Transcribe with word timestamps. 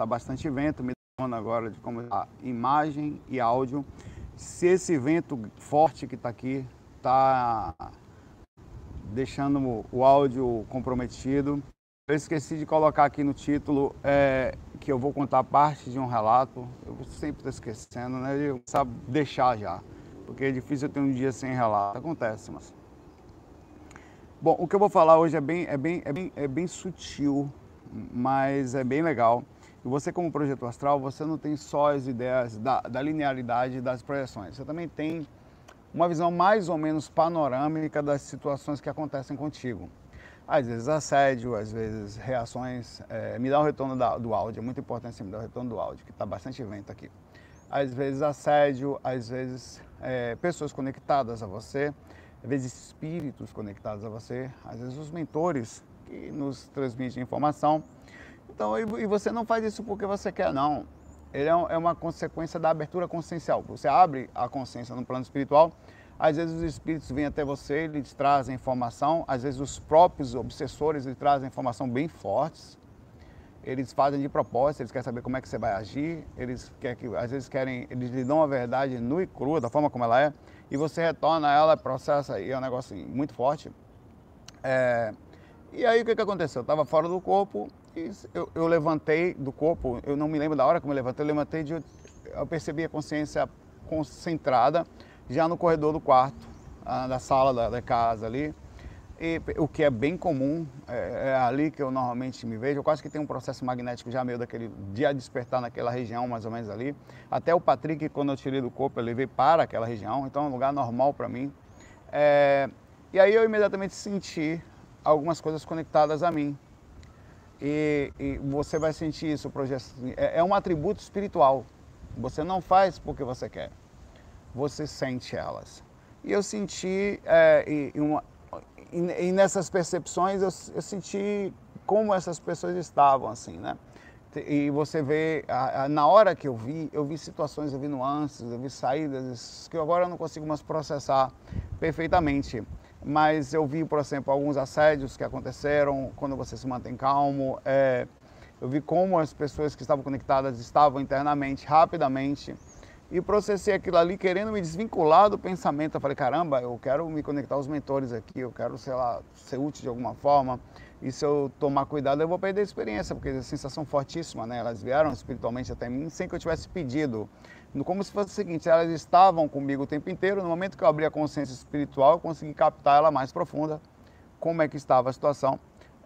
está 0.00 0.06
bastante 0.06 0.48
vento, 0.48 0.82
me 0.82 0.92
dando 1.20 1.36
agora 1.36 1.70
de 1.70 1.78
como 1.80 2.00
a 2.10 2.26
imagem 2.42 3.20
e 3.28 3.38
áudio. 3.38 3.84
Se 4.34 4.66
esse 4.66 4.96
vento 4.96 5.38
forte 5.56 6.06
que 6.06 6.14
está 6.14 6.30
aqui 6.30 6.64
está 6.96 7.74
deixando 9.12 9.84
o 9.92 10.02
áudio 10.02 10.64
comprometido, 10.70 11.62
eu 12.08 12.16
esqueci 12.16 12.56
de 12.56 12.64
colocar 12.64 13.04
aqui 13.04 13.22
no 13.22 13.34
título 13.34 13.94
é, 14.02 14.54
que 14.80 14.90
eu 14.90 14.98
vou 14.98 15.12
contar 15.12 15.44
parte 15.44 15.90
de 15.90 15.98
um 15.98 16.06
relato. 16.06 16.66
Eu 16.86 16.96
sempre 17.04 17.40
estou 17.40 17.50
esquecendo, 17.50 18.16
né? 18.16 18.38
Eu 18.38 18.58
sabe 18.66 18.90
deixar 19.06 19.58
já, 19.58 19.82
porque 20.24 20.44
é 20.44 20.50
difícil 20.50 20.88
eu 20.88 20.94
ter 20.94 21.00
um 21.00 21.12
dia 21.12 21.30
sem 21.30 21.52
relato. 21.52 21.98
Acontece, 21.98 22.50
mas. 22.50 22.72
Bom, 24.40 24.56
o 24.58 24.66
que 24.66 24.74
eu 24.74 24.80
vou 24.80 24.88
falar 24.88 25.18
hoje 25.18 25.36
é 25.36 25.40
bem, 25.42 25.66
é 25.68 25.76
bem, 25.76 26.00
é 26.06 26.12
bem, 26.12 26.32
é 26.34 26.48
bem 26.48 26.66
sutil, 26.66 27.52
mas 28.10 28.74
é 28.74 28.82
bem 28.82 29.02
legal. 29.02 29.44
E 29.84 29.88
você, 29.88 30.12
como 30.12 30.30
projeto 30.30 30.66
astral, 30.66 31.00
você 31.00 31.24
não 31.24 31.38
tem 31.38 31.56
só 31.56 31.94
as 31.94 32.06
ideias 32.06 32.58
da, 32.58 32.80
da 32.82 33.00
linearidade 33.00 33.80
das 33.80 34.02
projeções. 34.02 34.56
Você 34.56 34.64
também 34.64 34.86
tem 34.86 35.26
uma 35.92 36.08
visão 36.08 36.30
mais 36.30 36.68
ou 36.68 36.76
menos 36.76 37.08
panorâmica 37.08 38.02
das 38.02 38.22
situações 38.22 38.80
que 38.80 38.88
acontecem 38.88 39.36
contigo. 39.36 39.88
Às 40.46 40.66
vezes 40.66 40.88
assédio, 40.88 41.54
às 41.54 41.72
vezes 41.72 42.16
reações. 42.16 43.00
É, 43.08 43.38
me 43.38 43.48
dá 43.48 43.58
o 43.58 43.62
retorno 43.62 43.96
da, 43.96 44.18
do 44.18 44.34
áudio, 44.34 44.60
é 44.60 44.62
muito 44.62 44.80
importante 44.80 45.16
você 45.16 45.24
me 45.24 45.30
dar 45.30 45.38
o 45.38 45.42
retorno 45.42 45.70
do 45.70 45.80
áudio, 45.80 46.04
que 46.04 46.10
está 46.10 46.26
bastante 46.26 46.62
vento 46.62 46.92
aqui. 46.92 47.10
Às 47.70 47.94
vezes 47.94 48.20
assédio, 48.20 49.00
às 49.02 49.28
vezes 49.28 49.80
é, 50.00 50.34
pessoas 50.36 50.72
conectadas 50.72 51.42
a 51.42 51.46
você, 51.46 51.94
às 52.42 52.48
vezes 52.48 52.72
espíritos 52.88 53.52
conectados 53.52 54.04
a 54.04 54.08
você, 54.08 54.50
às 54.64 54.80
vezes 54.80 54.98
os 54.98 55.10
mentores 55.10 55.82
que 56.06 56.30
nos 56.32 56.68
transmitem 56.68 57.22
informação. 57.22 57.82
Então, 58.54 58.78
e, 58.78 59.06
você 59.06 59.30
não 59.30 59.44
faz 59.44 59.64
isso 59.64 59.82
porque 59.82 60.06
você 60.06 60.30
quer, 60.30 60.52
não. 60.52 60.86
Ele 61.32 61.48
é, 61.48 61.52
é 61.52 61.78
uma 61.78 61.94
consequência 61.94 62.58
da 62.58 62.70
abertura 62.70 63.06
consciencial. 63.06 63.62
Você 63.68 63.88
abre 63.88 64.28
a 64.34 64.48
consciência 64.48 64.94
no 64.94 65.04
plano 65.04 65.22
espiritual 65.22 65.72
às 66.20 66.36
vezes 66.36 66.54
os 66.54 66.62
espíritos 66.62 67.10
vêm 67.10 67.24
até 67.24 67.42
você, 67.42 67.84
eles 67.84 68.12
trazem 68.12 68.54
informação, 68.54 69.24
às 69.26 69.42
vezes 69.42 69.58
os 69.58 69.78
próprios 69.78 70.34
obsessores 70.34 71.06
lhe 71.06 71.14
trazem 71.14 71.48
informação 71.48 71.88
bem 71.88 72.08
fortes. 72.08 72.78
Eles 73.64 73.92
fazem 73.94 74.20
de 74.20 74.28
propósito, 74.28 74.82
eles 74.82 74.92
querem 74.92 75.04
saber 75.04 75.22
como 75.22 75.38
é 75.38 75.40
que 75.40 75.48
você 75.48 75.58
vai 75.58 75.72
agir, 75.72 76.26
eles 76.36 76.70
querem 76.78 76.96
que, 76.96 77.16
às 77.16 77.30
vezes 77.30 77.48
querem, 77.48 77.86
eles 77.90 78.10
lhe 78.10 78.22
dão 78.22 78.42
a 78.42 78.46
verdade 78.46 78.98
nua 78.98 79.22
e 79.22 79.26
crua, 79.26 79.62
da 79.62 79.70
forma 79.70 79.88
como 79.88 80.04
ela 80.04 80.20
é, 80.20 80.32
e 80.70 80.76
você 80.76 81.02
retorna 81.02 81.50
ela, 81.50 81.74
processa 81.74 82.38
é 82.38 82.56
um 82.56 82.60
negócio 82.60 82.94
assim, 82.94 83.06
muito 83.06 83.32
forte. 83.32 83.72
É, 84.62 85.14
e 85.72 85.86
aí 85.86 86.02
o 86.02 86.04
que, 86.04 86.14
que 86.14 86.22
aconteceu? 86.22 86.60
Eu 86.60 86.64
estava 86.64 86.84
fora 86.84 87.08
do 87.08 87.18
corpo 87.18 87.68
eu, 88.34 88.50
eu, 88.54 88.66
levantei 88.66 89.34
do 89.34 89.52
corpo, 89.52 90.00
eu 90.04 90.16
não 90.16 90.28
me 90.28 90.38
lembro 90.38 90.56
da 90.56 90.64
hora 90.64 90.80
como 90.80 90.92
eu 90.92 90.96
levantei, 90.96 91.24
eu 91.24 91.26
levantei 91.26 91.62
de. 91.62 91.74
Eu 92.32 92.46
percebi 92.46 92.84
a 92.84 92.88
consciência 92.88 93.48
concentrada 93.86 94.86
já 95.28 95.48
no 95.48 95.56
corredor 95.56 95.92
do 95.92 96.00
quarto, 96.00 96.48
da 96.84 97.18
sala 97.18 97.52
da, 97.52 97.70
da 97.70 97.82
casa 97.82 98.26
ali. 98.26 98.54
E, 99.20 99.38
o 99.58 99.68
que 99.68 99.82
é 99.82 99.90
bem 99.90 100.16
comum, 100.16 100.66
é, 100.88 101.28
é, 101.28 101.36
ali 101.36 101.70
que 101.70 101.82
eu 101.82 101.90
normalmente 101.90 102.46
me 102.46 102.56
vejo. 102.56 102.78
Eu 102.78 102.84
quase 102.84 103.02
que 103.02 103.10
tenho 103.10 103.24
um 103.24 103.26
processo 103.26 103.64
magnético 103.64 104.10
já 104.10 104.24
meio 104.24 104.38
daquele 104.38 104.70
dia 104.94 105.12
despertar 105.12 105.60
naquela 105.60 105.90
região, 105.90 106.26
mais 106.26 106.46
ou 106.46 106.50
menos 106.50 106.70
ali. 106.70 106.96
Até 107.30 107.54
o 107.54 107.60
Patrick, 107.60 108.08
quando 108.08 108.32
eu 108.32 108.36
tirei 108.36 108.62
do 108.62 108.70
corpo, 108.70 108.98
eu 108.98 109.04
levei 109.04 109.26
para 109.26 109.64
aquela 109.64 109.86
região, 109.86 110.26
então 110.26 110.44
é 110.44 110.46
um 110.46 110.50
lugar 110.50 110.72
normal 110.72 111.12
para 111.12 111.28
mim. 111.28 111.52
É, 112.10 112.70
e 113.12 113.20
aí 113.20 113.34
eu 113.34 113.44
imediatamente 113.44 113.94
senti 113.94 114.62
algumas 115.04 115.38
coisas 115.38 115.66
conectadas 115.66 116.22
a 116.22 116.30
mim. 116.30 116.56
E, 117.60 118.12
e 118.18 118.38
você 118.38 118.78
vai 118.78 118.92
sentir 118.92 119.32
isso, 119.32 119.52
é, 120.16 120.38
é 120.38 120.44
um 120.44 120.54
atributo 120.54 121.00
espiritual. 121.00 121.64
Você 122.16 122.42
não 122.42 122.60
faz 122.60 122.98
porque 122.98 123.22
você 123.22 123.48
quer 123.48 123.70
você 124.54 124.86
sente 124.86 125.36
elas. 125.36 125.82
E 126.22 126.32
eu 126.32 126.42
senti, 126.42 127.20
é, 127.24 127.64
e, 127.66 128.00
uma, 128.00 128.22
e, 128.92 129.28
e, 129.28 129.32
nessas 129.32 129.70
percepções, 129.70 130.42
eu, 130.42 130.48
eu, 130.74 130.82
senti 130.82 131.52
como 131.86 132.12
essas 132.12 132.38
pessoas 132.38 132.76
estavam, 132.76 133.28
assim, 133.28 133.56
né? 133.56 133.76
E 134.46 134.70
você 134.70 135.02
vê, 135.02 135.44
na 135.90 136.06
hora 136.06 136.36
que 136.36 136.46
eu 136.46 136.54
vi, 136.54 136.88
eu 136.92 137.04
vi 137.04 137.18
situações, 137.18 137.72
eu 137.72 137.80
vi 137.80 137.88
nuances, 137.88 138.48
eu 138.48 138.60
vi 138.60 138.70
saídas 138.70 139.66
que 139.68 139.76
agora 139.76 140.04
eu 140.04 140.08
não 140.08 140.16
consigo 140.16 140.46
mais 140.46 140.62
processar 140.62 141.32
perfeitamente. 141.80 142.62
Mas 143.04 143.54
eu 143.54 143.66
vi, 143.66 143.84
por 143.84 143.98
exemplo, 143.98 144.32
alguns 144.32 144.56
assédios 144.56 145.16
que 145.16 145.24
aconteceram 145.24 146.12
quando 146.16 146.36
você 146.36 146.56
se 146.56 146.66
mantém 146.66 146.96
calmo. 146.96 147.58
É, 147.64 148.06
eu 148.60 148.68
vi 148.68 148.80
como 148.80 149.18
as 149.18 149.32
pessoas 149.32 149.74
que 149.74 149.82
estavam 149.82 150.04
conectadas 150.04 150.58
estavam 150.58 151.00
internamente, 151.00 151.66
rapidamente 151.66 152.54
e 153.10 153.20
processei 153.20 153.74
aquilo 153.74 153.96
ali 153.96 154.16
querendo 154.16 154.52
me 154.52 154.60
desvincular 154.60 155.28
do 155.28 155.36
pensamento. 155.36 155.96
Eu 155.96 156.00
falei, 156.00 156.14
caramba, 156.14 156.62
eu 156.62 156.78
quero 156.80 157.08
me 157.10 157.22
conectar 157.22 157.56
aos 157.56 157.66
mentores 157.66 158.12
aqui, 158.12 158.40
eu 158.40 158.52
quero, 158.52 158.78
sei 158.78 158.94
lá, 158.94 159.20
ser 159.34 159.58
útil 159.58 159.82
de 159.82 159.88
alguma 159.88 160.14
forma. 160.14 160.60
E 161.02 161.10
se 161.10 161.24
eu 161.24 161.50
tomar 161.58 161.86
cuidado, 161.86 162.22
eu 162.22 162.28
vou 162.28 162.38
perder 162.38 162.60
a 162.60 162.64
experiência, 162.64 163.14
porque 163.14 163.30
é 163.30 163.42
sensação 163.42 163.84
fortíssima, 163.84 164.46
né? 164.46 164.58
Elas 164.58 164.82
vieram 164.82 165.10
espiritualmente 165.10 165.72
até 165.72 165.88
mim 165.88 166.08
sem 166.08 166.28
que 166.28 166.34
eu 166.34 166.38
tivesse 166.38 166.68
pedido. 166.68 167.28
Como 167.84 168.02
se 168.02 168.10
fosse 168.10 168.30
o 168.30 168.32
seguinte, 168.32 168.68
elas 168.68 168.90
estavam 168.90 169.48
comigo 169.48 169.84
o 169.84 169.86
tempo 169.86 170.10
inteiro, 170.10 170.42
no 170.42 170.48
momento 170.48 170.76
que 170.76 170.82
eu 170.82 170.88
abri 170.88 171.04
a 171.04 171.10
consciência 171.10 171.52
espiritual, 171.52 172.14
eu 172.14 172.18
consegui 172.18 172.52
captar 172.52 172.98
ela 172.98 173.10
mais 173.10 173.32
profunda, 173.32 173.80
como 174.40 174.60
é 174.60 174.68
que 174.68 174.76
estava 174.76 175.08
a 175.08 175.12
situação 175.12 175.58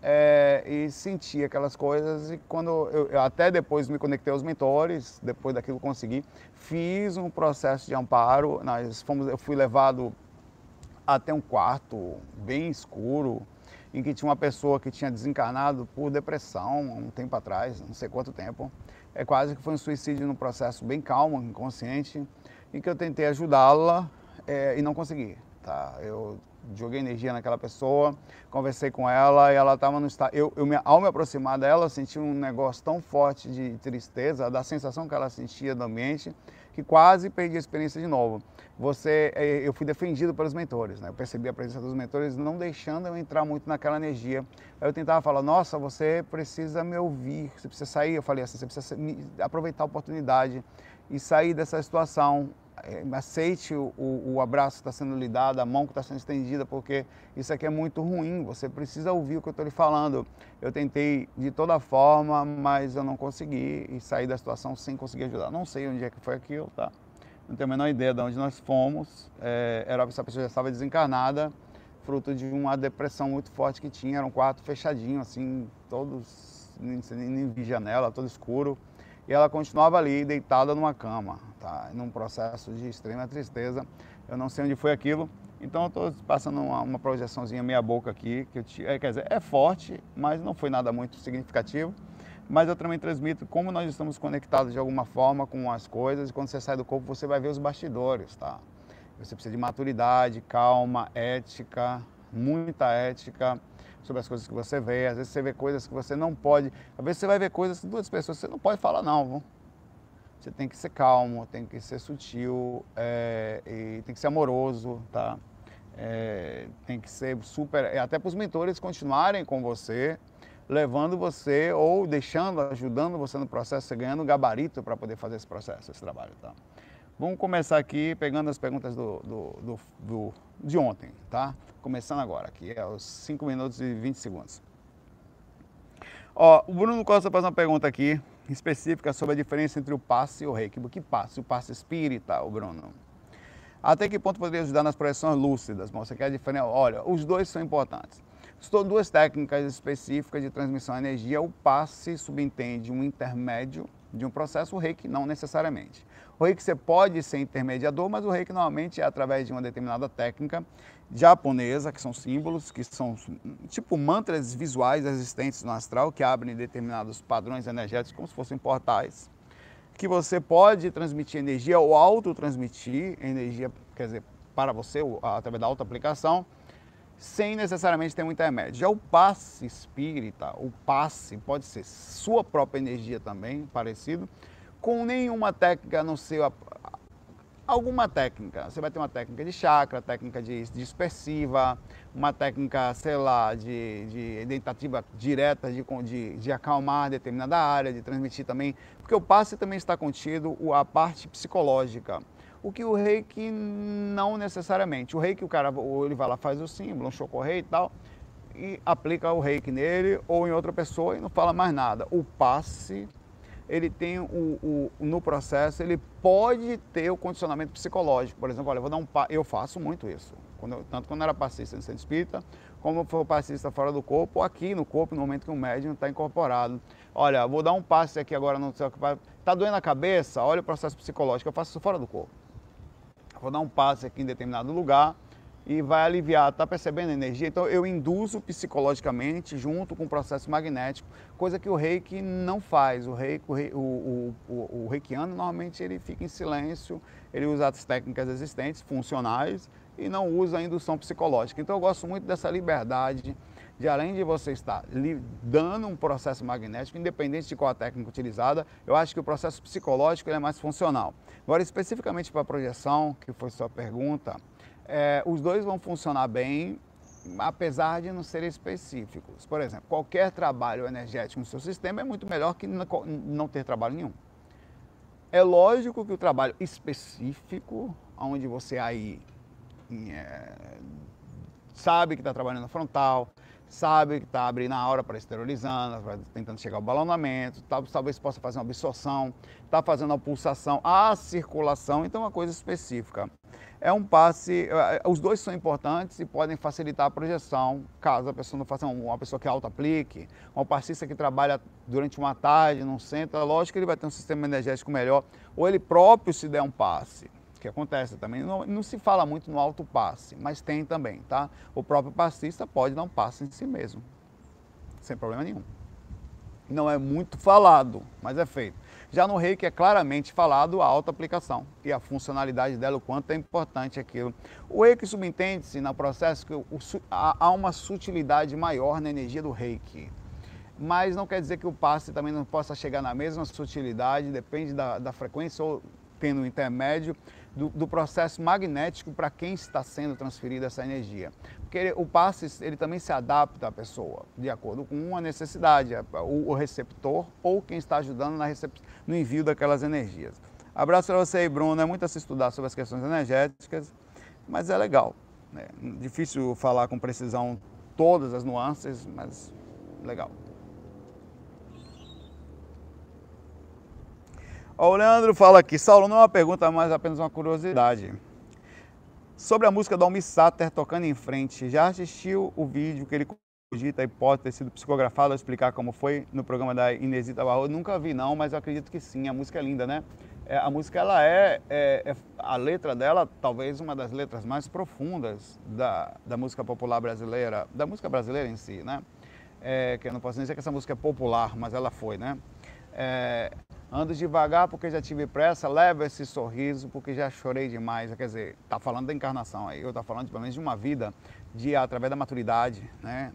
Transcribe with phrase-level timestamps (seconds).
[0.07, 5.19] é, e senti aquelas coisas e quando eu, eu, até depois me conectei aos mentores,
[5.23, 10.13] depois daquilo consegui, fiz um processo de amparo, nós fomos, eu fui levado
[11.07, 13.47] até um quarto bem escuro,
[13.95, 18.09] em que tinha uma pessoa que tinha desencarnado por depressão um tempo atrás, não sei
[18.11, 18.71] quanto tempo.
[19.15, 22.27] É quase que foi um suicídio num processo bem calmo, inconsciente,
[22.73, 24.11] em que eu tentei ajudá-la
[24.47, 25.39] é, e não consegui.
[25.63, 25.97] Tá?
[26.01, 26.39] Eu
[26.75, 28.17] joguei energia naquela pessoa,
[28.51, 30.35] conversei com ela e ela estava no estado.
[30.35, 34.63] Eu, eu me, ao me aproximar dela, senti um negócio tão forte de tristeza, da
[34.63, 36.35] sensação que ela sentia do ambiente,
[36.75, 38.43] que quase perdi a experiência de novo.
[38.77, 41.09] Você, eh, eu fui defendido pelos mentores, né?
[41.09, 44.45] Eu percebi a presença dos mentores não deixando eu entrar muito naquela energia.
[44.81, 48.15] Aí eu tentava falar: Nossa, você precisa me ouvir, você precisa sair.
[48.15, 48.97] Eu falei assim: Você precisa
[49.39, 50.65] aproveitar a oportunidade
[51.09, 52.51] e sair dessa situação.
[52.83, 56.17] É, aceite o, o, abraço que está sendo lhe dado, a mão que está sendo
[56.19, 59.71] estendida, porque isso aqui é muito ruim, você precisa ouvir o que eu estou lhe
[59.71, 60.27] falando.
[60.61, 65.25] Eu tentei de toda forma, mas eu não consegui e saí da situação sem conseguir
[65.25, 65.51] ajudar.
[65.51, 66.91] Não sei onde é que foi aquilo, tá?
[67.49, 69.31] Não tenho a menor ideia de onde nós fomos.
[69.41, 71.53] É, era essa pessoa já estava desencarnada,
[72.03, 74.19] fruto de uma depressão muito forte que tinha.
[74.19, 78.77] Era um quarto fechadinho, assim, todos, nem, nem vi janela, todo escuro
[79.27, 81.91] e ela continuava ali deitada numa cama, tá?
[81.95, 83.87] num processo de extrema tristeza.
[84.29, 85.29] Eu não sei onde foi aquilo,
[85.61, 89.27] então eu estou passando uma, uma, projeçãozinha meia boca aqui, que eu, é, quer dizer,
[89.31, 91.95] é forte, mas não foi nada muito significativo.
[92.49, 96.33] Mas eu também transmito como nós estamos conectados de alguma forma com as coisas, e
[96.33, 98.59] quando você sai do corpo você vai ver os bastidores, tá?
[99.19, 103.59] Você precisa de maturidade, calma, ética, muita ética,
[104.05, 105.09] sobre as coisas que você vê.
[105.09, 106.73] Às vezes você vê coisas que você não pode.
[106.97, 109.43] Às vezes você vai ver coisas que duas pessoas você não pode falar, não.
[110.41, 115.03] Você tem que ser calmo, tem que ser sutil, é, e tem que ser amoroso,
[115.11, 115.39] tá?
[115.97, 117.99] É, tem que ser super.
[117.99, 120.19] Até para os mentores continuarem com você,
[120.69, 125.47] levando você ou deixando, ajudando você no processo, você ganhando gabarito para poder fazer esse
[125.47, 126.33] processo, esse trabalho.
[126.43, 126.53] Tá?
[127.17, 131.55] Vamos começar aqui pegando as perguntas do, do, do, de ontem, tá?
[131.81, 134.61] Começando agora, aqui é os 5 minutos e 20 segundos.
[136.35, 138.21] Ó, o Bruno Costa faz uma pergunta aqui
[138.51, 140.81] específica sobre a diferença entre o passe e o reiki.
[140.89, 141.39] Que passe?
[141.39, 142.93] O passe espírita, o Bruno.
[143.81, 145.91] Até que ponto poderia ajudar nas projeções lúcidas?
[145.91, 146.65] Você quer diferença?
[146.65, 148.21] Olha, os dois são importantes.
[148.61, 151.41] Estou duas técnicas específicas de transmissão de energia.
[151.41, 156.05] O passe subentende um intermédio de um processo, o reiki não necessariamente.
[156.39, 160.09] O reiki você pode ser intermediador, mas o reiki normalmente é através de uma determinada
[160.09, 160.65] técnica
[161.15, 163.17] japonesa, que são símbolos, que são
[163.69, 169.31] tipo mantras visuais existentes no astral, que abrem determinados padrões energéticos como se fossem portais,
[169.97, 174.23] que você pode transmitir energia ou autotransmitir energia, quer dizer,
[174.57, 176.45] para você, através da auto-aplicação,
[177.17, 178.75] sem necessariamente ter um intermédio.
[178.75, 184.29] Já o passe espírita, o passe pode ser sua própria energia também, parecido,
[184.85, 186.53] com nenhuma técnica no seu
[187.67, 188.69] alguma técnica.
[188.69, 191.79] Você vai ter uma técnica de chakra, técnica de dispersiva,
[192.15, 198.03] uma técnica, sei lá, de, de tentativa direta de, de, de, acalmar determinada área, de
[198.03, 202.21] transmitir também, porque o passe também está contido a parte psicológica
[202.63, 205.17] o que o reiki não necessariamente.
[205.17, 205.73] O reiki, o cara
[206.05, 207.91] ele vai lá, faz o símbolo, um chocorrei e tal,
[208.55, 212.07] e aplica o reiki nele ou em outra pessoa e não fala mais nada.
[212.11, 213.09] O passe,
[213.69, 218.39] ele tem o, o no processo, ele pode ter o condicionamento psicológico.
[218.39, 220.35] Por exemplo, olha, eu vou dar um eu faço muito isso.
[220.59, 222.43] Quando eu, tanto quando eu era passista no centro espírita,
[222.81, 225.93] como for passista fora do corpo, ou aqui no corpo, no momento que o médium
[225.93, 226.81] está incorporado.
[227.15, 229.19] Olha, vou dar um passe aqui agora, não sei o que vai.
[229.41, 230.43] Está doendo a cabeça?
[230.43, 232.31] Olha o processo psicológico, eu faço isso fora do corpo
[233.45, 235.15] vou dar um passe aqui em determinado lugar
[235.67, 237.49] e vai aliviar, está percebendo a energia?
[237.49, 243.07] Então eu induzo psicologicamente junto com o processo magnético, coisa que o reiki não faz.
[243.07, 247.01] O, reiki, o, o, o, o reikiano normalmente ele fica em silêncio,
[247.33, 251.61] ele usa as técnicas existentes, funcionais, e não usa a indução psicológica.
[251.61, 253.37] Então eu gosto muito dessa liberdade
[253.79, 254.85] de além de você estar
[255.43, 259.61] dando um processo magnético, independente de qual a técnica utilizada, eu acho que o processo
[259.63, 261.13] psicológico é mais funcional.
[261.43, 264.37] Agora, especificamente para a projeção, que foi sua pergunta,
[264.87, 266.79] é, os dois vão funcionar bem,
[267.39, 269.47] apesar de não serem específicos.
[269.47, 273.95] Por exemplo, qualquer trabalho energético no seu sistema é muito melhor que não ter trabalho
[273.95, 274.13] nenhum.
[275.33, 279.21] É lógico que o trabalho específico, onde você aí
[279.91, 280.53] é,
[281.75, 283.29] sabe que está trabalhando frontal,
[283.75, 286.01] sabe que está abrindo a hora para esterilizando,
[286.33, 287.63] tentando chegar ao balonamento,
[287.93, 289.35] talvez possa fazer uma absorção,
[289.65, 293.29] está fazendo a pulsação, a circulação, então é uma coisa específica.
[293.81, 298.33] É um passe, é, os dois são importantes e podem facilitar a projeção, caso a
[298.33, 302.99] pessoa não faça uma pessoa que auto-aplique, um passista que trabalha durante uma tarde num
[302.99, 305.25] centro, é lógico que ele vai ter um sistema energético melhor,
[305.55, 307.29] ou ele próprio se der um passe
[307.65, 308.43] que acontece também.
[308.43, 311.49] Não, não, se fala muito no alto passe, mas tem também, tá?
[311.75, 314.03] O próprio passista pode dar um passe em si mesmo,
[315.01, 315.63] sem problema nenhum.
[316.69, 318.77] Não é muito falado, mas é feito.
[319.11, 323.35] Já no reiki é claramente falado a auto-aplicação e a funcionalidade dela, o quanto é
[323.35, 324.35] importante aquilo.
[324.69, 326.67] O reiki subentende-se no processo que o,
[327.11, 330.11] há uma sutilidade maior na energia do reiki
[330.77, 334.73] mas não quer dizer que o passe também não possa chegar na mesma sutilidade, depende
[334.75, 335.81] da, da frequência ou
[336.25, 337.15] tendo um intermédio
[337.55, 341.33] do, do processo magnético para quem está sendo transferida essa energia.
[341.61, 345.95] Porque ele, o passe ele também se adapta à pessoa, de acordo com uma necessidade,
[346.13, 350.41] o, o receptor ou quem está ajudando na recep, no envio daquelas energias.
[350.75, 351.81] Abraço para você aí, Bruno.
[351.81, 353.93] É muito a se estudar sobre as questões energéticas,
[354.49, 355.15] mas é legal.
[355.53, 355.69] Né?
[356.01, 357.61] Difícil falar com precisão
[357.97, 359.53] todas as nuances, mas
[360.03, 360.31] legal.
[364.77, 368.13] O Leandro fala aqui, Saulo, não é uma pergunta, mas apenas uma curiosidade.
[369.37, 373.27] Sobre a música do Almi Sater tocando em frente, já assistiu o vídeo que ele
[373.73, 377.69] cogita a hipótese ter sido psicografado a explicar como foi no programa da Inesita Barro?
[377.69, 380.03] Nunca vi não, mas acredito que sim, a música é linda, né?
[380.47, 384.69] É, a música, ela é, é, é, a letra dela, talvez uma das letras mais
[384.69, 389.03] profundas da, da música popular brasileira, da música brasileira em si, né?
[389.63, 392.37] É, que eu não posso dizer que essa música é popular, mas ela foi, né?
[392.95, 393.51] É,
[393.97, 398.13] Ando devagar porque já tive pressa, leva esse sorriso porque já chorei demais.
[398.17, 401.15] Quer dizer, tá falando da encarnação aí, eu tá falando pelo menos de uma vida
[401.55, 403.33] de através da maturidade, né?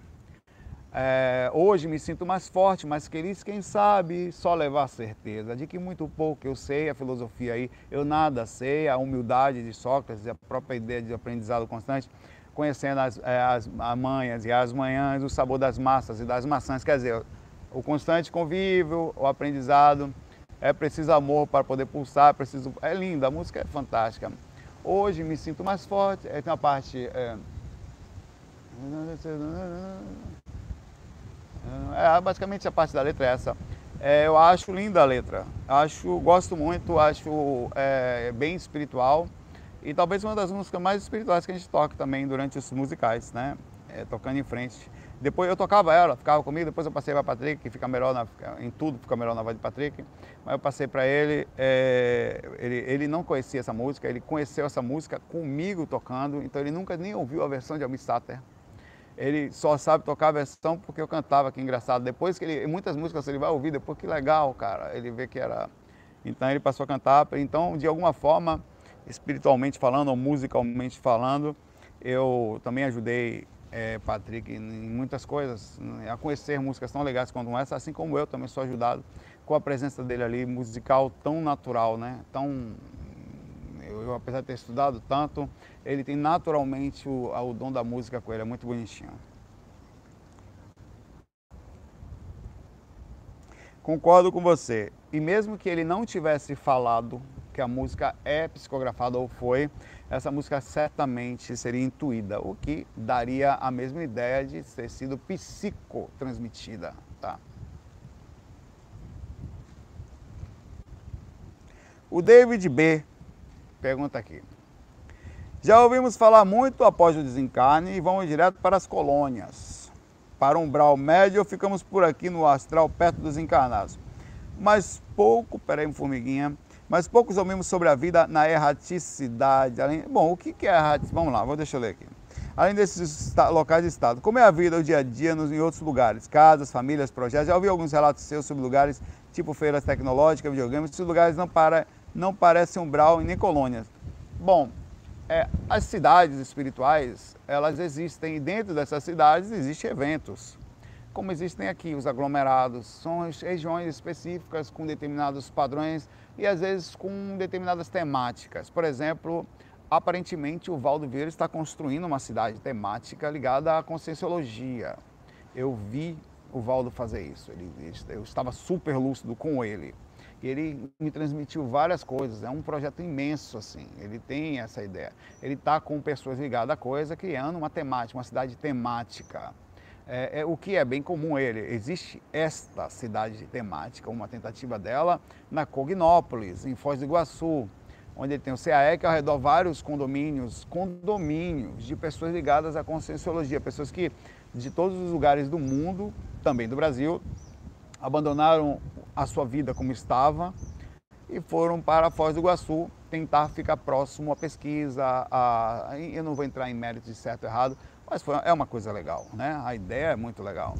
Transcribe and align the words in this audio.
É, 0.91 1.49
hoje 1.53 1.87
me 1.87 1.97
sinto 1.97 2.25
mais 2.25 2.49
forte, 2.49 2.85
mais 2.85 3.07
feliz, 3.07 3.41
quem 3.41 3.61
sabe 3.61 4.33
só 4.33 4.53
levar 4.53 4.89
certeza 4.89 5.55
de 5.55 5.65
que 5.65 5.79
muito 5.79 6.09
pouco 6.09 6.45
eu 6.45 6.57
sei, 6.57 6.89
a 6.89 6.93
filosofia 6.93 7.53
aí, 7.53 7.71
eu 7.89 8.03
nada 8.03 8.45
sei, 8.45 8.89
a 8.89 8.97
humildade 8.97 9.63
de 9.63 9.71
Sócrates, 9.71 10.27
a 10.27 10.35
própria 10.35 10.75
ideia 10.75 11.01
de 11.01 11.13
aprendizado 11.13 11.65
constante, 11.67 12.09
conhecendo 12.53 12.99
as, 12.99 13.17
é, 13.19 13.41
as 13.41 13.69
manhas 13.97 14.43
e 14.43 14.51
as 14.51 14.73
manhãs, 14.73 15.23
o 15.23 15.29
sabor 15.29 15.57
das 15.57 15.79
massas 15.79 16.19
e 16.19 16.25
das 16.25 16.45
maçãs. 16.45 16.83
Quer 16.83 16.97
dizer, 16.97 17.23
o 17.71 17.83
constante 17.83 18.31
convívio, 18.31 19.13
o 19.15 19.27
aprendizado. 19.27 20.13
É 20.61 20.73
preciso 20.73 21.11
amor 21.11 21.47
para 21.47 21.63
poder 21.63 21.85
pulsar, 21.85 22.31
é 22.31 22.33
preciso. 22.33 22.73
É 22.81 22.93
linda, 22.93 23.27
a 23.27 23.31
música 23.31 23.61
é 23.61 23.65
fantástica. 23.65 24.31
Hoje 24.83 25.23
me 25.23 25.37
sinto 25.37 25.63
mais 25.63 25.85
forte. 25.85 26.27
Aí 26.27 26.41
tem 26.41 26.51
uma 26.51 26.57
parte. 26.57 27.09
É... 27.13 27.37
é, 32.17 32.21
basicamente 32.21 32.67
a 32.67 32.71
parte 32.71 32.93
da 32.93 33.01
letra 33.01 33.25
é 33.25 33.29
essa. 33.29 33.55
É, 34.01 34.27
eu 34.27 34.37
acho 34.37 34.73
linda 34.73 35.01
a 35.01 35.05
letra. 35.05 35.45
Acho, 35.67 36.19
gosto 36.19 36.55
muito, 36.55 36.97
acho 36.97 37.69
é, 37.75 38.31
bem 38.31 38.55
espiritual. 38.55 39.27
E 39.83 39.93
talvez 39.93 40.23
uma 40.23 40.35
das 40.35 40.51
músicas 40.51 40.81
mais 40.81 41.03
espirituais 41.03 41.45
que 41.45 41.51
a 41.51 41.55
gente 41.55 41.69
toca 41.69 41.95
também 41.95 42.27
durante 42.27 42.57
os 42.57 42.71
musicais, 42.71 43.31
né? 43.33 43.57
É, 43.89 44.05
tocando 44.05 44.37
em 44.37 44.43
frente. 44.43 44.89
Depois 45.21 45.49
eu 45.49 45.55
tocava 45.55 45.93
ela, 45.93 46.15
ficava 46.15 46.41
comigo, 46.41 46.65
depois 46.65 46.87
eu 46.87 46.93
passei 46.93 47.13
para 47.13 47.23
Patrick, 47.23 47.61
que 47.61 47.69
fica 47.69 47.89
melhor 47.89 48.13
na, 48.13 48.25
em 48.59 48.71
tudo, 48.71 48.97
fica 48.99 49.17
melhor 49.17 49.35
na 49.35 49.43
voz 49.43 49.53
de 49.53 49.61
Patrick. 49.61 50.05
Mas 50.45 50.53
eu 50.53 50.59
passei 50.59 50.87
para 50.87 51.05
ele, 51.05 51.45
é, 51.57 52.41
ele, 52.57 52.75
ele 52.87 53.07
não 53.07 53.21
conhecia 53.21 53.59
essa 53.59 53.73
música, 53.73 54.07
ele 54.07 54.21
conheceu 54.21 54.65
essa 54.65 54.81
música 54.81 55.19
comigo 55.19 55.85
tocando, 55.85 56.41
então 56.41 56.61
ele 56.61 56.71
nunca 56.71 56.95
nem 56.95 57.13
ouviu 57.13 57.43
a 57.43 57.49
versão 57.49 57.77
de 57.77 57.83
Almi 57.83 57.97
Sater. 57.97 58.39
Ele 59.17 59.51
só 59.51 59.77
sabe 59.77 60.05
tocar 60.05 60.29
a 60.29 60.31
versão 60.31 60.79
porque 60.79 61.01
eu 61.01 61.07
cantava, 61.07 61.51
que 61.51 61.59
engraçado. 61.59 62.01
Depois 62.01 62.39
que 62.39 62.45
ele, 62.45 62.65
muitas 62.67 62.95
músicas 62.95 63.27
ele 63.27 63.37
vai 63.37 63.49
ouvir, 63.49 63.71
depois 63.71 63.97
que 63.97 64.07
legal, 64.07 64.53
cara, 64.53 64.95
ele 64.95 65.11
vê 65.11 65.27
que 65.27 65.37
era. 65.37 65.69
Então 66.23 66.49
ele 66.49 66.61
passou 66.61 66.85
a 66.85 66.87
cantar. 66.87 67.27
Então, 67.33 67.77
de 67.77 67.85
alguma 67.85 68.13
forma, 68.13 68.63
espiritualmente 69.05 69.77
falando 69.77 70.07
ou 70.07 70.15
musicalmente 70.15 70.97
falando, 70.97 71.53
eu 71.99 72.61
também 72.63 72.85
ajudei 72.85 73.45
é, 73.71 73.99
Patrick 73.99 74.51
em 74.51 74.59
muitas 74.59 75.25
coisas, 75.25 75.77
né, 75.79 76.09
a 76.09 76.17
conhecer 76.17 76.59
músicas 76.59 76.91
tão 76.91 77.03
legais 77.03 77.31
quanto 77.31 77.55
essa, 77.57 77.75
assim 77.75 77.93
como 77.93 78.17
eu 78.17 78.25
também 78.25 78.47
sou 78.47 78.63
ajudado 78.63 79.03
com 79.45 79.55
a 79.55 79.61
presença 79.61 80.03
dele 80.03 80.23
ali, 80.23 80.45
musical 80.45 81.11
tão 81.23 81.41
natural, 81.41 81.97
né? 81.97 82.19
Tão, 82.31 82.75
eu, 83.83 84.01
eu 84.03 84.13
apesar 84.13 84.41
de 84.41 84.47
ter 84.47 84.53
estudado 84.53 85.01
tanto, 85.07 85.49
ele 85.85 86.03
tem 86.03 86.15
naturalmente 86.15 87.07
o, 87.07 87.31
o 87.33 87.53
dom 87.53 87.71
da 87.71 87.83
música 87.83 88.21
com 88.21 88.31
ele, 88.31 88.41
é 88.41 88.45
muito 88.45 88.65
bonitinho. 88.67 89.11
Concordo 93.81 94.31
com 94.31 94.39
você. 94.39 94.93
E 95.11 95.19
mesmo 95.19 95.57
que 95.57 95.67
ele 95.67 95.83
não 95.83 96.05
tivesse 96.05 96.55
falado 96.55 97.19
que 97.51 97.59
a 97.59 97.67
música 97.67 98.15
é 98.23 98.47
psicografada 98.47 99.17
ou 99.17 99.27
foi, 99.27 99.69
essa 100.09 100.31
música 100.31 100.59
certamente 100.59 101.55
seria 101.55 101.83
intuída, 101.83 102.39
o 102.39 102.55
que 102.55 102.87
daria 102.95 103.53
a 103.53 103.69
mesma 103.69 104.03
ideia 104.03 104.43
de 104.43 104.63
ter 104.63 104.89
sido 104.89 105.17
psicotransmitida. 105.17 106.95
Tá? 107.21 107.37
O 112.09 112.23
David 112.23 112.67
B. 112.69 113.03
pergunta 113.79 114.17
aqui. 114.17 114.41
Já 115.61 115.83
ouvimos 115.83 116.15
falar 116.17 116.43
muito 116.43 116.83
após 116.83 117.15
o 117.15 117.21
desencarne 117.21 117.95
e 117.95 118.01
vamos 118.01 118.27
direto 118.27 118.59
para 118.61 118.77
as 118.77 118.87
colônias. 118.87 119.91
Para 120.39 120.57
um 120.57 120.63
umbral 120.63 120.97
médio, 120.97 121.43
ficamos 121.45 121.83
por 121.83 122.03
aqui 122.03 122.29
no 122.29 122.47
astral 122.47 122.89
perto 122.89 123.17
dos 123.17 123.37
encarnados. 123.37 123.99
Mas 124.57 125.03
pouco, 125.15 125.59
peraí, 125.59 125.91
formiguinha, 125.93 126.57
mas 126.89 127.07
poucos 127.07 127.37
ouvimos 127.37 127.67
sobre 127.67 127.87
a 127.87 127.95
vida 127.95 128.25
na 128.27 128.49
erraticidade. 128.49 129.79
Além, 129.79 130.03
bom, 130.09 130.31
o 130.31 130.35
que 130.35 130.67
é 130.67 130.75
erraticidade? 130.75 131.13
Vamos 131.13 131.31
lá, 131.31 131.45
vou 131.45 131.55
deixar 131.55 131.77
eu 131.77 131.81
ler 131.81 131.89
aqui. 131.89 132.05
Além 132.57 132.73
desses 132.73 133.33
locais 133.51 133.83
de 133.83 133.87
estado, 133.87 134.19
como 134.19 134.39
é 134.39 134.43
a 134.43 134.51
vida, 134.51 134.77
o 134.77 134.83
dia 134.83 134.97
a 134.97 135.03
dia 135.03 135.35
nos, 135.35 135.51
em 135.51 135.59
outros 135.61 135.81
lugares? 135.81 136.27
Casas, 136.27 136.71
famílias, 136.71 137.11
projetos. 137.11 137.47
Já 137.47 137.55
ouvi 137.55 137.69
alguns 137.69 137.91
relatos 137.91 138.23
seus 138.23 138.45
sobre 138.45 138.63
lugares 138.63 139.01
tipo 139.31 139.53
feiras 139.53 139.83
tecnológicas, 139.83 140.51
videogames. 140.51 140.91
Esses 140.91 141.05
lugares 141.05 141.37
não, 141.37 141.47
para, 141.47 141.85
não 142.13 142.33
parecem 142.33 142.81
umbral 142.81 143.21
e 143.21 143.23
nem 143.23 143.37
colônias. 143.37 143.87
Bom, 144.39 144.69
é, 145.29 145.47
as 145.69 145.83
cidades 145.83 146.37
espirituais, 146.39 147.35
elas 147.47 147.79
existem 147.79 148.37
e 148.37 148.39
dentro 148.39 148.73
dessas 148.73 149.03
cidades 149.03 149.51
existem 149.51 149.91
eventos 149.91 150.57
como 151.19 151.31
existem 151.31 151.67
aqui 151.67 151.95
os 151.95 152.05
aglomerados, 152.07 152.85
são 152.85 153.29
regiões 153.41 153.87
específicas 153.95 154.69
com 154.69 154.85
determinados 154.85 155.49
padrões 155.49 156.07
e 156.39 156.47
às 156.47 156.61
vezes 156.61 156.95
com 156.95 157.37
determinadas 157.37 157.89
temáticas. 157.89 158.69
Por 158.69 158.85
exemplo, 158.85 159.45
aparentemente 159.91 160.71
o 160.71 160.77
Valdo 160.77 161.07
Vieira 161.07 161.27
está 161.27 161.47
construindo 161.47 162.05
uma 162.05 162.17
cidade 162.17 162.59
temática 162.61 163.29
ligada 163.29 163.77
à 163.77 163.83
conscienciologia. 163.83 164.97
Eu 165.53 165.75
vi 165.75 166.17
o 166.53 166.61
Valdo 166.61 166.89
fazer 166.89 167.21
isso, 167.27 167.51
ele, 167.51 167.71
eu 168.07 168.23
estava 168.23 168.51
super 168.51 168.97
lúcido 168.97 169.35
com 169.35 169.63
ele. 169.63 169.93
E 170.41 170.47
ele 170.47 170.89
me 170.97 171.11
transmitiu 171.11 171.67
várias 171.67 172.01
coisas, 172.01 172.43
é 172.43 172.49
um 172.49 172.61
projeto 172.61 173.01
imenso 173.01 173.57
assim, 173.57 173.85
ele 173.99 174.17
tem 174.19 174.61
essa 174.61 174.81
ideia. 174.81 175.11
Ele 175.43 175.55
está 175.55 175.81
com 175.81 176.01
pessoas 176.01 176.39
ligadas 176.39 176.73
à 176.73 176.77
coisa, 176.77 177.15
criando 177.15 177.57
uma 177.57 177.69
temática, 177.69 178.17
uma 178.17 178.23
cidade 178.23 178.55
temática 178.55 179.53
é, 180.09 180.39
é, 180.39 180.45
o 180.45 180.57
que 180.57 180.75
é 180.75 180.83
bem 180.83 181.03
comum 181.03 181.37
ele. 181.37 181.59
Existe 181.59 182.21
esta 182.33 182.89
cidade 182.89 183.45
temática, 183.45 184.09
uma 184.09 184.27
tentativa 184.27 184.79
dela 184.79 185.21
na 185.51 185.67
Cognópolis, 185.67 186.65
em 186.65 186.73
Foz 186.73 186.99
do 186.99 187.05
Iguaçu, 187.05 187.69
onde 188.15 188.33
ele 188.33 188.41
tem 188.41 188.51
o 188.51 188.57
CAE, 188.57 188.97
que 188.97 189.05
ao 189.05 189.13
redor 189.13 189.37
vários 189.37 189.83
condomínios, 189.83 190.65
condomínios 190.65 191.83
de 191.83 191.95
pessoas 191.95 192.33
ligadas 192.33 192.75
à 192.75 192.83
conscienciologia, 192.83 193.61
pessoas 193.61 193.91
que 193.91 194.11
de 194.53 194.71
todos 194.71 194.97
os 194.97 195.11
lugares 195.11 195.47
do 195.47 195.59
mundo, 195.59 196.11
também 196.41 196.67
do 196.67 196.75
Brasil, 196.75 197.21
abandonaram 198.01 198.81
a 199.15 199.27
sua 199.27 199.45
vida 199.45 199.75
como 199.75 199.91
estava 199.91 200.53
e 201.29 201.39
foram 201.39 201.79
para 201.79 202.09
Foz 202.09 202.33
do 202.33 202.39
Iguaçu 202.39 202.89
tentar 203.09 203.49
ficar 203.49 203.77
próximo 203.77 204.31
à 204.31 204.35
pesquisa. 204.35 205.27
A, 205.29 205.91
eu 205.99 206.23
não 206.23 206.33
vou 206.33 206.43
entrar 206.43 206.69
em 206.69 206.73
méritos 206.73 207.09
de 207.09 207.15
certo 207.15 207.43
ou 207.43 207.49
errado, 207.49 207.77
mas 208.09 208.21
foi, 208.21 208.35
é 208.43 208.51
uma 208.51 208.65
coisa 208.65 208.91
legal, 208.91 209.27
né? 209.33 209.61
A 209.63 209.75
ideia 209.75 210.07
é 210.07 210.15
muito 210.15 210.41
legal. 210.41 210.75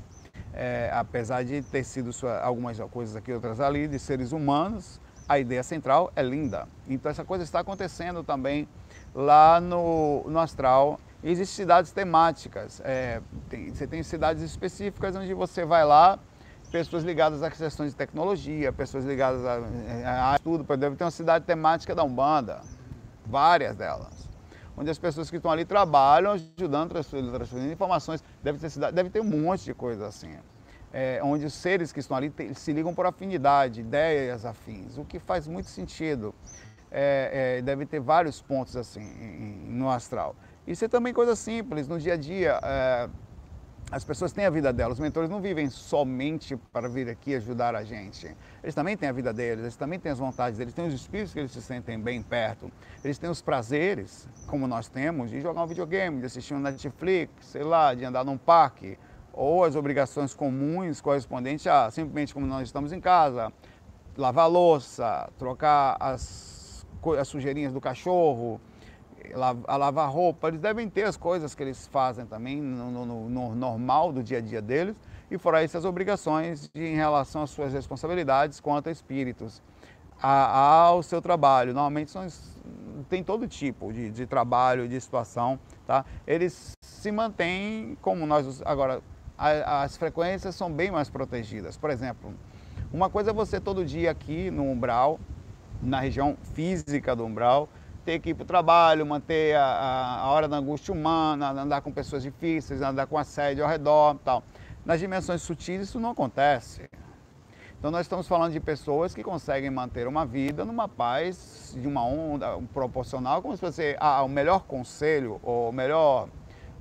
É, 0.54 0.90
apesar 0.94 1.44
de 1.44 1.62
ter 1.62 1.84
sido 1.84 2.12
sua, 2.12 2.40
algumas 2.40 2.80
coisas 2.92 3.16
aqui, 3.16 3.32
outras 3.32 3.60
ali, 3.60 3.88
de 3.88 4.00
seres 4.00 4.32
humanos, 4.32 5.00
a 5.28 5.38
ideia 5.38 5.62
central 5.62 6.12
é 6.16 6.24
linda. 6.24 6.68
Então 6.88 7.12
essa 7.12 7.24
coisa 7.24 7.44
está 7.44 7.60
acontecendo 7.60 8.24
também 8.24 8.68
lá 9.14 9.62
no, 9.62 10.24
no 10.28 10.40
astral. 10.40 11.00
Existem 11.24 11.64
cidades 11.64 11.92
temáticas. 11.92 12.82
É, 12.84 13.22
tem, 13.48 13.74
você 13.74 13.86
tem 13.86 14.02
cidades 14.02 14.42
específicas 14.42 15.16
onde 15.16 15.34
você 15.34 15.64
vai 15.66 15.86
lá, 15.86 16.18
pessoas 16.72 17.04
ligadas 17.04 17.44
a 17.44 17.52
questões 17.52 17.92
de 17.92 17.96
tecnologia, 17.96 18.74
pessoas 18.74 19.06
ligadas 19.06 19.46
a, 19.46 19.60
a, 20.06 20.36
a 20.36 20.40
tudo. 20.40 20.64
Deve 20.76 20.96
ter 20.96 21.04
uma 21.04 21.12
cidade 21.12 21.46
temática 21.46 21.94
da 21.94 22.04
Umbanda, 22.04 22.62
várias 23.28 23.76
delas 23.76 24.29
onde 24.80 24.90
as 24.90 24.98
pessoas 24.98 25.30
que 25.30 25.36
estão 25.36 25.52
ali 25.52 25.66
trabalham 25.66 26.32
ajudando, 26.32 26.92
transferindo 26.92 27.72
informações. 27.72 28.24
Deve 28.42 28.58
ter, 28.58 28.92
deve 28.94 29.10
ter 29.10 29.20
um 29.20 29.26
monte 29.26 29.66
de 29.66 29.74
coisa 29.74 30.08
assim. 30.08 30.34
É, 30.92 31.20
onde 31.22 31.46
os 31.46 31.54
seres 31.54 31.92
que 31.92 32.00
estão 32.00 32.16
ali 32.16 32.34
se 32.56 32.72
ligam 32.72 32.96
por 32.96 33.06
afinidade, 33.06 33.82
ideias 33.82 34.46
afins, 34.46 34.98
o 34.98 35.04
que 35.04 35.20
faz 35.20 35.46
muito 35.48 35.68
sentido. 35.68 36.34
É, 36.90 37.58
é, 37.60 37.62
deve 37.62 37.86
ter 37.86 38.00
vários 38.00 38.42
pontos 38.42 38.76
assim 38.76 39.04
no 39.68 39.90
astral. 39.90 40.36
Isso 40.66 40.86
é 40.86 40.88
também 40.88 41.14
coisa 41.14 41.36
simples, 41.36 41.88
no 41.88 42.00
dia 42.00 42.14
a 42.14 42.18
dia. 42.18 42.60
As 43.92 44.04
pessoas 44.04 44.32
têm 44.32 44.46
a 44.46 44.52
vida 44.52 44.72
delas, 44.72 44.94
os 44.94 45.00
mentores 45.00 45.28
não 45.28 45.42
vivem 45.42 45.68
somente 45.68 46.56
para 46.56 46.88
vir 46.88 47.10
aqui 47.10 47.34
ajudar 47.34 47.76
a 47.76 47.84
gente. 47.84 48.38
Eles 48.62 48.76
também 48.76 48.96
têm 48.96 49.10
a 49.10 49.12
vida 49.12 49.34
deles, 49.34 49.64
eles 49.64 49.76
também 49.76 50.00
têm 50.00 50.12
as 50.12 50.20
vontades 50.20 50.60
deles, 50.60 50.76
têm 50.76 50.86
os 50.86 50.94
espíritos 50.94 51.34
que 51.34 51.40
eles 51.40 51.52
se 51.52 51.60
sentem 51.60 52.00
bem 52.00 52.22
perto. 52.22 52.72
Eles 53.04 53.18
têm 53.18 53.28
os 53.32 53.42
prazeres, 53.42 54.30
como 54.46 54.68
nós 54.68 54.88
temos, 54.88 55.32
de 55.32 55.42
jogar 55.42 55.64
um 55.64 55.66
videogame, 55.66 56.20
de 56.20 56.28
assistir 56.28 56.54
um 56.54 56.60
Netflix, 56.60 57.32
sei 57.48 57.64
lá, 57.64 57.96
de 57.96 58.06
andar 58.06 58.24
num 58.24 58.38
parque, 58.38 58.96
ou 59.34 59.64
as 59.64 59.76
obrigações 59.76 60.36
comuns 60.36 61.02
correspondentes 61.02 61.66
a 61.66 61.90
simplesmente 61.90 62.32
como 62.32 62.46
nós 62.46 62.68
estamos 62.68 62.94
em 62.94 63.02
casa, 63.02 63.52
lavar 64.16 64.48
louça, 64.48 65.28
trocar 65.40 65.98
as, 66.00 66.86
as 67.18 67.28
sujeirinhas 67.28 67.74
do 67.74 67.82
cachorro, 67.82 68.62
a 69.68 69.78
lavar 69.78 70.10
roupa, 70.10 70.48
eles 70.48 70.60
devem 70.60 70.90
ter 70.90 71.04
as 71.04 71.18
coisas 71.18 71.54
que 71.56 71.64
eles 71.64 71.88
fazem 71.88 72.26
também 72.26 72.62
no, 72.62 73.06
no, 73.06 73.30
no 73.30 73.56
normal 73.56 74.12
do 74.12 74.24
dia 74.24 74.40
a 74.40 74.42
dia 74.42 74.62
deles, 74.62 74.96
e 75.30 75.38
fora 75.38 75.64
isso 75.64 75.78
as 75.78 75.86
obrigações 75.86 76.70
de, 76.74 76.84
em 76.84 76.96
relação 76.96 77.44
às 77.44 77.50
suas 77.50 77.74
responsabilidades 77.74 78.60
quanto 78.60 78.90
a 78.90 78.92
espíritos, 78.92 79.62
a, 80.22 80.86
ao 80.88 81.04
seu 81.04 81.22
trabalho. 81.22 81.74
Normalmente 81.74 82.12
são, 82.12 82.28
tem 83.08 83.24
todo 83.24 83.48
tipo 83.48 83.94
de, 83.94 84.10
de 84.10 84.26
trabalho, 84.26 84.88
de 84.88 85.00
situação, 85.00 85.60
tá? 85.86 86.06
Eles 86.26 86.72
se 86.82 87.12
mantêm 87.12 87.98
como 88.02 88.26
nós, 88.26 88.62
agora, 88.66 89.02
a, 89.38 89.84
as 89.84 89.96
frequências 89.96 90.56
são 90.56 90.72
bem 90.72 90.92
mais 90.92 91.10
protegidas. 91.10 91.78
Por 91.78 91.90
exemplo, 91.90 92.34
uma 92.92 93.10
coisa 93.10 93.30
é 93.30 93.34
você 93.34 93.60
todo 93.60 93.86
dia 93.86 94.12
aqui 94.12 94.50
no 94.50 94.64
umbral, 94.64 95.20
na 95.82 96.00
região 96.00 96.36
física 96.54 97.16
do 97.16 97.26
umbral, 97.26 97.70
ter 98.10 98.18
que 98.18 98.32
ir 98.32 98.34
para 98.34 98.44
o 98.44 98.48
trabalho, 98.48 99.06
manter 99.06 99.56
a, 99.56 100.22
a, 100.24 100.32
hora 100.32 100.48
da 100.48 100.58
angústia 100.58 100.92
humana, 100.92 101.52
andar 101.52 101.82
com 101.82 101.92
pessoas 101.92 102.24
difíceis, 102.24 102.82
andar 102.82 103.06
com 103.06 103.20
assédio 103.20 103.64
ao 103.64 103.70
redor 103.70 104.18
tal. 104.26 104.42
Nas 104.84 105.00
dimensões 105.00 105.44
sutis 105.44 105.82
isso 105.82 106.00
não 106.00 106.10
acontece. 106.10 106.90
Então 107.78 107.92
nós 107.92 108.02
estamos 108.02 108.28
falando 108.28 108.52
de 108.52 108.60
pessoas 108.60 109.14
que 109.14 109.24
conseguem 109.24 109.70
manter 109.70 110.08
uma 110.08 110.26
vida 110.26 110.66
numa 110.66 110.88
paz, 110.88 111.78
de 111.80 111.88
uma 111.88 112.04
onda 112.04 112.58
proporcional, 112.74 113.44
como 113.44 113.54
se 113.54 113.60
fosse 113.60 113.96
ah, 114.00 114.24
o 114.24 114.28
melhor 114.28 114.64
conselho 114.64 115.40
ou 115.44 115.72
melhor 115.72 116.28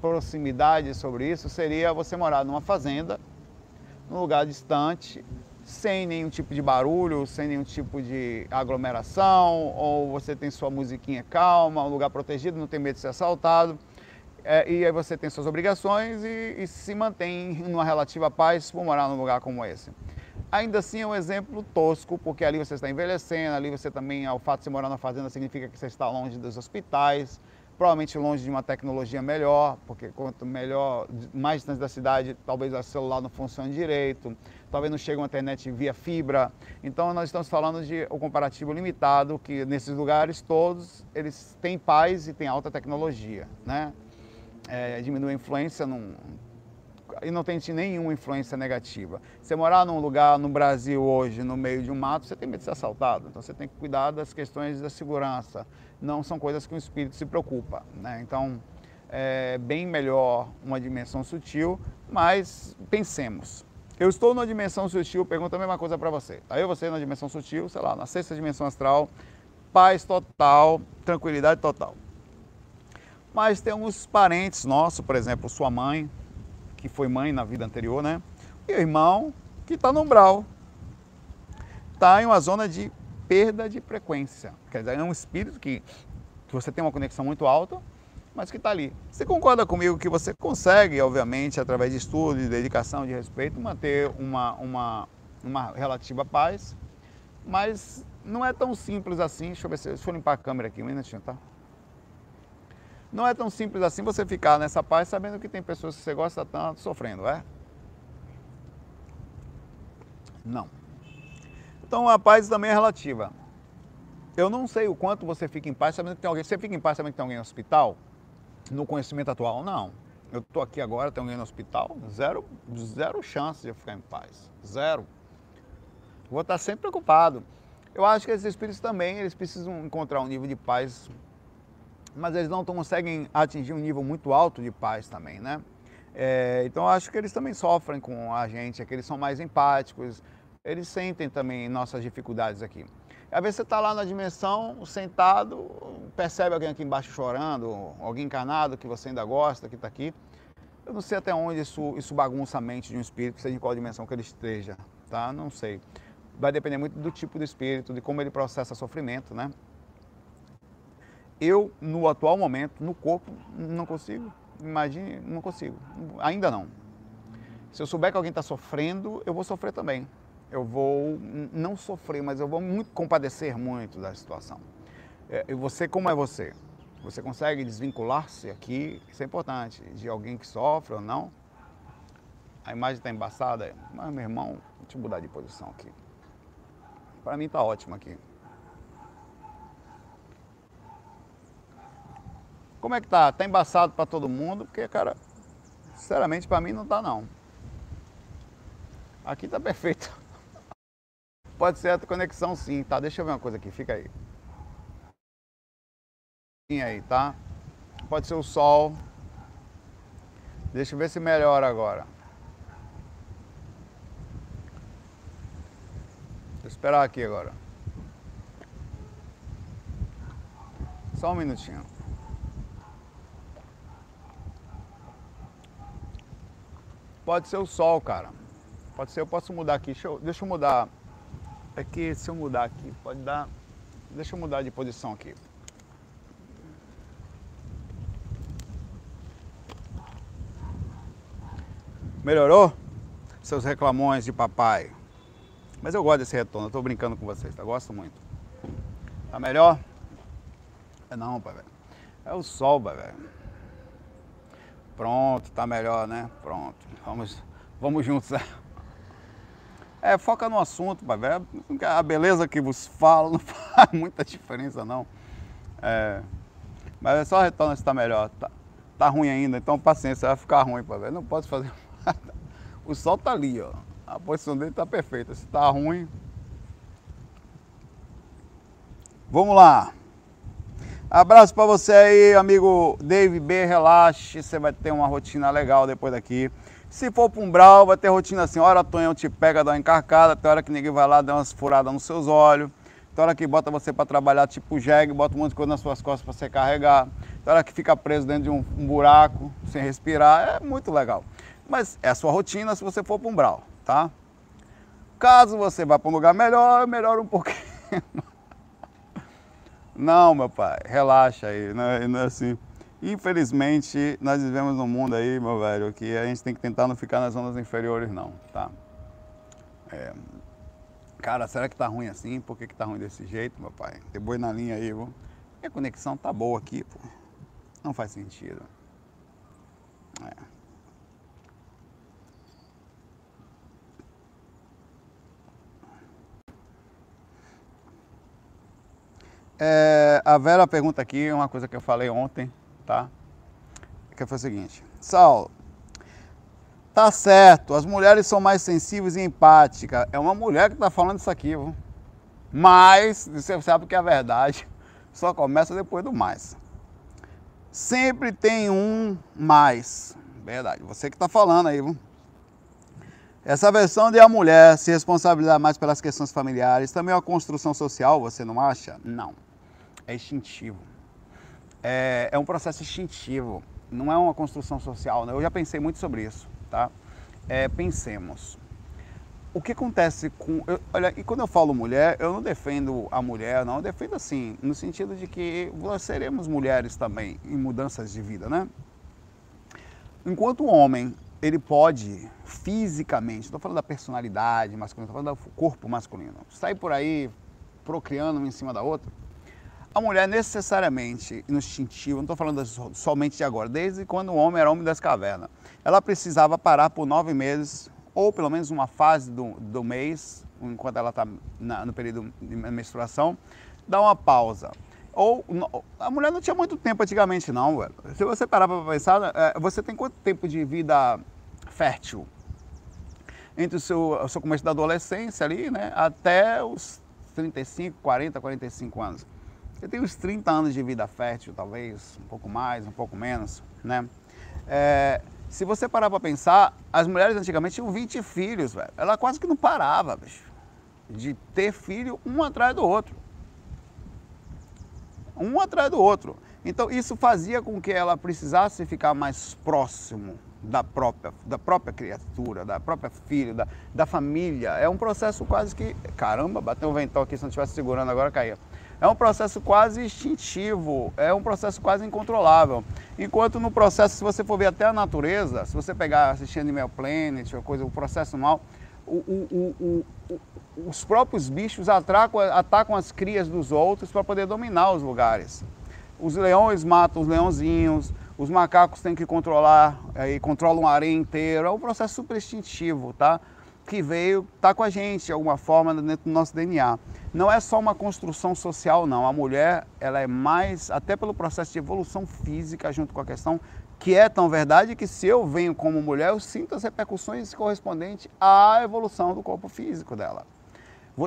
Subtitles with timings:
[0.01, 3.21] proximidade sobre isso seria você morar numa fazenda,
[4.09, 5.23] num lugar distante,
[5.69, 11.23] sem nenhum tipo de barulho, sem nenhum tipo de aglomeração, ou você tem sua musiquinha
[11.23, 13.79] calma, um lugar protegido, não tem medo de ser assaltado.
[14.43, 18.83] É, e aí você tem suas obrigações e, e se mantém numa relativa paz por
[18.83, 19.91] morar num lugar como esse.
[20.51, 24.39] Ainda assim é um exemplo tosco, porque ali você está envelhecendo, ali você também, ao
[24.39, 27.39] fato de você morar na fazenda, significa que você está longe dos hospitais,
[27.79, 32.83] provavelmente longe de uma tecnologia melhor, porque quanto melhor, mais distante da cidade, talvez o
[32.83, 34.37] celular não funcione direito,
[34.71, 36.53] talvez não chegue uma internet via fibra.
[36.83, 42.29] Então nós estamos falando de um comparativo limitado, que nesses lugares todos eles têm paz
[42.29, 43.93] e têm alta tecnologia, né?
[44.69, 46.15] É, diminui a influência num,
[47.23, 49.21] e não tem nenhuma influência negativa.
[49.41, 52.59] Você morar num lugar no Brasil hoje, no meio de um mato, você tem medo
[52.59, 53.29] de ser assaltado.
[53.29, 55.67] Então você tem que cuidar das questões da segurança.
[56.01, 57.83] Não são coisas que o espírito se preocupa.
[57.95, 58.21] Né?
[58.23, 58.61] Então
[59.09, 63.65] é bem melhor uma dimensão sutil, mas pensemos.
[64.01, 66.41] Eu estou numa dimensão sutil, pergunto a mesma coisa para você.
[66.49, 69.09] Aí você na dimensão sutil, sei lá, na sexta dimensão astral,
[69.73, 71.97] paz total, tranquilidade total.
[73.35, 73.75] Mas tem
[74.13, 76.09] parentes nossos, por exemplo, sua mãe,
[76.77, 78.23] que foi mãe na vida anterior, né?
[78.69, 79.35] E o irmão
[79.67, 80.45] que está no umbral.
[81.93, 82.93] Está em uma zona de
[83.27, 84.55] perda de frequência.
[84.71, 85.83] Quer dizer, é um espírito que,
[86.47, 87.79] que você tem uma conexão muito alta,
[88.39, 88.95] mas que está ali.
[89.11, 94.13] Você concorda comigo que você consegue, obviamente, através de estudo, de dedicação, de respeito, manter
[94.17, 95.09] uma, uma,
[95.43, 96.77] uma relativa paz,
[97.45, 99.47] mas não é tão simples assim.
[99.47, 101.37] Deixa eu ver se deixa eu limpar a câmera aqui um minutinho, tá?
[103.13, 106.15] Não é tão simples assim você ficar nessa paz sabendo que tem pessoas que você
[106.15, 107.43] gosta tanto sofrendo, é?
[110.45, 110.71] Não.
[111.83, 113.33] Então a paz também é relativa.
[114.37, 116.45] Eu não sei o quanto você fica em paz sabendo que tem alguém.
[116.45, 117.97] Você fica em paz sabendo que tem alguém no hospital?
[118.71, 119.93] No conhecimento atual, não.
[120.31, 122.45] Eu estou aqui agora, tem alguém no hospital, zero,
[122.77, 124.51] zero chance de eu ficar em paz.
[124.67, 125.07] Zero.
[126.31, 127.43] Vou estar sempre preocupado.
[127.95, 131.11] Eu acho que esses espíritos também, eles precisam encontrar um nível de paz
[132.19, 135.63] mas eles não conseguem atingir um nível muito alto de paz também, né?
[136.15, 139.17] É, então eu acho que eles também sofrem com a gente, é que eles são
[139.17, 140.23] mais empáticos,
[140.65, 142.85] eles sentem também nossas dificuldades aqui.
[143.31, 145.71] Às vezes você está lá na dimensão, sentado,
[146.17, 150.15] percebe alguém aqui embaixo chorando, alguém encarnado que você ainda gosta, que está aqui.
[150.87, 153.59] Eu não sei até onde isso, isso bagunça a mente de um espírito, seja em
[153.59, 154.79] qual dimensão que ele esteja,
[155.11, 155.31] tá?
[155.31, 155.79] Não sei.
[156.41, 159.51] Vai depender muito do tipo do espírito, de como ele processa sofrimento, né?
[161.39, 164.33] Eu, no atual momento, no corpo, não consigo.
[164.59, 165.77] Imagine, não consigo.
[166.19, 166.67] Ainda não.
[167.71, 170.09] Se eu souber que alguém está sofrendo, eu vou sofrer também.
[170.51, 171.19] Eu vou
[171.53, 174.61] não sofrer, mas eu vou muito compadecer muito da situação.
[175.29, 176.55] É, e você, como é você?
[177.03, 181.31] Você consegue desvincular-se aqui, isso é importante, de alguém que sofre ou não.
[182.65, 185.93] A imagem está embaçada, mas meu irmão, deixa eu mudar de posição aqui.
[187.23, 188.19] Para mim está ótimo aqui.
[192.81, 193.31] Como é que tá?
[193.33, 195.17] Tá embaçado para todo mundo, porque, cara,
[195.95, 197.29] sinceramente para mim não tá não.
[199.25, 200.11] Aqui tá perfeito.
[201.59, 203.01] Pode ser a conexão sim, tá?
[203.01, 204.09] Deixa eu ver uma coisa aqui, fica aí.
[206.71, 207.35] aí, tá?
[208.09, 208.95] Pode ser o sol.
[210.73, 212.07] Deixa eu ver se melhora agora.
[216.61, 217.53] Vou esperar aqui agora.
[221.17, 221.85] Só um minutinho.
[227.25, 228.31] Pode ser o sol, cara.
[228.95, 229.87] Pode ser, eu posso mudar aqui.
[229.87, 230.89] Deixa eu, deixa eu mudar.
[231.79, 233.49] É que se eu mudar aqui, pode dar.
[234.11, 235.33] Deixa eu mudar de posição aqui.
[242.25, 242.73] Melhorou?
[243.41, 244.91] Seus reclamões de papai.
[245.81, 247.63] Mas eu gosto desse retorno, eu tô brincando com vocês, tá?
[247.63, 248.21] Gosto muito.
[249.31, 249.79] Tá melhor?
[251.09, 251.69] É não, pai, velho.
[252.25, 253.31] É o sol, pai, velho.
[254.97, 256.29] Pronto, tá melhor, né?
[256.43, 256.75] Pronto.
[257.07, 257.41] Vamos,
[257.81, 258.33] vamos juntos.
[260.01, 261.47] É, foca no assunto, pai, velho.
[261.87, 265.07] A beleza que vos falo não faz muita diferença, não.
[265.83, 266.23] É,
[267.01, 268.29] mas é só retorno se tá melhor.
[268.41, 268.51] Tá,
[268.97, 271.13] tá ruim ainda, então paciência, vai ficar ruim, pai, velho.
[271.13, 271.71] Não posso fazer
[272.07, 272.35] nada.
[272.85, 273.73] O sol tá ali, ó.
[274.07, 275.35] A posição dele tá perfeita.
[275.35, 276.09] Se tá ruim.
[279.31, 279.93] Vamos lá.
[281.11, 283.65] Abraço para você aí, amigo Dave B.
[283.65, 286.51] Relaxe, você vai ter uma rotina legal depois daqui.
[286.91, 289.79] Se for para um brau, vai ter rotina assim, hora Tonhão te pega, dá uma
[289.79, 292.71] encarcada, tem hora que ninguém vai lá, dá umas furadas nos seus olhos,
[293.15, 295.81] tem hora que bota você para trabalhar tipo jegue, bota um monte de coisa nas
[295.81, 297.07] suas costas para você carregar,
[297.45, 301.23] tem hora que fica preso dentro de um, um, buraco, sem respirar, é muito legal.
[301.69, 304.11] Mas é a sua rotina se você for para um brau, tá?
[305.19, 307.57] Caso você vá para um lugar melhor, melhora um pouquinho.
[309.95, 312.57] Não, meu pai, relaxa aí, não é, não é assim.
[313.01, 316.97] Infelizmente, nós vivemos num mundo aí, meu velho, que a gente tem que tentar não
[316.97, 318.71] ficar nas zonas inferiores, não, tá?
[319.93, 320.13] É...
[321.19, 322.41] Cara, será que tá ruim assim?
[322.41, 324.01] Por que, que tá ruim desse jeito, meu pai?
[324.13, 325.13] Tem boi na linha aí, viu?
[325.61, 326.99] Minha conexão tá boa aqui, pô.
[327.83, 328.63] Não faz sentido.
[330.25, 330.59] É.
[339.61, 342.53] É, a Vera pergunta aqui uma coisa que eu falei ontem,
[342.89, 343.11] tá?
[344.17, 345.51] Que foi o seguinte: Saulo,
[346.95, 350.07] tá certo, as mulheres são mais sensíveis e empáticas.
[350.11, 351.77] É uma mulher que tá falando isso aqui, viu?
[352.51, 354.67] Mas, você sabe que a verdade
[355.13, 356.57] só começa depois do mais.
[357.71, 360.17] Sempre tem um mais.
[360.43, 361.97] Verdade, você que tá falando aí, viu?
[363.45, 367.73] Essa versão de a mulher se responsabilizar mais pelas questões familiares também é uma construção
[367.75, 368.99] social, você não acha?
[369.05, 369.35] Não.
[370.07, 370.88] É instintivo
[371.83, 375.25] é, é um processo instintivo, não é uma construção social.
[375.27, 375.33] Né?
[375.33, 376.91] Eu já pensei muito sobre isso, tá?
[377.49, 378.59] É, pensemos.
[379.55, 380.63] O que acontece com.
[380.67, 383.77] Eu, olha, e quando eu falo mulher, eu não defendo a mulher, não.
[383.77, 388.49] Eu defendo assim, no sentido de que nós seremos mulheres também em mudanças de vida,
[388.49, 388.69] né?
[390.27, 395.89] Enquanto o homem, ele pode fisicamente, estou falando da personalidade masculina, estou falando do corpo
[395.89, 397.31] masculino, sair por aí
[397.85, 399.11] procriando uma em cima da outra,
[399.99, 404.61] a mulher necessariamente no instintivo, não estou falando somente de agora, desde quando o homem
[404.61, 405.49] era homem das cavernas,
[405.85, 410.97] ela precisava parar por nove meses, ou pelo menos uma fase do, do mês, enquanto
[410.97, 411.27] ela está
[411.85, 413.37] no período de menstruação,
[413.87, 414.71] dar uma pausa.
[415.13, 415.45] Ou
[415.99, 417.79] a mulher não tinha muito tempo antigamente, não.
[417.79, 417.93] Velho.
[418.15, 421.19] Se você parar para pensar, é, você tem quanto tempo de vida
[421.69, 422.25] fértil?
[423.57, 427.03] Entre o seu, o seu começo da adolescência ali, né, até os
[427.35, 429.27] 35, 40, 45 anos.
[429.81, 433.63] Eu tenho uns 30 anos de vida fértil, talvez, um pouco mais, um pouco menos,
[433.85, 434.09] né?
[434.67, 438.91] É, se você parar para pensar, as mulheres antigamente tinham 20 filhos, velho.
[438.97, 440.45] Ela quase que não parava, bicho,
[441.09, 443.15] de ter filho um atrás do outro.
[445.37, 446.37] Um atrás do outro.
[446.65, 452.65] Então isso fazia com que ela precisasse ficar mais próximo da própria, da própria criatura,
[452.65, 454.71] da própria filha, da, da família.
[454.71, 455.95] É um processo quase que.
[456.17, 458.59] Caramba, bateu um ventão aqui, se não estivesse segurando agora caía
[459.01, 462.83] é um processo quase instintivo, é um processo quase incontrolável.
[463.19, 466.89] Enquanto no processo, se você for ver até a natureza, se você pegar assistir Animal
[466.89, 468.61] Planet, ou coisa, o processo mal,
[469.07, 470.41] o, o, o,
[470.89, 475.65] os próprios bichos atacam, atacam as crias dos outros para poder dominar os lugares.
[476.21, 481.69] Os leões matam os leãozinhos, os macacos têm que controlar, aí controlam a areia inteira.
[481.69, 483.41] É um processo super instintivo, tá?
[483.87, 486.99] Que veio, tá com a gente de alguma forma dentro do nosso DNA
[487.33, 489.27] não é só uma construção social, não.
[489.27, 493.61] A mulher, ela é mais, até pelo processo de evolução física, junto com a questão
[493.99, 498.29] que é tão verdade que se eu venho como mulher, eu sinto as repercussões correspondentes
[498.41, 500.47] à evolução do corpo físico dela.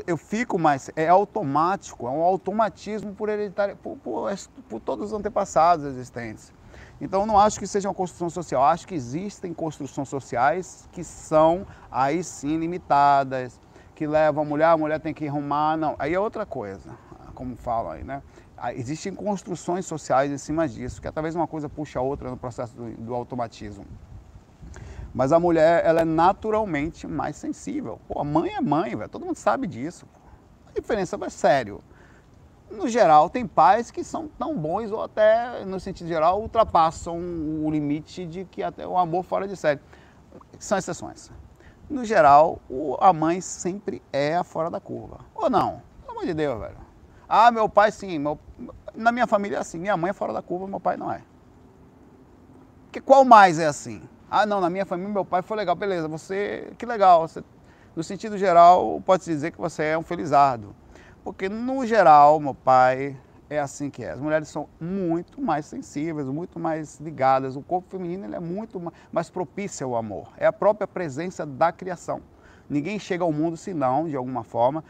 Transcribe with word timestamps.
Eu 0.07 0.15
fico 0.15 0.57
mais, 0.57 0.89
é 0.95 1.09
automático, 1.09 2.07
é 2.07 2.09
um 2.09 2.21
automatismo 2.21 3.13
por, 3.13 3.27
hereditário, 3.27 3.75
por, 3.75 3.97
por, 3.97 4.33
por 4.69 4.79
todos 4.79 5.07
os 5.07 5.13
antepassados 5.13 5.85
existentes. 5.85 6.53
Então, 7.01 7.25
não 7.25 7.37
acho 7.37 7.59
que 7.59 7.67
seja 7.67 7.89
uma 7.89 7.93
construção 7.93 8.29
social, 8.29 8.63
acho 8.63 8.87
que 8.87 8.95
existem 8.95 9.53
construções 9.53 10.07
sociais 10.07 10.87
que 10.93 11.03
são 11.03 11.67
aí 11.91 12.23
sim 12.23 12.57
limitadas, 12.57 13.59
que 14.01 14.07
leva 14.07 14.41
a 14.41 14.43
mulher, 14.43 14.65
a 14.65 14.77
mulher 14.77 14.99
tem 14.99 15.13
que 15.13 15.27
arrumar, 15.27 15.77
não. 15.77 15.95
Aí 15.99 16.15
é 16.15 16.19
outra 16.19 16.43
coisa, 16.43 16.89
como 17.35 17.55
falam 17.55 17.91
aí, 17.91 18.03
né? 18.03 18.23
Existem 18.73 19.13
construções 19.13 19.85
sociais 19.85 20.31
em 20.31 20.39
cima 20.39 20.67
disso, 20.67 20.99
que 20.99 21.11
talvez 21.11 21.35
uma 21.35 21.45
coisa 21.45 21.69
puxa 21.69 21.99
a 21.99 22.01
outra 22.01 22.27
no 22.31 22.35
processo 22.35 22.75
do, 22.75 22.89
do 22.97 23.13
automatismo. 23.13 23.85
Mas 25.13 25.31
a 25.31 25.39
mulher, 25.39 25.85
ela 25.85 26.01
é 26.01 26.05
naturalmente 26.05 27.05
mais 27.05 27.35
sensível. 27.35 27.99
Pô, 28.07 28.19
a 28.19 28.23
mãe 28.23 28.49
é 28.55 28.59
mãe, 28.59 28.95
velho. 28.95 29.07
Todo 29.07 29.23
mundo 29.23 29.35
sabe 29.35 29.67
disso. 29.67 30.07
A 30.67 30.79
diferença 30.79 31.15
é 31.23 31.29
sério. 31.29 31.79
No 32.71 32.89
geral, 32.89 33.29
tem 33.29 33.45
pais 33.45 33.91
que 33.91 34.03
são 34.03 34.27
tão 34.27 34.57
bons 34.57 34.89
ou 34.91 35.03
até, 35.03 35.63
no 35.63 35.79
sentido 35.79 36.07
geral, 36.07 36.41
ultrapassam 36.41 37.19
o 37.19 37.69
limite 37.69 38.25
de 38.25 38.45
que 38.45 38.63
até 38.63 38.87
o 38.87 38.97
amor 38.97 39.23
fora 39.23 39.47
de 39.47 39.55
série. 39.55 39.79
São 40.57 40.75
exceções 40.75 41.31
no 41.91 42.05
geral, 42.05 42.59
a 42.99 43.11
mãe 43.11 43.41
sempre 43.41 44.01
é 44.13 44.35
a 44.35 44.43
fora 44.43 44.69
da 44.69 44.79
curva. 44.79 45.19
Ou 45.35 45.49
não? 45.49 45.81
Pelo 46.01 46.11
amor 46.11 46.25
de 46.25 46.33
Deus, 46.33 46.59
velho. 46.59 46.77
Ah, 47.27 47.51
meu 47.51 47.67
pai 47.67 47.91
sim. 47.91 48.17
Meu, 48.17 48.39
na 48.95 49.11
minha 49.11 49.27
família 49.27 49.57
é 49.57 49.59
assim. 49.59 49.77
Minha 49.77 49.97
mãe 49.97 50.09
é 50.09 50.13
fora 50.13 50.31
da 50.31 50.41
curva, 50.41 50.67
meu 50.67 50.79
pai 50.79 50.95
não 50.95 51.11
é. 51.11 51.21
Que, 52.91 53.01
qual 53.01 53.25
mais 53.25 53.59
é 53.59 53.67
assim? 53.67 54.01
Ah, 54.29 54.45
não, 54.45 54.61
na 54.61 54.69
minha 54.69 54.85
família 54.85 55.11
meu 55.11 55.25
pai 55.25 55.41
foi 55.41 55.57
legal. 55.57 55.75
Beleza, 55.75 56.07
você, 56.07 56.73
que 56.77 56.85
legal. 56.85 57.27
Você, 57.27 57.43
no 57.95 58.03
sentido 58.03 58.37
geral, 58.37 59.01
pode-se 59.05 59.29
dizer 59.29 59.51
que 59.51 59.59
você 59.59 59.83
é 59.83 59.97
um 59.97 60.03
felizardo. 60.03 60.73
Porque 61.23 61.49
no 61.49 61.85
geral, 61.85 62.39
meu 62.39 62.55
pai 62.55 63.17
é 63.51 63.59
assim 63.59 63.89
que 63.89 64.01
é. 64.01 64.11
As 64.11 64.19
mulheres 64.19 64.47
são 64.47 64.69
muito 64.79 65.41
mais 65.41 65.65
sensíveis, 65.65 66.25
muito 66.27 66.57
mais 66.57 67.01
ligadas. 67.01 67.57
O 67.57 67.61
corpo 67.61 67.89
feminino 67.89 68.33
é 68.33 68.39
muito 68.39 68.81
mais 69.11 69.29
propício 69.29 69.87
ao 69.87 69.97
amor. 69.97 70.29
É 70.37 70.45
a 70.45 70.53
própria 70.53 70.87
presença 70.87 71.45
da 71.45 71.69
criação. 71.69 72.21
Ninguém 72.69 72.97
chega 72.97 73.25
ao 73.25 73.33
mundo 73.33 73.57
se 73.57 73.73
não, 73.73 74.07
de 74.07 74.15
alguma 74.15 74.45
forma, 74.45 74.81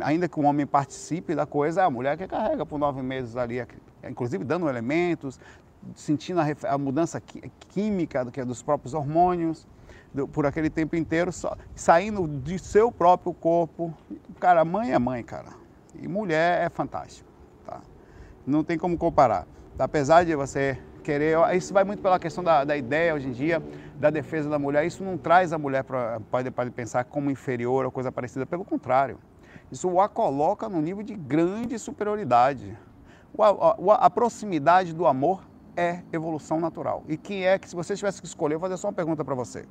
ainda 0.00 0.28
que 0.28 0.40
o 0.40 0.42
homem 0.42 0.66
participe 0.66 1.36
da 1.36 1.46
coisa, 1.46 1.82
é 1.82 1.84
a 1.84 1.90
mulher 1.90 2.18
que 2.18 2.26
carrega 2.26 2.66
por 2.66 2.76
nove 2.76 3.00
meses 3.00 3.36
ali, 3.36 3.64
inclusive 4.02 4.42
dando 4.42 4.68
elementos, 4.68 5.38
sentindo 5.94 6.40
a, 6.40 6.76
mudança 6.76 7.22
química 7.68 8.26
é 8.34 8.44
dos 8.44 8.60
próprios 8.60 8.92
hormônios, 8.92 9.68
por 10.32 10.44
aquele 10.44 10.68
tempo 10.68 10.96
inteiro, 10.96 11.30
saindo 11.76 12.26
de 12.26 12.58
seu 12.58 12.90
próprio 12.90 13.32
corpo. 13.32 13.94
Cara, 14.40 14.64
mãe 14.64 14.92
é 14.92 14.98
mãe, 14.98 15.22
cara. 15.22 15.50
E 15.94 16.08
mulher 16.08 16.66
é 16.66 16.68
fantástico. 16.68 17.29
Não 18.50 18.64
tem 18.64 18.76
como 18.76 18.98
comparar. 18.98 19.46
Apesar 19.78 20.24
de 20.24 20.34
você 20.34 20.76
querer. 21.00 21.36
Isso 21.56 21.72
vai 21.72 21.84
muito 21.84 22.02
pela 22.02 22.18
questão 22.18 22.44
da, 22.44 22.64
da 22.64 22.76
ideia 22.76 23.14
hoje 23.14 23.28
em 23.28 23.32
dia, 23.32 23.62
da 23.96 24.10
defesa 24.10 24.48
da 24.48 24.58
mulher. 24.58 24.84
Isso 24.84 25.02
não 25.02 25.16
traz 25.16 25.52
a 25.52 25.58
mulher 25.58 25.84
para 25.84 26.20
pensar 26.74 27.04
como 27.04 27.30
inferior 27.30 27.84
ou 27.84 27.90
coisa 27.90 28.12
parecida. 28.12 28.44
Pelo 28.44 28.64
contrário, 28.64 29.18
isso 29.70 30.00
a 30.00 30.08
coloca 30.08 30.68
no 30.68 30.80
nível 30.80 31.02
de 31.02 31.14
grande 31.14 31.78
superioridade. 31.78 32.76
A, 33.38 34.06
a 34.06 34.10
proximidade 34.10 34.92
do 34.92 35.06
amor 35.06 35.42
é 35.76 36.02
evolução 36.12 36.60
natural. 36.60 37.04
E 37.08 37.16
quem 37.16 37.46
é 37.46 37.58
que, 37.58 37.68
se 37.68 37.76
você 37.76 37.94
tivesse 37.94 38.20
que 38.20 38.26
escolher, 38.26 38.54
eu 38.54 38.60
vou 38.60 38.68
fazer 38.68 38.80
só 38.80 38.88
uma 38.88 38.94
pergunta 38.94 39.24
para 39.24 39.34
você. 39.34 39.64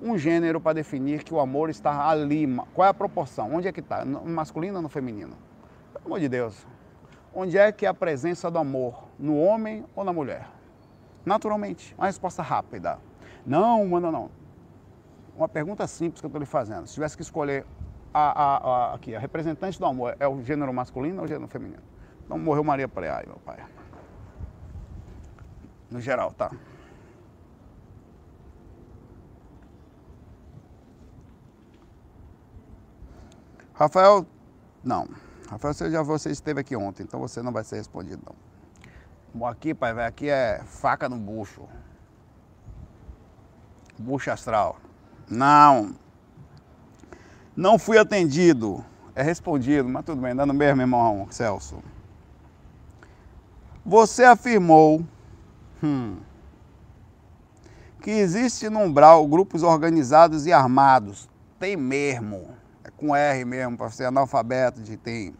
Um 0.00 0.16
gênero 0.16 0.60
para 0.60 0.74
definir 0.74 1.24
que 1.24 1.34
o 1.34 1.40
amor 1.40 1.70
está 1.70 2.08
ali. 2.08 2.46
Qual 2.74 2.86
é 2.86 2.90
a 2.90 2.94
proporção? 2.94 3.54
Onde 3.54 3.66
é 3.66 3.72
que 3.72 3.80
está? 3.80 4.04
No 4.04 4.24
masculino 4.26 4.76
ou 4.76 4.82
no 4.82 4.88
feminino? 4.88 5.32
Pelo 5.92 6.06
amor 6.06 6.20
de 6.20 6.28
Deus. 6.28 6.66
Onde 7.34 7.56
é 7.58 7.70
que 7.70 7.86
é 7.86 7.88
a 7.88 7.94
presença 7.94 8.50
do 8.50 8.58
amor? 8.58 9.04
No 9.18 9.38
homem 9.38 9.84
ou 9.94 10.04
na 10.04 10.12
mulher? 10.12 10.48
Naturalmente. 11.24 11.94
Uma 11.96 12.06
resposta 12.06 12.42
rápida. 12.42 12.98
Não, 13.46 13.86
mano, 13.86 14.10
não. 14.10 14.30
Uma 15.36 15.48
pergunta 15.48 15.86
simples 15.86 16.20
que 16.20 16.26
eu 16.26 16.28
estou 16.28 16.40
lhe 16.40 16.46
fazendo. 16.46 16.86
Se 16.86 16.94
tivesse 16.94 17.16
que 17.16 17.22
escolher 17.22 17.64
a, 18.12 18.42
a, 18.42 18.56
a, 18.56 18.94
aqui, 18.94 19.14
a 19.14 19.18
representante 19.18 19.78
do 19.78 19.86
amor, 19.86 20.16
é 20.18 20.26
o 20.26 20.42
gênero 20.42 20.72
masculino 20.72 21.18
ou 21.18 21.24
o 21.24 21.28
gênero 21.28 21.46
feminino? 21.46 21.82
Então 22.24 22.38
morreu 22.38 22.64
Maria 22.64 22.88
Preai, 22.88 23.24
meu 23.26 23.36
pai 23.36 23.58
no 25.90 26.00
geral, 26.00 26.32
tá? 26.32 26.50
Rafael, 33.74 34.26
não. 34.82 35.08
Rafael, 35.50 35.74
você 35.74 35.90
já 35.90 36.02
você 36.02 36.30
esteve 36.30 36.60
aqui 36.60 36.76
ontem, 36.76 37.02
então 37.02 37.20
você 37.20 37.42
não 37.42 37.52
vai 37.52 37.64
ser 37.64 37.76
respondido, 37.76 38.22
não. 38.26 38.34
Bom, 39.32 39.46
aqui, 39.46 39.74
pai, 39.74 39.92
aqui 40.06 40.28
é 40.28 40.62
faca 40.64 41.08
no 41.08 41.16
bucho. 41.16 41.62
Bucho 43.98 44.30
astral. 44.30 44.76
Não. 45.28 45.94
Não 47.56 47.78
fui 47.78 47.98
atendido. 47.98 48.84
É 49.14 49.22
respondido, 49.22 49.88
mas 49.88 50.04
tudo 50.04 50.22
bem, 50.22 50.34
dando 50.34 50.54
mesmo, 50.54 50.80
irmão 50.80 51.26
Celso. 51.30 51.82
Você 53.84 54.22
afirmou 54.24 55.04
Hum. 55.82 56.16
Que 58.00 58.10
existe 58.10 58.68
no 58.68 58.80
umbral 58.80 59.26
grupos 59.26 59.62
organizados 59.62 60.46
e 60.46 60.52
armados. 60.52 61.28
Tem 61.58 61.76
mesmo. 61.76 62.56
Com 62.98 63.16
R 63.16 63.44
mesmo, 63.44 63.78
para 63.78 63.88
ser 63.90 64.04
analfabeto 64.04 64.82
de 64.82 64.96
tem. 64.96 65.34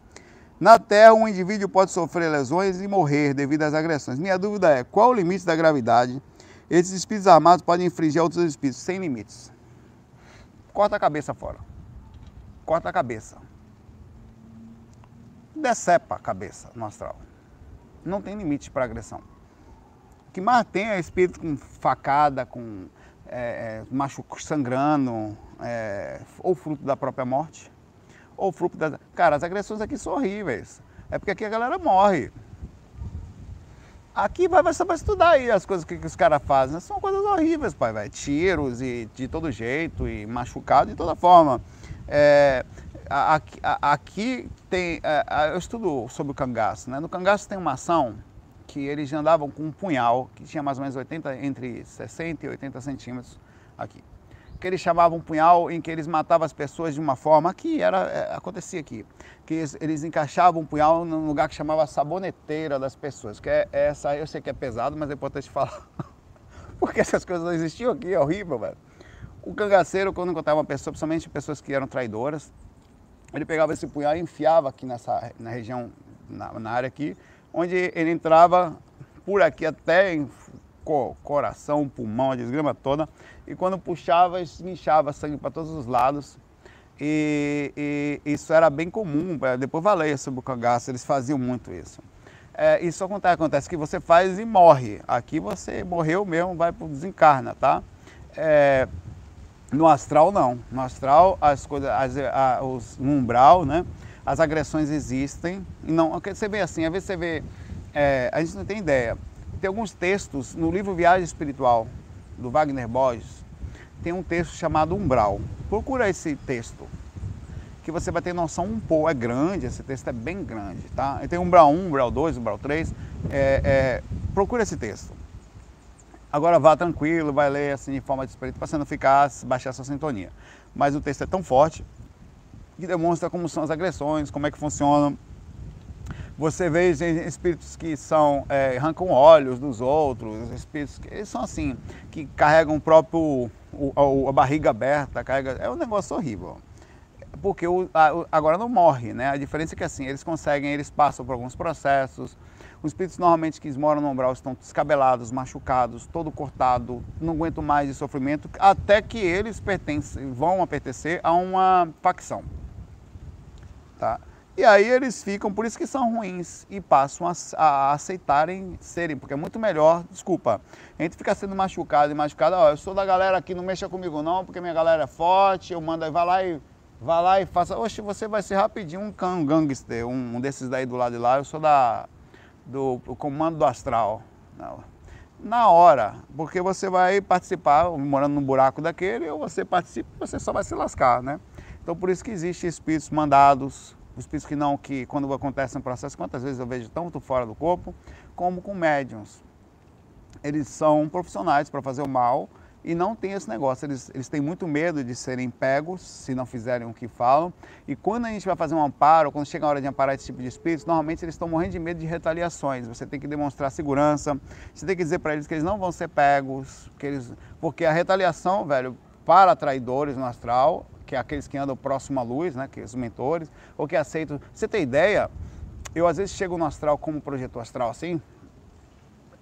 Na 0.59 0.79
Terra, 0.79 1.13
um 1.13 1.27
indivíduo 1.27 1.69
pode 1.69 1.91
sofrer 1.91 2.31
lesões 2.31 2.81
e 2.81 2.87
morrer 2.87 3.33
devido 3.33 3.63
às 3.63 3.73
agressões. 3.73 4.17
Minha 4.17 4.37
dúvida 4.37 4.69
é, 4.69 4.83
qual 4.83 5.09
o 5.09 5.13
limite 5.13 5.45
da 5.45 5.55
gravidade? 5.55 6.21
Esses 6.69 6.93
espíritos 6.93 7.27
armados 7.27 7.61
podem 7.63 7.87
infringir 7.87 8.21
outros 8.21 8.43
espíritos 8.43 8.81
sem 8.81 8.97
limites. 8.97 9.51
Corta 10.73 10.95
a 10.95 10.99
cabeça 10.99 11.33
fora. 11.33 11.59
Corta 12.65 12.89
a 12.89 12.93
cabeça. 12.93 13.37
Decepa 15.55 16.15
a 16.15 16.19
cabeça 16.19 16.71
no 16.73 16.85
astral. 16.85 17.17
Não 18.05 18.21
tem 18.21 18.37
limite 18.37 18.71
para 18.71 18.85
agressão. 18.85 19.21
O 20.27 20.31
que 20.31 20.39
mais 20.39 20.65
tem 20.71 20.87
é 20.87 20.99
espírito 20.99 21.39
com 21.39 21.57
facada, 21.57 22.45
com 22.45 22.87
é, 23.29 23.81
é 23.81 23.83
machuco 23.91 24.41
sangrando, 24.41 25.37
é, 25.61 26.21
ou 26.39 26.55
fruto 26.55 26.83
da 26.83 26.97
própria 26.97 27.25
morte, 27.25 27.71
ou 28.35 28.51
fruto 28.51 28.77
das. 28.77 28.95
Cara, 29.15 29.35
as 29.35 29.43
agressões 29.43 29.81
aqui 29.81 29.97
são 29.97 30.13
horríveis. 30.13 30.81
É 31.11 31.17
porque 31.17 31.31
aqui 31.31 31.45
a 31.45 31.49
galera 31.49 31.77
morre. 31.77 32.31
Aqui 34.13 34.47
vai, 34.47 34.61
você 34.61 34.83
vai 34.83 34.95
estudar 34.95 35.29
aí 35.29 35.49
as 35.49 35.65
coisas 35.65 35.85
que, 35.85 35.97
que 35.97 36.05
os 36.05 36.15
caras 36.15 36.41
fazem. 36.43 36.79
São 36.79 36.99
coisas 36.99 37.21
horríveis, 37.21 37.73
pai, 37.73 37.93
velho. 37.93 38.09
Tiros 38.09 38.81
e 38.81 39.09
de 39.15 39.27
todo 39.27 39.51
jeito, 39.51 40.07
e 40.07 40.25
machucado 40.25 40.89
de 40.89 40.95
toda 40.95 41.15
forma. 41.15 41.61
É, 42.07 42.65
aqui, 43.09 43.59
aqui, 43.63 44.49
tem. 44.69 44.99
É, 45.03 45.51
eu 45.53 45.57
estudo 45.57 46.07
sobre 46.09 46.31
o 46.31 46.35
cangaço, 46.35 46.89
né? 46.89 46.99
No 46.99 47.07
cangaço 47.07 47.47
tem 47.47 47.57
uma 47.57 47.73
ação 47.73 48.15
que 48.69 48.85
eles 48.85 49.11
andavam 49.11 49.49
com 49.49 49.63
um 49.63 49.71
punhal, 49.71 50.29
que 50.35 50.43
tinha 50.43 50.61
mais 50.61 50.77
ou 50.77 50.83
menos 50.83 50.95
80, 50.95 51.37
entre 51.37 51.83
60 51.83 52.45
e 52.45 52.49
80 52.49 52.79
centímetros 52.81 53.39
aqui. 53.75 54.03
Que 54.59 54.67
eles 54.67 54.79
chamavam 54.79 55.19
punhal 55.19 55.71
em 55.71 55.81
que 55.81 55.89
eles 55.89 56.05
matavam 56.05 56.45
as 56.45 56.53
pessoas 56.53 56.93
de 56.93 56.99
uma 56.99 57.15
forma 57.15 57.51
que 57.51 57.81
era, 57.81 57.97
é, 58.01 58.35
acontecia 58.35 58.79
aqui. 58.79 59.03
Que 59.43 59.55
eles, 59.55 59.77
eles 59.81 60.03
encaixavam 60.03 60.61
um 60.61 60.65
punhal 60.65 61.03
num 61.03 61.25
lugar 61.25 61.49
que 61.49 61.55
chamava 61.55 61.87
saboneteira 61.87 62.77
das 62.77 62.95
pessoas. 62.95 63.39
Que 63.39 63.49
é 63.49 63.67
essa, 63.71 64.15
eu 64.15 64.27
sei 64.27 64.39
que 64.39 64.51
é 64.51 64.53
pesado, 64.53 64.95
mas 64.95 65.09
é 65.09 65.13
importante 65.13 65.49
falar. 65.49 65.87
Porque 66.79 66.99
essas 66.99 67.25
coisas 67.25 67.43
não 67.43 67.51
existiam 67.51 67.91
aqui, 67.93 68.13
é 68.13 68.19
horrível, 68.19 68.59
velho. 68.59 68.77
O 69.41 69.55
cangaceiro, 69.55 70.13
quando 70.13 70.31
encontrava 70.31 70.59
uma 70.59 70.65
pessoa, 70.65 70.91
principalmente 70.91 71.27
pessoas 71.27 71.59
que 71.59 71.73
eram 71.73 71.87
traidoras, 71.87 72.53
ele 73.33 73.45
pegava 73.45 73.73
esse 73.73 73.87
punhal 73.87 74.15
e 74.15 74.19
enfiava 74.19 74.69
aqui 74.69 74.85
nessa 74.85 75.31
na 75.39 75.49
região, 75.49 75.91
na, 76.29 76.59
na 76.59 76.69
área 76.69 76.87
aqui, 76.87 77.17
onde 77.53 77.91
ele 77.95 78.11
entrava 78.11 78.77
por 79.25 79.41
aqui 79.41 79.65
até 79.65 80.13
em 80.13 80.29
coração, 81.23 81.87
pulmão, 81.87 82.31
a 82.31 82.35
desgrama 82.35 82.73
toda, 82.73 83.07
e 83.45 83.55
quando 83.55 83.77
puxava, 83.77 84.41
inchava 84.41 85.13
sangue 85.13 85.37
para 85.37 85.51
todos 85.51 85.69
os 85.69 85.85
lados. 85.85 86.37
E, 86.99 87.71
e, 87.77 88.21
isso 88.25 88.51
era 88.51 88.69
bem 88.69 88.89
comum, 88.89 89.39
é, 89.43 89.55
depois 89.55 89.83
falei 89.83 90.17
sobre 90.17 90.39
o 90.39 90.43
cangaço, 90.43 90.91
eles 90.91 91.05
faziam 91.05 91.37
muito 91.37 91.71
isso. 91.71 92.01
É, 92.53 92.83
isso 92.83 93.03
acontece, 93.05 93.33
acontece 93.35 93.69
que 93.69 93.77
você 93.77 94.01
faz 94.01 94.37
e 94.37 94.43
morre. 94.43 94.99
Aqui 95.07 95.39
você 95.39 95.81
morreu 95.81 96.25
mesmo, 96.25 96.55
vai 96.55 96.73
para 96.73 96.87
desencarna, 96.87 97.55
tá? 97.55 97.81
É, 98.35 98.85
no 99.71 99.87
astral 99.87 100.29
não. 100.29 100.59
No 100.69 100.81
astral 100.81 101.37
as 101.39 101.65
coisas, 101.65 101.89
as, 101.89 102.17
a, 102.17 102.59
os, 102.61 102.97
no 102.97 103.13
umbral, 103.13 103.63
né? 103.65 103.85
As 104.25 104.39
agressões 104.39 104.89
existem. 104.89 105.65
Não, 105.83 106.19
você 106.19 106.47
vê 106.47 106.61
assim, 106.61 106.85
às 106.85 106.91
vezes 106.91 107.05
você 107.05 107.17
vê, 107.17 107.43
é, 107.93 108.29
a 108.33 108.43
gente 108.43 108.55
não 108.55 108.65
tem 108.65 108.77
ideia. 108.79 109.17
Tem 109.59 109.67
alguns 109.67 109.93
textos 109.93 110.55
no 110.55 110.71
livro 110.71 110.95
Viagem 110.95 111.23
Espiritual, 111.23 111.87
do 112.37 112.49
Wagner 112.49 112.87
Borges, 112.87 113.43
tem 114.01 114.13
um 114.13 114.23
texto 114.23 114.53
chamado 114.53 114.95
Umbral. 114.95 115.41
Procura 115.69 116.09
esse 116.09 116.35
texto, 116.35 116.87
que 117.83 117.91
você 117.91 118.11
vai 118.11 118.21
ter 118.21 118.33
noção 118.33 118.65
um 118.65 118.79
pouco. 118.79 119.09
É 119.09 119.13
grande, 119.13 119.65
esse 119.65 119.83
texto 119.83 120.07
é 120.07 120.13
bem 120.13 120.43
grande, 120.43 120.83
tá? 120.95 121.19
Tem 121.27 121.37
Umbral 121.37 121.71
1, 121.71 121.87
Umbral 121.87 122.11
2, 122.11 122.37
Umbral 122.37 122.57
3. 122.57 122.93
É, 123.29 123.61
é, 123.63 124.03
procura 124.33 124.63
esse 124.63 124.77
texto. 124.77 125.13
Agora 126.31 126.59
vá 126.59 126.77
tranquilo, 126.77 127.33
vai 127.33 127.49
ler 127.49 127.73
assim 127.73 127.91
de 127.91 128.01
forma 128.01 128.25
de 128.25 128.31
espírito, 128.31 128.57
para 128.57 128.67
você 128.67 128.77
não 128.77 128.85
ficar, 128.85 129.29
baixar 129.45 129.73
sua 129.73 129.83
sintonia. 129.83 130.29
Mas 130.75 130.95
o 130.95 131.01
texto 131.01 131.23
é 131.23 131.27
tão 131.27 131.41
forte 131.41 131.83
que 132.79 132.87
demonstra 132.87 133.29
como 133.29 133.47
são 133.49 133.61
as 133.61 133.69
agressões, 133.69 134.31
como 134.31 134.47
é 134.47 134.51
que 134.51 134.57
funcionam. 134.57 135.17
Você 136.37 136.69
vê 136.69 136.89
espíritos 136.89 137.75
que 137.75 137.97
são 137.97 138.45
é, 138.47 138.77
arrancam 138.77 139.09
olhos 139.09 139.59
dos 139.59 139.81
outros, 139.81 140.49
espíritos 140.51 140.97
que 140.97 141.13
eles 141.13 141.27
são 141.27 141.41
assim, 141.41 141.75
que 142.09 142.25
carregam 142.27 142.77
o 142.77 142.79
próprio 142.79 143.51
o, 143.73 144.29
a, 144.29 144.31
barriga 144.31 144.69
aberta, 144.69 145.21
carrega, 145.21 145.51
é 145.59 145.69
um 145.69 145.75
negócio 145.75 146.15
horrível. 146.15 146.57
Porque 147.41 147.67
o, 147.67 147.89
a, 147.93 148.25
agora 148.31 148.57
não 148.57 148.69
morre, 148.69 149.13
né? 149.13 149.29
A 149.29 149.37
diferença 149.37 149.75
é 149.75 149.77
que 149.77 149.83
assim, 149.83 150.05
eles 150.05 150.23
conseguem, 150.23 150.71
eles 150.71 150.89
passam 150.89 151.25
por 151.25 151.33
alguns 151.33 151.55
processos. 151.55 152.37
Os 152.81 152.91
espíritos 152.91 153.17
normalmente 153.17 153.59
que 153.59 153.69
moram 153.77 154.01
no 154.01 154.09
umbral 154.09 154.31
estão 154.31 154.53
descabelados, 154.53 155.31
machucados, 155.33 156.07
todo 156.07 156.31
cortado, 156.31 157.03
não 157.19 157.33
aguentam 157.33 157.61
mais 157.61 157.89
de 157.89 157.93
sofrimento, 157.93 158.49
até 158.57 159.01
que 159.01 159.17
eles 159.17 159.59
pertencem, 159.59 160.31
vão 160.31 160.65
pertencer 160.65 161.19
a 161.21 161.33
uma 161.33 161.89
facção. 162.01 162.41
Tá? 163.99 164.19
E 164.57 164.65
aí 164.65 164.89
eles 164.89 165.23
ficam, 165.23 165.53
por 165.53 165.65
isso 165.65 165.77
que 165.77 165.85
são 165.85 166.15
ruins, 166.15 166.65
e 166.69 166.81
passam 166.81 167.27
a, 167.27 167.33
a, 167.55 167.93
aceitarem 167.93 168.77
serem, 168.81 169.15
porque 169.15 169.33
é 169.33 169.37
muito 169.37 169.57
melhor, 169.59 170.03
desculpa, 170.09 170.59
a 170.97 171.03
gente 171.03 171.15
fica 171.15 171.33
sendo 171.33 171.55
machucado 171.55 172.11
e 172.11 172.15
machucado, 172.15 172.57
ó, 172.57 172.69
eu 172.69 172.75
sou 172.75 172.93
da 172.93 173.05
galera 173.05 173.37
aqui, 173.37 173.55
não 173.55 173.63
mexa 173.63 173.87
comigo 173.87 174.21
não, 174.21 174.43
porque 174.43 174.59
minha 174.59 174.73
galera 174.73 175.03
é 175.03 175.07
forte, 175.07 175.71
eu 175.71 175.79
mando, 175.79 176.11
vai 176.11 176.25
lá 176.25 176.43
e 176.43 176.61
vai 176.99 177.23
lá 177.23 177.41
e 177.41 177.45
faça, 177.45 177.77
oxe, 177.77 178.01
você 178.01 178.27
vai 178.27 178.41
ser 178.41 178.55
rapidinho 178.55 179.01
um, 179.01 179.25
um 179.25 179.45
gangster, 179.45 180.05
um, 180.05 180.35
um, 180.35 180.41
desses 180.41 180.67
daí 180.67 180.85
do 180.85 180.97
lado 180.97 181.13
de 181.13 181.19
lá, 181.19 181.37
eu 181.37 181.45
sou 181.45 181.59
da, 181.59 182.09
do 182.65 182.99
comando 183.17 183.57
do 183.57 183.65
astral. 183.65 184.21
Não. 184.57 184.83
Na 185.39 185.69
hora, 185.69 186.15
porque 186.35 186.61
você 186.61 186.89
vai 186.89 187.21
participar, 187.21 187.89
morando 187.91 188.33
num 188.33 188.43
buraco 188.43 188.81
daquele, 188.81 189.29
ou 189.29 189.39
você 189.39 189.63
participa, 189.63 190.09
você 190.19 190.37
só 190.37 190.51
vai 190.51 190.65
se 190.65 190.75
lascar, 190.75 191.23
né? 191.23 191.39
Então 191.89 191.97
por 191.97 192.11
isso 192.11 192.23
que 192.23 192.29
existem 192.29 192.69
espíritos 192.69 193.09
mandados, 193.09 193.97
os 194.15 194.19
espíritos 194.19 194.47
que 194.47 194.55
não, 194.55 194.77
que 194.77 195.07
quando 195.07 195.33
acontece 195.33 195.75
um 195.75 195.81
processo, 195.81 196.15
quantas 196.15 196.43
vezes 196.43 196.59
eu 196.59 196.67
vejo 196.67 196.87
tanto 196.87 197.19
fora 197.19 197.47
do 197.47 197.55
corpo, 197.55 197.95
como 198.35 198.61
com 198.61 198.75
médiums. 198.75 199.43
Eles 200.43 200.67
são 200.67 201.09
profissionais 201.09 201.67
para 201.67 201.81
fazer 201.81 202.03
o 202.03 202.07
mal, 202.07 202.47
e 202.83 202.93
não 202.93 203.15
tem 203.15 203.31
esse 203.31 203.49
negócio. 203.49 203.87
Eles, 203.87 204.11
eles 204.13 204.29
têm 204.29 204.39
muito 204.39 204.67
medo 204.67 205.03
de 205.03 205.15
serem 205.15 205.49
pegos 205.49 206.01
se 206.01 206.35
não 206.35 206.45
fizerem 206.45 206.87
o 206.87 206.93
que 206.93 207.07
falam. 207.07 207.51
E 207.87 207.95
quando 207.95 208.27
a 208.27 208.29
gente 208.29 208.45
vai 208.45 208.55
fazer 208.55 208.75
um 208.75 208.83
amparo, 208.83 209.31
quando 209.31 209.47
chega 209.47 209.65
a 209.65 209.69
hora 209.69 209.81
de 209.81 209.87
amparar 209.87 210.13
esse 210.13 210.25
tipo 210.27 210.43
de 210.43 210.47
espíritos, 210.47 210.85
normalmente 210.85 211.25
eles 211.25 211.33
estão 211.33 211.47
morrendo 211.47 211.71
de 211.71 211.79
medo 211.79 211.99
de 211.99 212.05
retaliações. 212.05 212.85
Você 212.87 213.03
tem 213.03 213.19
que 213.19 213.27
demonstrar 213.27 213.71
segurança, 213.71 214.39
você 214.75 214.85
tem 214.85 214.95
que 214.95 215.03
dizer 215.03 215.17
para 215.17 215.33
eles 215.33 215.47
que 215.47 215.55
eles 215.55 215.63
não 215.63 215.79
vão 215.79 215.91
ser 215.91 216.07
pegos, 216.07 216.91
que 216.99 217.07
eles, 217.07 217.33
porque 217.59 217.83
a 217.83 217.91
retaliação, 217.91 218.63
velho, 218.63 218.95
para 219.25 219.55
traidores 219.55 220.15
no 220.15 220.25
astral, 220.25 220.85
que 221.09 221.15
é 221.15 221.19
aqueles 221.19 221.47
que 221.47 221.57
andam 221.57 221.75
próximo 221.75 222.19
à 222.19 222.23
luz, 222.23 222.55
né, 222.55 222.67
que 222.67 222.81
são 222.81 222.85
os 222.85 222.93
mentores, 222.93 223.51
ou 223.75 223.87
que 223.87 223.95
aceitam. 223.95 224.39
Você 224.53 224.67
tem 224.67 224.83
ideia? 224.83 225.27
Eu 225.95 226.05
às 226.05 226.17
vezes 226.17 226.35
chego 226.35 226.55
no 226.55 226.63
astral 226.63 226.99
como 226.99 227.19
projetor 227.19 227.63
astral 227.63 227.89
assim, 227.89 228.21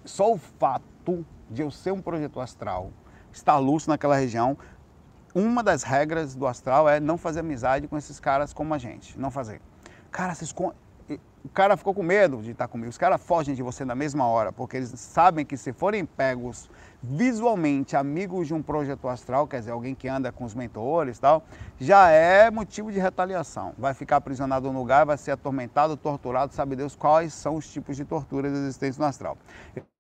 só 0.02 0.32
o 0.32 0.38
fato 0.38 1.26
de 1.50 1.60
eu 1.60 1.70
ser 1.70 1.92
um 1.92 2.00
projetor 2.00 2.42
astral 2.42 2.90
estar 3.30 3.58
lúcido 3.58 3.90
naquela 3.90 4.16
região. 4.16 4.56
Uma 5.34 5.62
das 5.62 5.82
regras 5.82 6.34
do 6.34 6.46
astral 6.46 6.88
é 6.88 6.98
não 6.98 7.18
fazer 7.18 7.40
amizade 7.40 7.86
com 7.86 7.98
esses 7.98 8.18
caras 8.18 8.54
como 8.54 8.72
a 8.72 8.78
gente, 8.78 9.18
não 9.20 9.30
fazer. 9.30 9.60
Cara, 10.10 10.32
o 11.44 11.48
cara 11.50 11.76
ficou 11.76 11.92
com 11.92 12.02
medo 12.02 12.40
de 12.40 12.52
estar 12.52 12.66
comigo. 12.66 12.88
Os 12.88 12.96
caras 12.96 13.22
fogem 13.22 13.54
de 13.54 13.62
você 13.62 13.84
na 13.84 13.94
mesma 13.94 14.26
hora, 14.26 14.50
porque 14.52 14.78
eles 14.78 14.88
sabem 14.98 15.44
que 15.44 15.58
se 15.58 15.74
forem 15.74 16.06
pegos 16.06 16.70
visualmente 17.02 17.96
amigos 17.96 18.46
de 18.48 18.54
um 18.54 18.62
projeto 18.62 19.08
astral, 19.08 19.46
quer 19.46 19.60
dizer, 19.60 19.70
alguém 19.70 19.94
que 19.94 20.08
anda 20.08 20.32
com 20.32 20.44
os 20.44 20.54
mentores 20.54 21.18
e 21.18 21.20
tal, 21.20 21.42
já 21.78 22.10
é 22.10 22.50
motivo 22.50 22.90
de 22.90 22.98
retaliação. 22.98 23.72
Vai 23.78 23.94
ficar 23.94 24.16
aprisionado 24.16 24.72
no 24.72 24.78
lugar, 24.78 25.06
vai 25.06 25.16
ser 25.16 25.30
atormentado, 25.30 25.96
torturado, 25.96 26.52
sabe 26.52 26.74
Deus 26.74 26.96
quais 26.96 27.32
são 27.32 27.56
os 27.56 27.70
tipos 27.72 27.96
de 27.96 28.04
torturas 28.04 28.52
existentes 28.52 28.98
no 28.98 29.04
astral. 29.04 29.38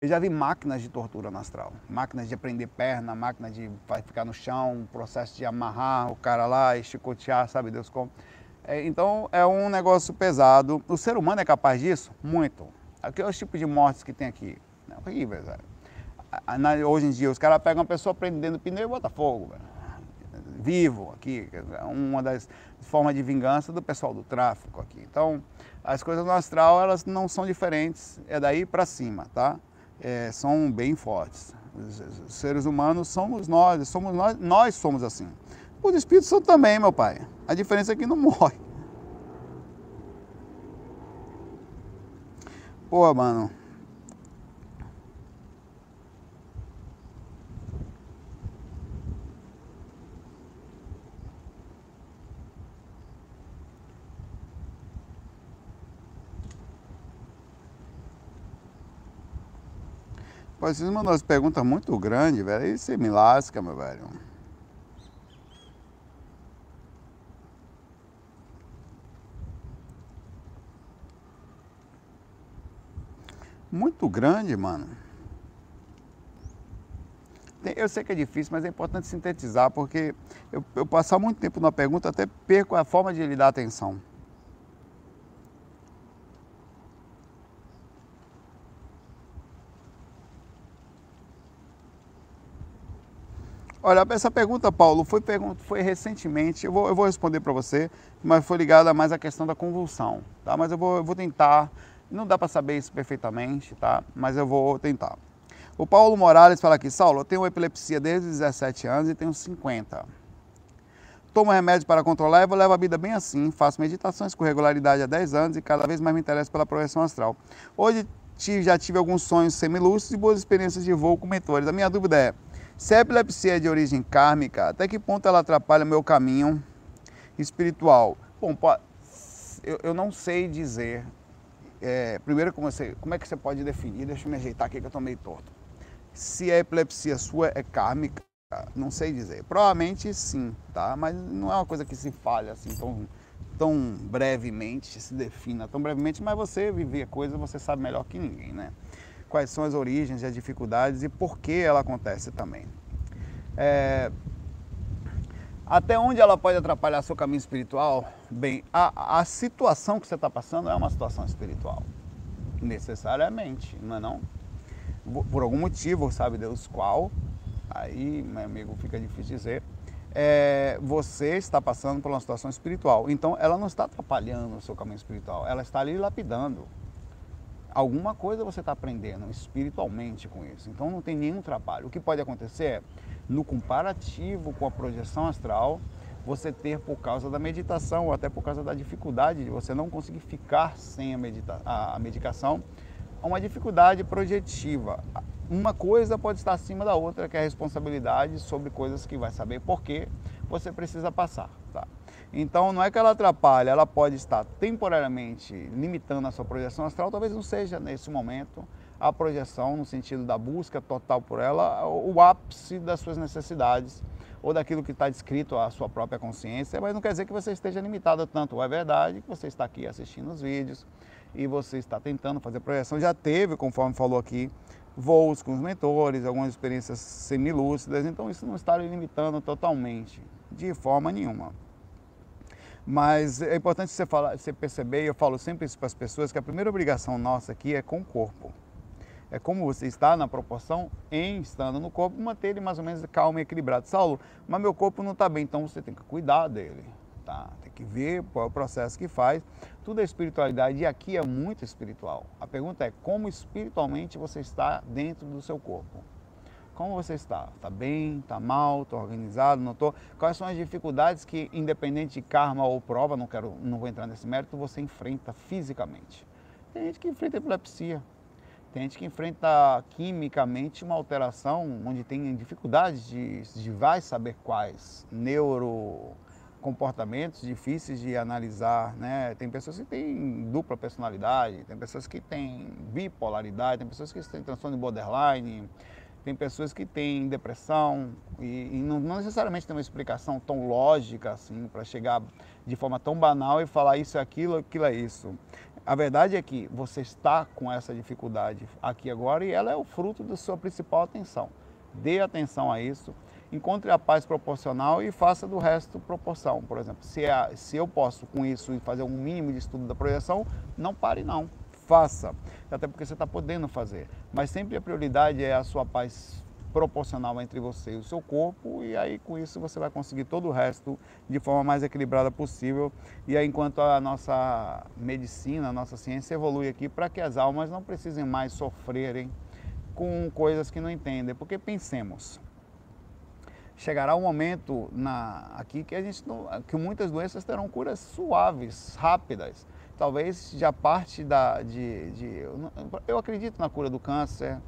Eu 0.01 0.07
já 0.07 0.19
vi 0.19 0.29
máquinas 0.29 0.81
de 0.81 0.89
tortura 0.89 1.31
no 1.31 1.37
astral, 1.37 1.73
máquinas 1.89 2.29
de 2.29 2.37
prender 2.37 2.67
perna, 2.67 3.15
máquinas 3.15 3.53
de 3.53 3.69
ficar 4.05 4.23
no 4.23 4.33
chão, 4.33 4.87
processo 4.91 5.35
de 5.35 5.45
amarrar 5.45 6.11
o 6.11 6.15
cara 6.15 6.45
lá 6.45 6.77
e 6.77 6.83
chicotear, 6.83 7.47
sabe 7.47 7.71
Deus 7.71 7.89
como. 7.89 8.11
É, 8.63 8.83
então 8.85 9.29
é 9.31 9.45
um 9.45 9.69
negócio 9.69 10.13
pesado. 10.13 10.83
O 10.87 10.97
ser 10.97 11.17
humano 11.17 11.41
é 11.41 11.45
capaz 11.45 11.79
disso? 11.79 12.11
Muito. 12.23 12.67
Aqui 13.01 13.21
é 13.21 13.27
os 13.27 13.37
tipos 13.37 13.59
de 13.59 13.65
mortes 13.65 14.03
que 14.03 14.13
tem 14.13 14.27
aqui. 14.27 14.57
É 14.89 14.97
horrível, 14.97 15.41
velho. 15.43 15.74
Hoje 16.87 17.07
em 17.07 17.11
dia 17.11 17.29
os 17.29 17.37
caras 17.37 17.59
pegam 17.59 17.81
uma 17.81 17.87
pessoa 17.87 18.13
prendendo 18.13 18.59
pneu 18.59 18.83
e 18.83 18.87
botam 18.87 19.11
fogo, 19.11 19.47
velho. 19.47 19.75
Vivo 20.59 21.11
aqui, 21.13 21.47
é 21.53 21.83
uma 21.83 22.23
das 22.23 22.49
formas 22.81 23.13
de 23.13 23.21
vingança 23.21 23.71
do 23.71 23.81
pessoal 23.81 24.13
do 24.13 24.23
tráfico 24.23 24.81
aqui. 24.81 24.99
Então, 24.99 25.43
as 25.83 26.01
coisas 26.01 26.25
no 26.25 26.31
astral, 26.31 26.81
elas 26.81 27.05
não 27.05 27.27
são 27.27 27.45
diferentes, 27.45 28.19
é 28.27 28.39
daí 28.39 28.65
para 28.65 28.85
cima, 28.85 29.27
tá? 29.33 29.59
É, 30.01 30.31
são 30.31 30.71
bem 30.71 30.95
fortes. 30.95 31.53
Os 31.75 32.33
seres 32.33 32.65
humanos 32.65 33.07
somos 33.09 33.47
nós, 33.47 33.87
somos 33.87 34.13
nós, 34.13 34.37
nós 34.37 34.75
somos 34.75 35.03
assim. 35.03 35.27
Os 35.83 35.93
espíritos 35.93 36.27
são 36.27 36.41
também, 36.41 36.79
meu 36.79 36.91
pai. 36.91 37.21
A 37.47 37.53
diferença 37.53 37.91
é 37.93 37.95
que 37.95 38.05
não 38.05 38.15
morre. 38.17 38.57
Pô, 42.89 43.13
mano. 43.13 43.51
Pô, 60.65 60.73
vocês 60.73 60.89
mandam 60.89 61.11
umas 61.11 61.21
perguntas 61.21 61.63
muito 61.63 61.95
grandes, 61.99 62.43
velho. 62.43 62.65
Aí 62.65 62.75
você 62.75 62.97
me 62.97 63.07
lasca, 63.07 63.61
meu 63.61 63.77
velho. 63.77 64.09
muito 73.71 74.09
grande, 74.09 74.57
mano. 74.57 74.97
Eu 77.75 77.87
sei 77.87 78.03
que 78.03 78.13
é 78.13 78.15
difícil, 78.15 78.51
mas 78.51 78.65
é 78.65 78.67
importante 78.67 79.05
sintetizar, 79.05 79.69
porque 79.69 80.15
eu, 80.51 80.65
eu 80.75 80.85
passar 80.87 81.19
muito 81.19 81.39
tempo 81.39 81.59
na 81.59 81.71
pergunta 81.71 82.09
até 82.09 82.25
perco 82.25 82.75
a 82.75 82.83
forma 82.83 83.13
de 83.13 83.23
lhe 83.23 83.35
dar 83.35 83.49
atenção. 83.49 84.01
Olha, 93.87 94.03
essa 94.09 94.31
pergunta, 94.31 94.71
Paulo, 94.71 95.03
foi, 95.03 95.21
foi 95.59 95.81
recentemente, 95.83 96.65
eu 96.65 96.71
vou, 96.71 96.87
eu 96.87 96.95
vou 96.95 97.05
responder 97.05 97.39
para 97.39 97.53
você, 97.53 97.91
mas 98.23 98.43
foi 98.43 98.57
ligada 98.57 98.91
mais 98.95 99.11
à 99.11 99.19
questão 99.19 99.45
da 99.45 99.53
convulsão, 99.53 100.23
tá? 100.43 100.57
Mas 100.57 100.71
eu 100.71 100.77
vou, 100.77 100.97
eu 100.97 101.03
vou 101.03 101.15
tentar 101.15 101.71
não 102.09 102.25
dá 102.25 102.35
para 102.35 102.47
saber 102.47 102.77
isso 102.77 102.91
perfeitamente, 102.91 103.75
tá? 103.75 104.03
Mas 104.15 104.37
eu 104.37 104.47
vou 104.47 104.79
tentar. 104.79 105.17
O 105.77 105.85
Paulo 105.85 106.15
Morales 106.15 106.61
fala 106.61 106.75
aqui, 106.75 106.89
Saulo, 106.89 107.19
eu 107.19 107.25
tenho 107.25 107.45
epilepsia 107.45 107.99
desde 107.99 108.27
os 108.27 108.39
17 108.39 108.87
anos 108.87 109.09
e 109.09 109.13
tenho 109.13 109.33
50. 109.33 110.05
Tomo 111.33 111.51
remédio 111.51 111.85
para 111.85 112.03
controlar 112.03 112.43
e 112.43 112.47
vou 112.47 112.57
levar 112.57 112.75
a 112.75 112.77
vida 112.77 112.97
bem 112.97 113.13
assim. 113.13 113.51
Faço 113.51 113.81
meditações 113.81 114.33
com 114.33 114.43
regularidade 114.43 115.03
há 115.03 115.05
10 115.05 115.33
anos 115.33 115.57
e 115.57 115.61
cada 115.61 115.85
vez 115.85 115.99
mais 115.99 116.13
me 116.13 116.21
interesso 116.21 116.49
pela 116.49 116.65
projeção 116.65 117.01
astral. 117.01 117.35
Hoje 117.75 118.07
já 118.37 118.77
tive 118.77 118.97
alguns 118.97 119.23
sonhos 119.23 119.53
semilúcidos 119.53 120.11
e 120.11 120.17
boas 120.17 120.39
experiências 120.39 120.85
de 120.85 120.93
voo 120.93 121.17
com 121.17 121.27
mentores. 121.27 121.67
A 121.67 121.71
minha 121.71 121.89
dúvida 121.89 122.17
é, 122.17 122.33
se 122.77 122.93
a 122.93 122.99
epilepsia 122.99 123.57
é 123.57 123.59
de 123.59 123.69
origem 123.69 124.03
kármica, 124.03 124.69
até 124.69 124.87
que 124.87 124.99
ponto 124.99 125.27
ela 125.27 125.39
atrapalha 125.39 125.83
o 125.83 125.87
meu 125.87 126.03
caminho 126.03 126.63
espiritual? 127.37 128.17
Bom, 128.39 128.55
eu, 129.81 129.93
não 129.93 130.11
sei 130.11 130.47
dizer 130.47 131.05
é, 131.81 132.19
primeiro, 132.19 132.53
como, 132.53 132.71
você, 132.71 132.95
como 132.99 133.13
é 133.13 133.19
que 133.19 133.27
você 133.27 133.35
pode 133.35 133.63
definir? 133.63 134.05
Deixa 134.05 134.25
eu 134.25 134.31
me 134.31 134.37
ajeitar 134.37 134.67
aqui 134.67 134.79
que 134.79 134.85
eu 134.85 134.89
estou 134.89 135.01
meio 135.01 135.17
torto. 135.17 135.51
Se 136.13 136.51
a 136.51 136.57
epilepsia 136.57 137.17
sua 137.17 137.51
é 137.53 137.61
kármica, 137.61 138.23
não 138.75 138.89
sei 138.89 139.11
dizer. 139.11 139.43
Provavelmente 139.43 140.13
sim, 140.13 140.55
tá? 140.73 140.95
Mas 140.95 141.15
não 141.15 141.51
é 141.51 141.55
uma 141.55 141.65
coisa 141.65 141.85
que 141.85 141.95
se 141.95 142.11
falha 142.11 142.53
assim 142.53 142.73
tão, 142.75 143.07
tão 143.57 143.97
brevemente, 144.01 144.99
se 144.99 145.13
defina 145.13 145.67
tão 145.67 145.81
brevemente, 145.81 146.23
mas 146.23 146.35
você 146.35 146.71
viver 146.71 147.07
coisa, 147.07 147.37
você 147.37 147.59
sabe 147.59 147.81
melhor 147.81 148.03
que 148.05 148.17
ninguém, 148.17 148.51
né? 148.53 148.71
Quais 149.35 149.49
são 149.49 149.65
as 149.65 149.73
origens 149.73 150.21
e 150.21 150.25
as 150.25 150.33
dificuldades 150.33 151.03
e 151.03 151.09
por 151.09 151.37
que 151.37 151.51
ela 151.51 151.81
acontece 151.81 152.31
também. 152.31 152.65
É, 153.57 154.09
até 155.65 155.99
onde 155.99 156.21
ela 156.21 156.37
pode 156.37 156.57
atrapalhar 156.57 157.01
seu 157.01 157.17
caminho 157.17 157.39
espiritual? 157.39 158.05
Bem, 158.31 158.63
a, 158.71 159.19
a 159.19 159.25
situação 159.25 159.99
que 159.99 160.07
você 160.07 160.15
está 160.15 160.29
passando 160.29 160.69
é 160.69 160.73
uma 160.73 160.89
situação 160.89 161.25
espiritual. 161.25 161.83
Necessariamente, 162.61 163.77
não 163.83 163.97
é 163.97 163.99
não? 163.99 164.21
Por 165.29 165.43
algum 165.43 165.57
motivo, 165.57 166.09
sabe 166.13 166.37
Deus 166.37 166.65
qual, 166.67 167.11
aí, 167.69 168.23
meu 168.23 168.45
amigo, 168.45 168.73
fica 168.77 168.97
difícil 168.97 169.35
dizer, 169.35 169.63
é, 170.13 170.79
você 170.81 171.35
está 171.35 171.61
passando 171.61 172.01
por 172.01 172.09
uma 172.09 172.21
situação 172.21 172.49
espiritual. 172.49 173.09
Então, 173.09 173.35
ela 173.37 173.57
não 173.57 173.67
está 173.67 173.83
atrapalhando 173.83 174.55
o 174.55 174.61
seu 174.61 174.77
caminho 174.77 174.95
espiritual, 174.95 175.45
ela 175.45 175.61
está 175.61 175.81
ali 175.81 175.97
lapidando. 175.97 176.65
Alguma 177.75 178.15
coisa 178.15 178.45
você 178.45 178.61
está 178.61 178.71
aprendendo 178.71 179.29
espiritualmente 179.29 180.29
com 180.29 180.45
isso. 180.45 180.69
Então, 180.69 180.89
não 180.89 181.01
tem 181.01 181.13
nenhum 181.13 181.41
trabalho. 181.41 181.87
O 181.87 181.89
que 181.89 181.99
pode 181.99 182.21
acontecer 182.21 182.63
é 182.63 182.81
no 183.27 183.43
comparativo 183.43 184.53
com 184.53 184.65
a 184.65 184.71
projeção 184.71 185.27
astral, 185.27 185.81
você 186.25 186.53
ter 186.53 186.79
por 186.79 186.95
causa 186.95 187.29
da 187.29 187.37
meditação 187.37 188.05
ou 188.05 188.13
até 188.13 188.29
por 188.29 188.41
causa 188.41 188.63
da 188.63 188.73
dificuldade 188.73 189.43
de 189.43 189.49
você 189.49 189.73
não 189.73 189.89
conseguir 189.89 190.21
ficar 190.21 190.77
sem 190.77 191.13
a, 191.13 191.17
medita 191.17 191.61
a, 191.65 191.99
medicação, 191.99 192.63
uma 193.21 193.41
dificuldade 193.41 194.05
projetiva. 194.05 195.03
Uma 195.49 195.73
coisa 195.73 196.17
pode 196.17 196.39
estar 196.39 196.53
acima 196.53 196.85
da 196.85 196.95
outra, 196.95 197.27
que 197.27 197.35
é 197.35 197.41
a 197.41 197.43
responsabilidade 197.43 198.39
sobre 198.39 198.69
coisas 198.69 199.05
que 199.05 199.17
vai 199.17 199.31
saber 199.31 199.59
por 199.59 199.81
que 199.81 200.07
você 200.47 200.71
precisa 200.71 201.11
passar. 201.11 201.49
Então 202.37 202.73
não 202.73 202.83
é 202.83 202.91
que 202.91 202.97
ela 202.97 203.11
atrapalha, 203.11 203.69
ela 203.69 203.85
pode 203.87 204.15
estar 204.15 204.43
temporariamente 204.43 205.53
limitando 205.73 206.27
a 206.27 206.31
sua 206.31 206.43
projeção 206.43 206.85
astral, 206.85 207.09
talvez 207.09 207.31
não 207.31 207.41
seja 207.41 207.79
nesse 207.79 208.11
momento, 208.11 208.67
a 208.99 209.13
projeção, 209.13 209.77
no 209.77 209.85
sentido 209.85 210.25
da 210.25 210.37
busca 210.37 210.81
total 210.81 211.21
por 211.21 211.39
ela, 211.39 211.87
o 211.87 212.19
ápice 212.19 212.77
das 212.77 212.99
suas 212.99 213.17
necessidades 213.17 214.03
ou 214.43 214.53
daquilo 214.53 214.83
que 214.83 214.91
está 214.91 215.09
descrito 215.09 215.57
à 215.57 215.69
sua 215.69 215.87
própria 215.87 216.19
consciência, 216.19 216.81
mas 216.81 216.93
não 216.93 216.99
quer 216.99 217.11
dizer 217.11 217.25
que 217.25 217.31
você 217.31 217.53
esteja 217.53 217.79
limitado 217.79 218.27
tanto. 218.27 218.61
É 218.61 218.67
verdade 218.67 219.21
que 219.21 219.29
você 219.29 219.47
está 219.47 219.63
aqui 219.63 219.87
assistindo 219.87 220.29
os 220.29 220.41
vídeos 220.41 220.85
e 221.33 221.47
você 221.47 221.77
está 221.77 222.01
tentando 222.01 222.41
fazer 222.41 222.59
projeção. 222.59 222.99
Já 222.99 223.13
teve, 223.13 223.55
conforme 223.55 223.95
falou 223.95 224.19
aqui, 224.19 224.51
voos 224.95 225.41
com 225.41 225.53
os 225.53 225.61
mentores, 225.61 226.25
algumas 226.25 226.49
experiências 226.49 226.99
semilúcidas, 226.99 228.05
então 228.05 228.29
isso 228.29 228.45
não 228.45 228.55
está 228.55 228.75
limitando 228.77 229.39
totalmente, 229.39 230.21
de 230.51 230.73
forma 230.73 231.13
nenhuma. 231.13 231.53
Mas 232.85 233.41
é 233.41 233.55
importante 233.55 233.91
você, 233.91 234.05
falar, 234.05 234.37
você 234.37 234.53
perceber, 234.53 235.03
e 235.03 235.07
eu 235.07 235.15
falo 235.15 235.39
sempre 235.39 235.65
isso 235.65 235.77
para 235.77 235.87
as 235.87 235.93
pessoas, 235.95 236.31
que 236.31 236.37
a 236.37 236.41
primeira 236.41 236.69
obrigação 236.69 237.17
nossa 237.17 237.51
aqui 237.51 237.73
é 237.73 237.81
com 237.81 238.01
o 238.01 238.05
corpo. 238.05 238.53
É 239.31 239.39
como 239.39 239.65
você 239.65 239.87
está 239.87 240.15
na 240.15 240.27
proporção 240.27 240.91
em 241.11 241.39
estando 241.39 241.79
no 241.79 241.89
corpo, 241.89 242.21
manter 242.21 242.49
ele 242.49 242.59
mais 242.59 242.77
ou 242.77 242.85
menos 242.85 243.03
calmo 243.11 243.39
e 243.39 243.41
equilibrado. 243.41 243.87
Saulo, 243.87 244.19
mas 244.47 244.61
meu 244.61 244.73
corpo 244.73 245.01
não 245.01 245.13
está 245.13 245.27
bem, 245.27 245.43
então 245.43 245.67
você 245.67 245.81
tem 245.81 245.95
que 245.95 246.03
cuidar 246.03 246.47
dele. 246.47 246.85
Tá? 247.25 247.49
Tem 247.63 247.71
que 247.71 247.83
ver 247.83 248.23
qual 248.31 248.45
é 248.45 248.47
o 248.47 248.51
processo 248.51 248.99
que 248.99 249.07
faz. 249.07 249.41
Tudo 249.83 249.99
é 249.99 250.03
espiritualidade 250.03 250.77
e 250.77 250.85
aqui 250.85 251.17
é 251.17 251.25
muito 251.25 251.65
espiritual. 251.65 252.27
A 252.39 252.45
pergunta 252.45 252.85
é 252.85 252.93
como 253.01 253.27
espiritualmente 253.27 254.15
você 254.15 254.41
está 254.41 254.83
dentro 254.87 255.25
do 255.25 255.41
seu 255.41 255.57
corpo. 255.57 256.03
Como 256.75 256.93
você 256.93 257.13
está? 257.13 257.47
Está 257.55 257.69
bem? 257.69 258.19
Está 258.19 258.37
mal? 258.37 258.81
Está 258.83 258.97
organizado? 258.97 259.61
Não 259.61 259.71
estou? 259.71 259.95
Quais 260.19 260.35
são 260.35 260.45
as 260.45 260.57
dificuldades 260.57 261.23
que, 261.23 261.49
independente 261.53 262.15
de 262.15 262.21
karma 262.21 262.67
ou 262.67 262.81
prova, 262.81 263.15
não, 263.15 263.25
quero, 263.25 263.53
não 263.61 263.79
vou 263.79 263.87
entrar 263.87 264.05
nesse 264.05 264.27
mérito, 264.27 264.57
você 264.57 264.81
enfrenta 264.81 265.31
fisicamente? 265.31 266.27
Tem 266.73 266.87
gente 266.87 266.99
que 266.99 267.07
enfrenta 267.07 267.37
epilepsia. 267.37 268.03
Tem 268.73 268.83
gente 268.83 268.97
que 268.97 269.05
enfrenta 269.05 269.81
quimicamente 269.91 270.83
uma 270.83 270.95
alteração 270.95 271.81
onde 271.85 272.03
tem 272.03 272.35
dificuldades 272.35 273.07
de, 273.07 273.43
de 273.43 273.71
vai 273.71 274.01
saber 274.01 274.35
quais 274.43 275.07
neurocomportamentos 275.09 277.39
difíceis 277.39 278.01
de 278.01 278.17
analisar, 278.17 278.93
né? 278.97 279.33
Tem 279.35 279.49
pessoas 279.49 279.79
que 279.79 279.85
têm 279.85 280.51
dupla 280.51 280.75
personalidade, 280.75 281.63
tem 281.63 281.77
pessoas 281.77 282.05
que 282.05 282.19
têm 282.19 282.67
bipolaridade, 282.91 283.77
tem 283.77 283.87
pessoas 283.87 284.11
que 284.11 284.19
têm 284.29 284.43
transtorno 284.43 284.75
de 284.75 284.81
borderline, 284.81 285.69
tem 286.25 286.35
pessoas 286.35 286.73
que 286.73 286.87
têm 286.87 287.29
depressão 287.29 288.09
e, 288.39 288.71
e 288.73 288.81
não, 288.81 288.99
não, 288.99 289.17
necessariamente 289.17 289.67
tem 289.67 289.75
uma 289.75 289.81
explicação 289.81 290.39
tão 290.39 290.67
lógica 290.67 291.31
assim 291.31 291.69
para 291.71 291.83
chegar 291.83 292.19
de 292.65 292.75
forma 292.75 292.99
tão 292.99 293.15
banal 293.15 293.61
e 293.61 293.67
falar 293.67 293.97
isso 293.97 294.17
é 294.17 294.21
aquilo, 294.21 294.57
aquilo 294.57 294.85
é 294.85 294.93
isso. 294.93 295.37
A 295.85 295.93
verdade 295.93 296.35
é 296.35 296.41
que 296.41 296.67
você 296.73 297.01
está 297.01 297.45
com 297.53 297.71
essa 297.71 297.93
dificuldade 297.93 298.67
aqui 298.81 299.11
agora 299.11 299.45
e 299.45 299.51
ela 299.51 299.71
é 299.71 299.75
o 299.75 299.83
fruto 299.83 300.23
da 300.23 300.35
sua 300.35 300.57
principal 300.57 301.03
atenção. 301.03 301.47
Dê 301.93 302.19
atenção 302.19 302.71
a 302.71 302.81
isso, 302.81 303.13
encontre 303.51 303.91
a 303.91 303.99
paz 303.99 304.25
proporcional 304.25 305.03
e 305.03 305.11
faça 305.11 305.47
do 305.47 305.59
resto 305.59 305.99
proporção. 305.99 306.59
Por 306.63 306.79
exemplo, 306.79 307.03
se, 307.03 307.23
é, 307.23 307.55
se 307.55 307.77
eu 307.77 307.87
posso 307.87 308.25
com 308.25 308.43
isso 308.43 308.77
fazer 308.79 309.03
um 309.03 309.09
mínimo 309.09 309.51
de 309.51 309.59
estudo 309.59 309.85
da 309.85 309.93
projeção, 309.93 310.43
não 310.75 310.91
pare 310.91 311.23
não 311.23 311.47
faça, 311.85 312.35
até 312.69 312.87
porque 312.87 313.05
você 313.05 313.13
está 313.13 313.25
podendo 313.25 313.67
fazer. 313.67 314.07
Mas 314.33 314.49
sempre 314.49 314.75
a 314.77 314.81
prioridade 314.81 315.43
é 315.43 315.53
a 315.53 315.63
sua 315.63 315.85
paz 315.85 316.43
proporcional 316.73 317.39
entre 317.41 317.57
você 317.57 317.91
e 317.91 317.95
o 317.95 318.03
seu 318.03 318.21
corpo, 318.21 318.83
e 318.83 318.97
aí 318.97 319.17
com 319.17 319.39
isso 319.39 319.61
você 319.61 319.79
vai 319.79 319.89
conseguir 319.89 320.25
todo 320.25 320.49
o 320.49 320.51
resto 320.51 320.99
de 321.29 321.39
forma 321.39 321.63
mais 321.63 321.83
equilibrada 321.83 322.29
possível. 322.29 322.91
E 323.25 323.37
aí, 323.37 323.47
enquanto 323.47 323.79
a 323.79 324.01
nossa 324.01 324.85
medicina, 324.97 325.69
a 325.69 325.73
nossa 325.73 325.95
ciência 325.95 326.33
evolui 326.33 326.67
aqui 326.67 326.89
para 326.89 327.07
que 327.07 327.21
as 327.21 327.37
almas 327.37 327.69
não 327.69 327.81
precisem 327.81 328.25
mais 328.25 328.51
sofrerem 328.51 329.31
com 329.93 330.29
coisas 330.35 330.69
que 330.69 330.81
não 330.81 330.89
entendem. 330.89 331.33
Porque 331.33 331.57
pensemos, 331.57 332.41
chegará 333.77 334.13
um 334.13 334.21
momento 334.21 334.89
na, 334.91 335.51
aqui 335.55 335.81
que 335.81 335.95
a 335.95 336.01
gente 336.01 336.27
não, 336.27 336.49
que 336.67 336.75
muitas 336.75 337.09
doenças 337.09 337.45
terão 337.45 337.69
curas 337.69 337.99
suaves, 337.99 338.95
rápidas 338.95 339.65
talvez 339.97 340.51
já 340.51 340.71
parte 340.71 341.23
da, 341.23 341.61
de, 341.61 342.11
de, 342.11 342.27
eu 343.07 343.17
acredito 343.17 343.59
na 343.59 343.69
cura 343.69 343.89
do 343.89 343.99
câncer, 343.99 344.61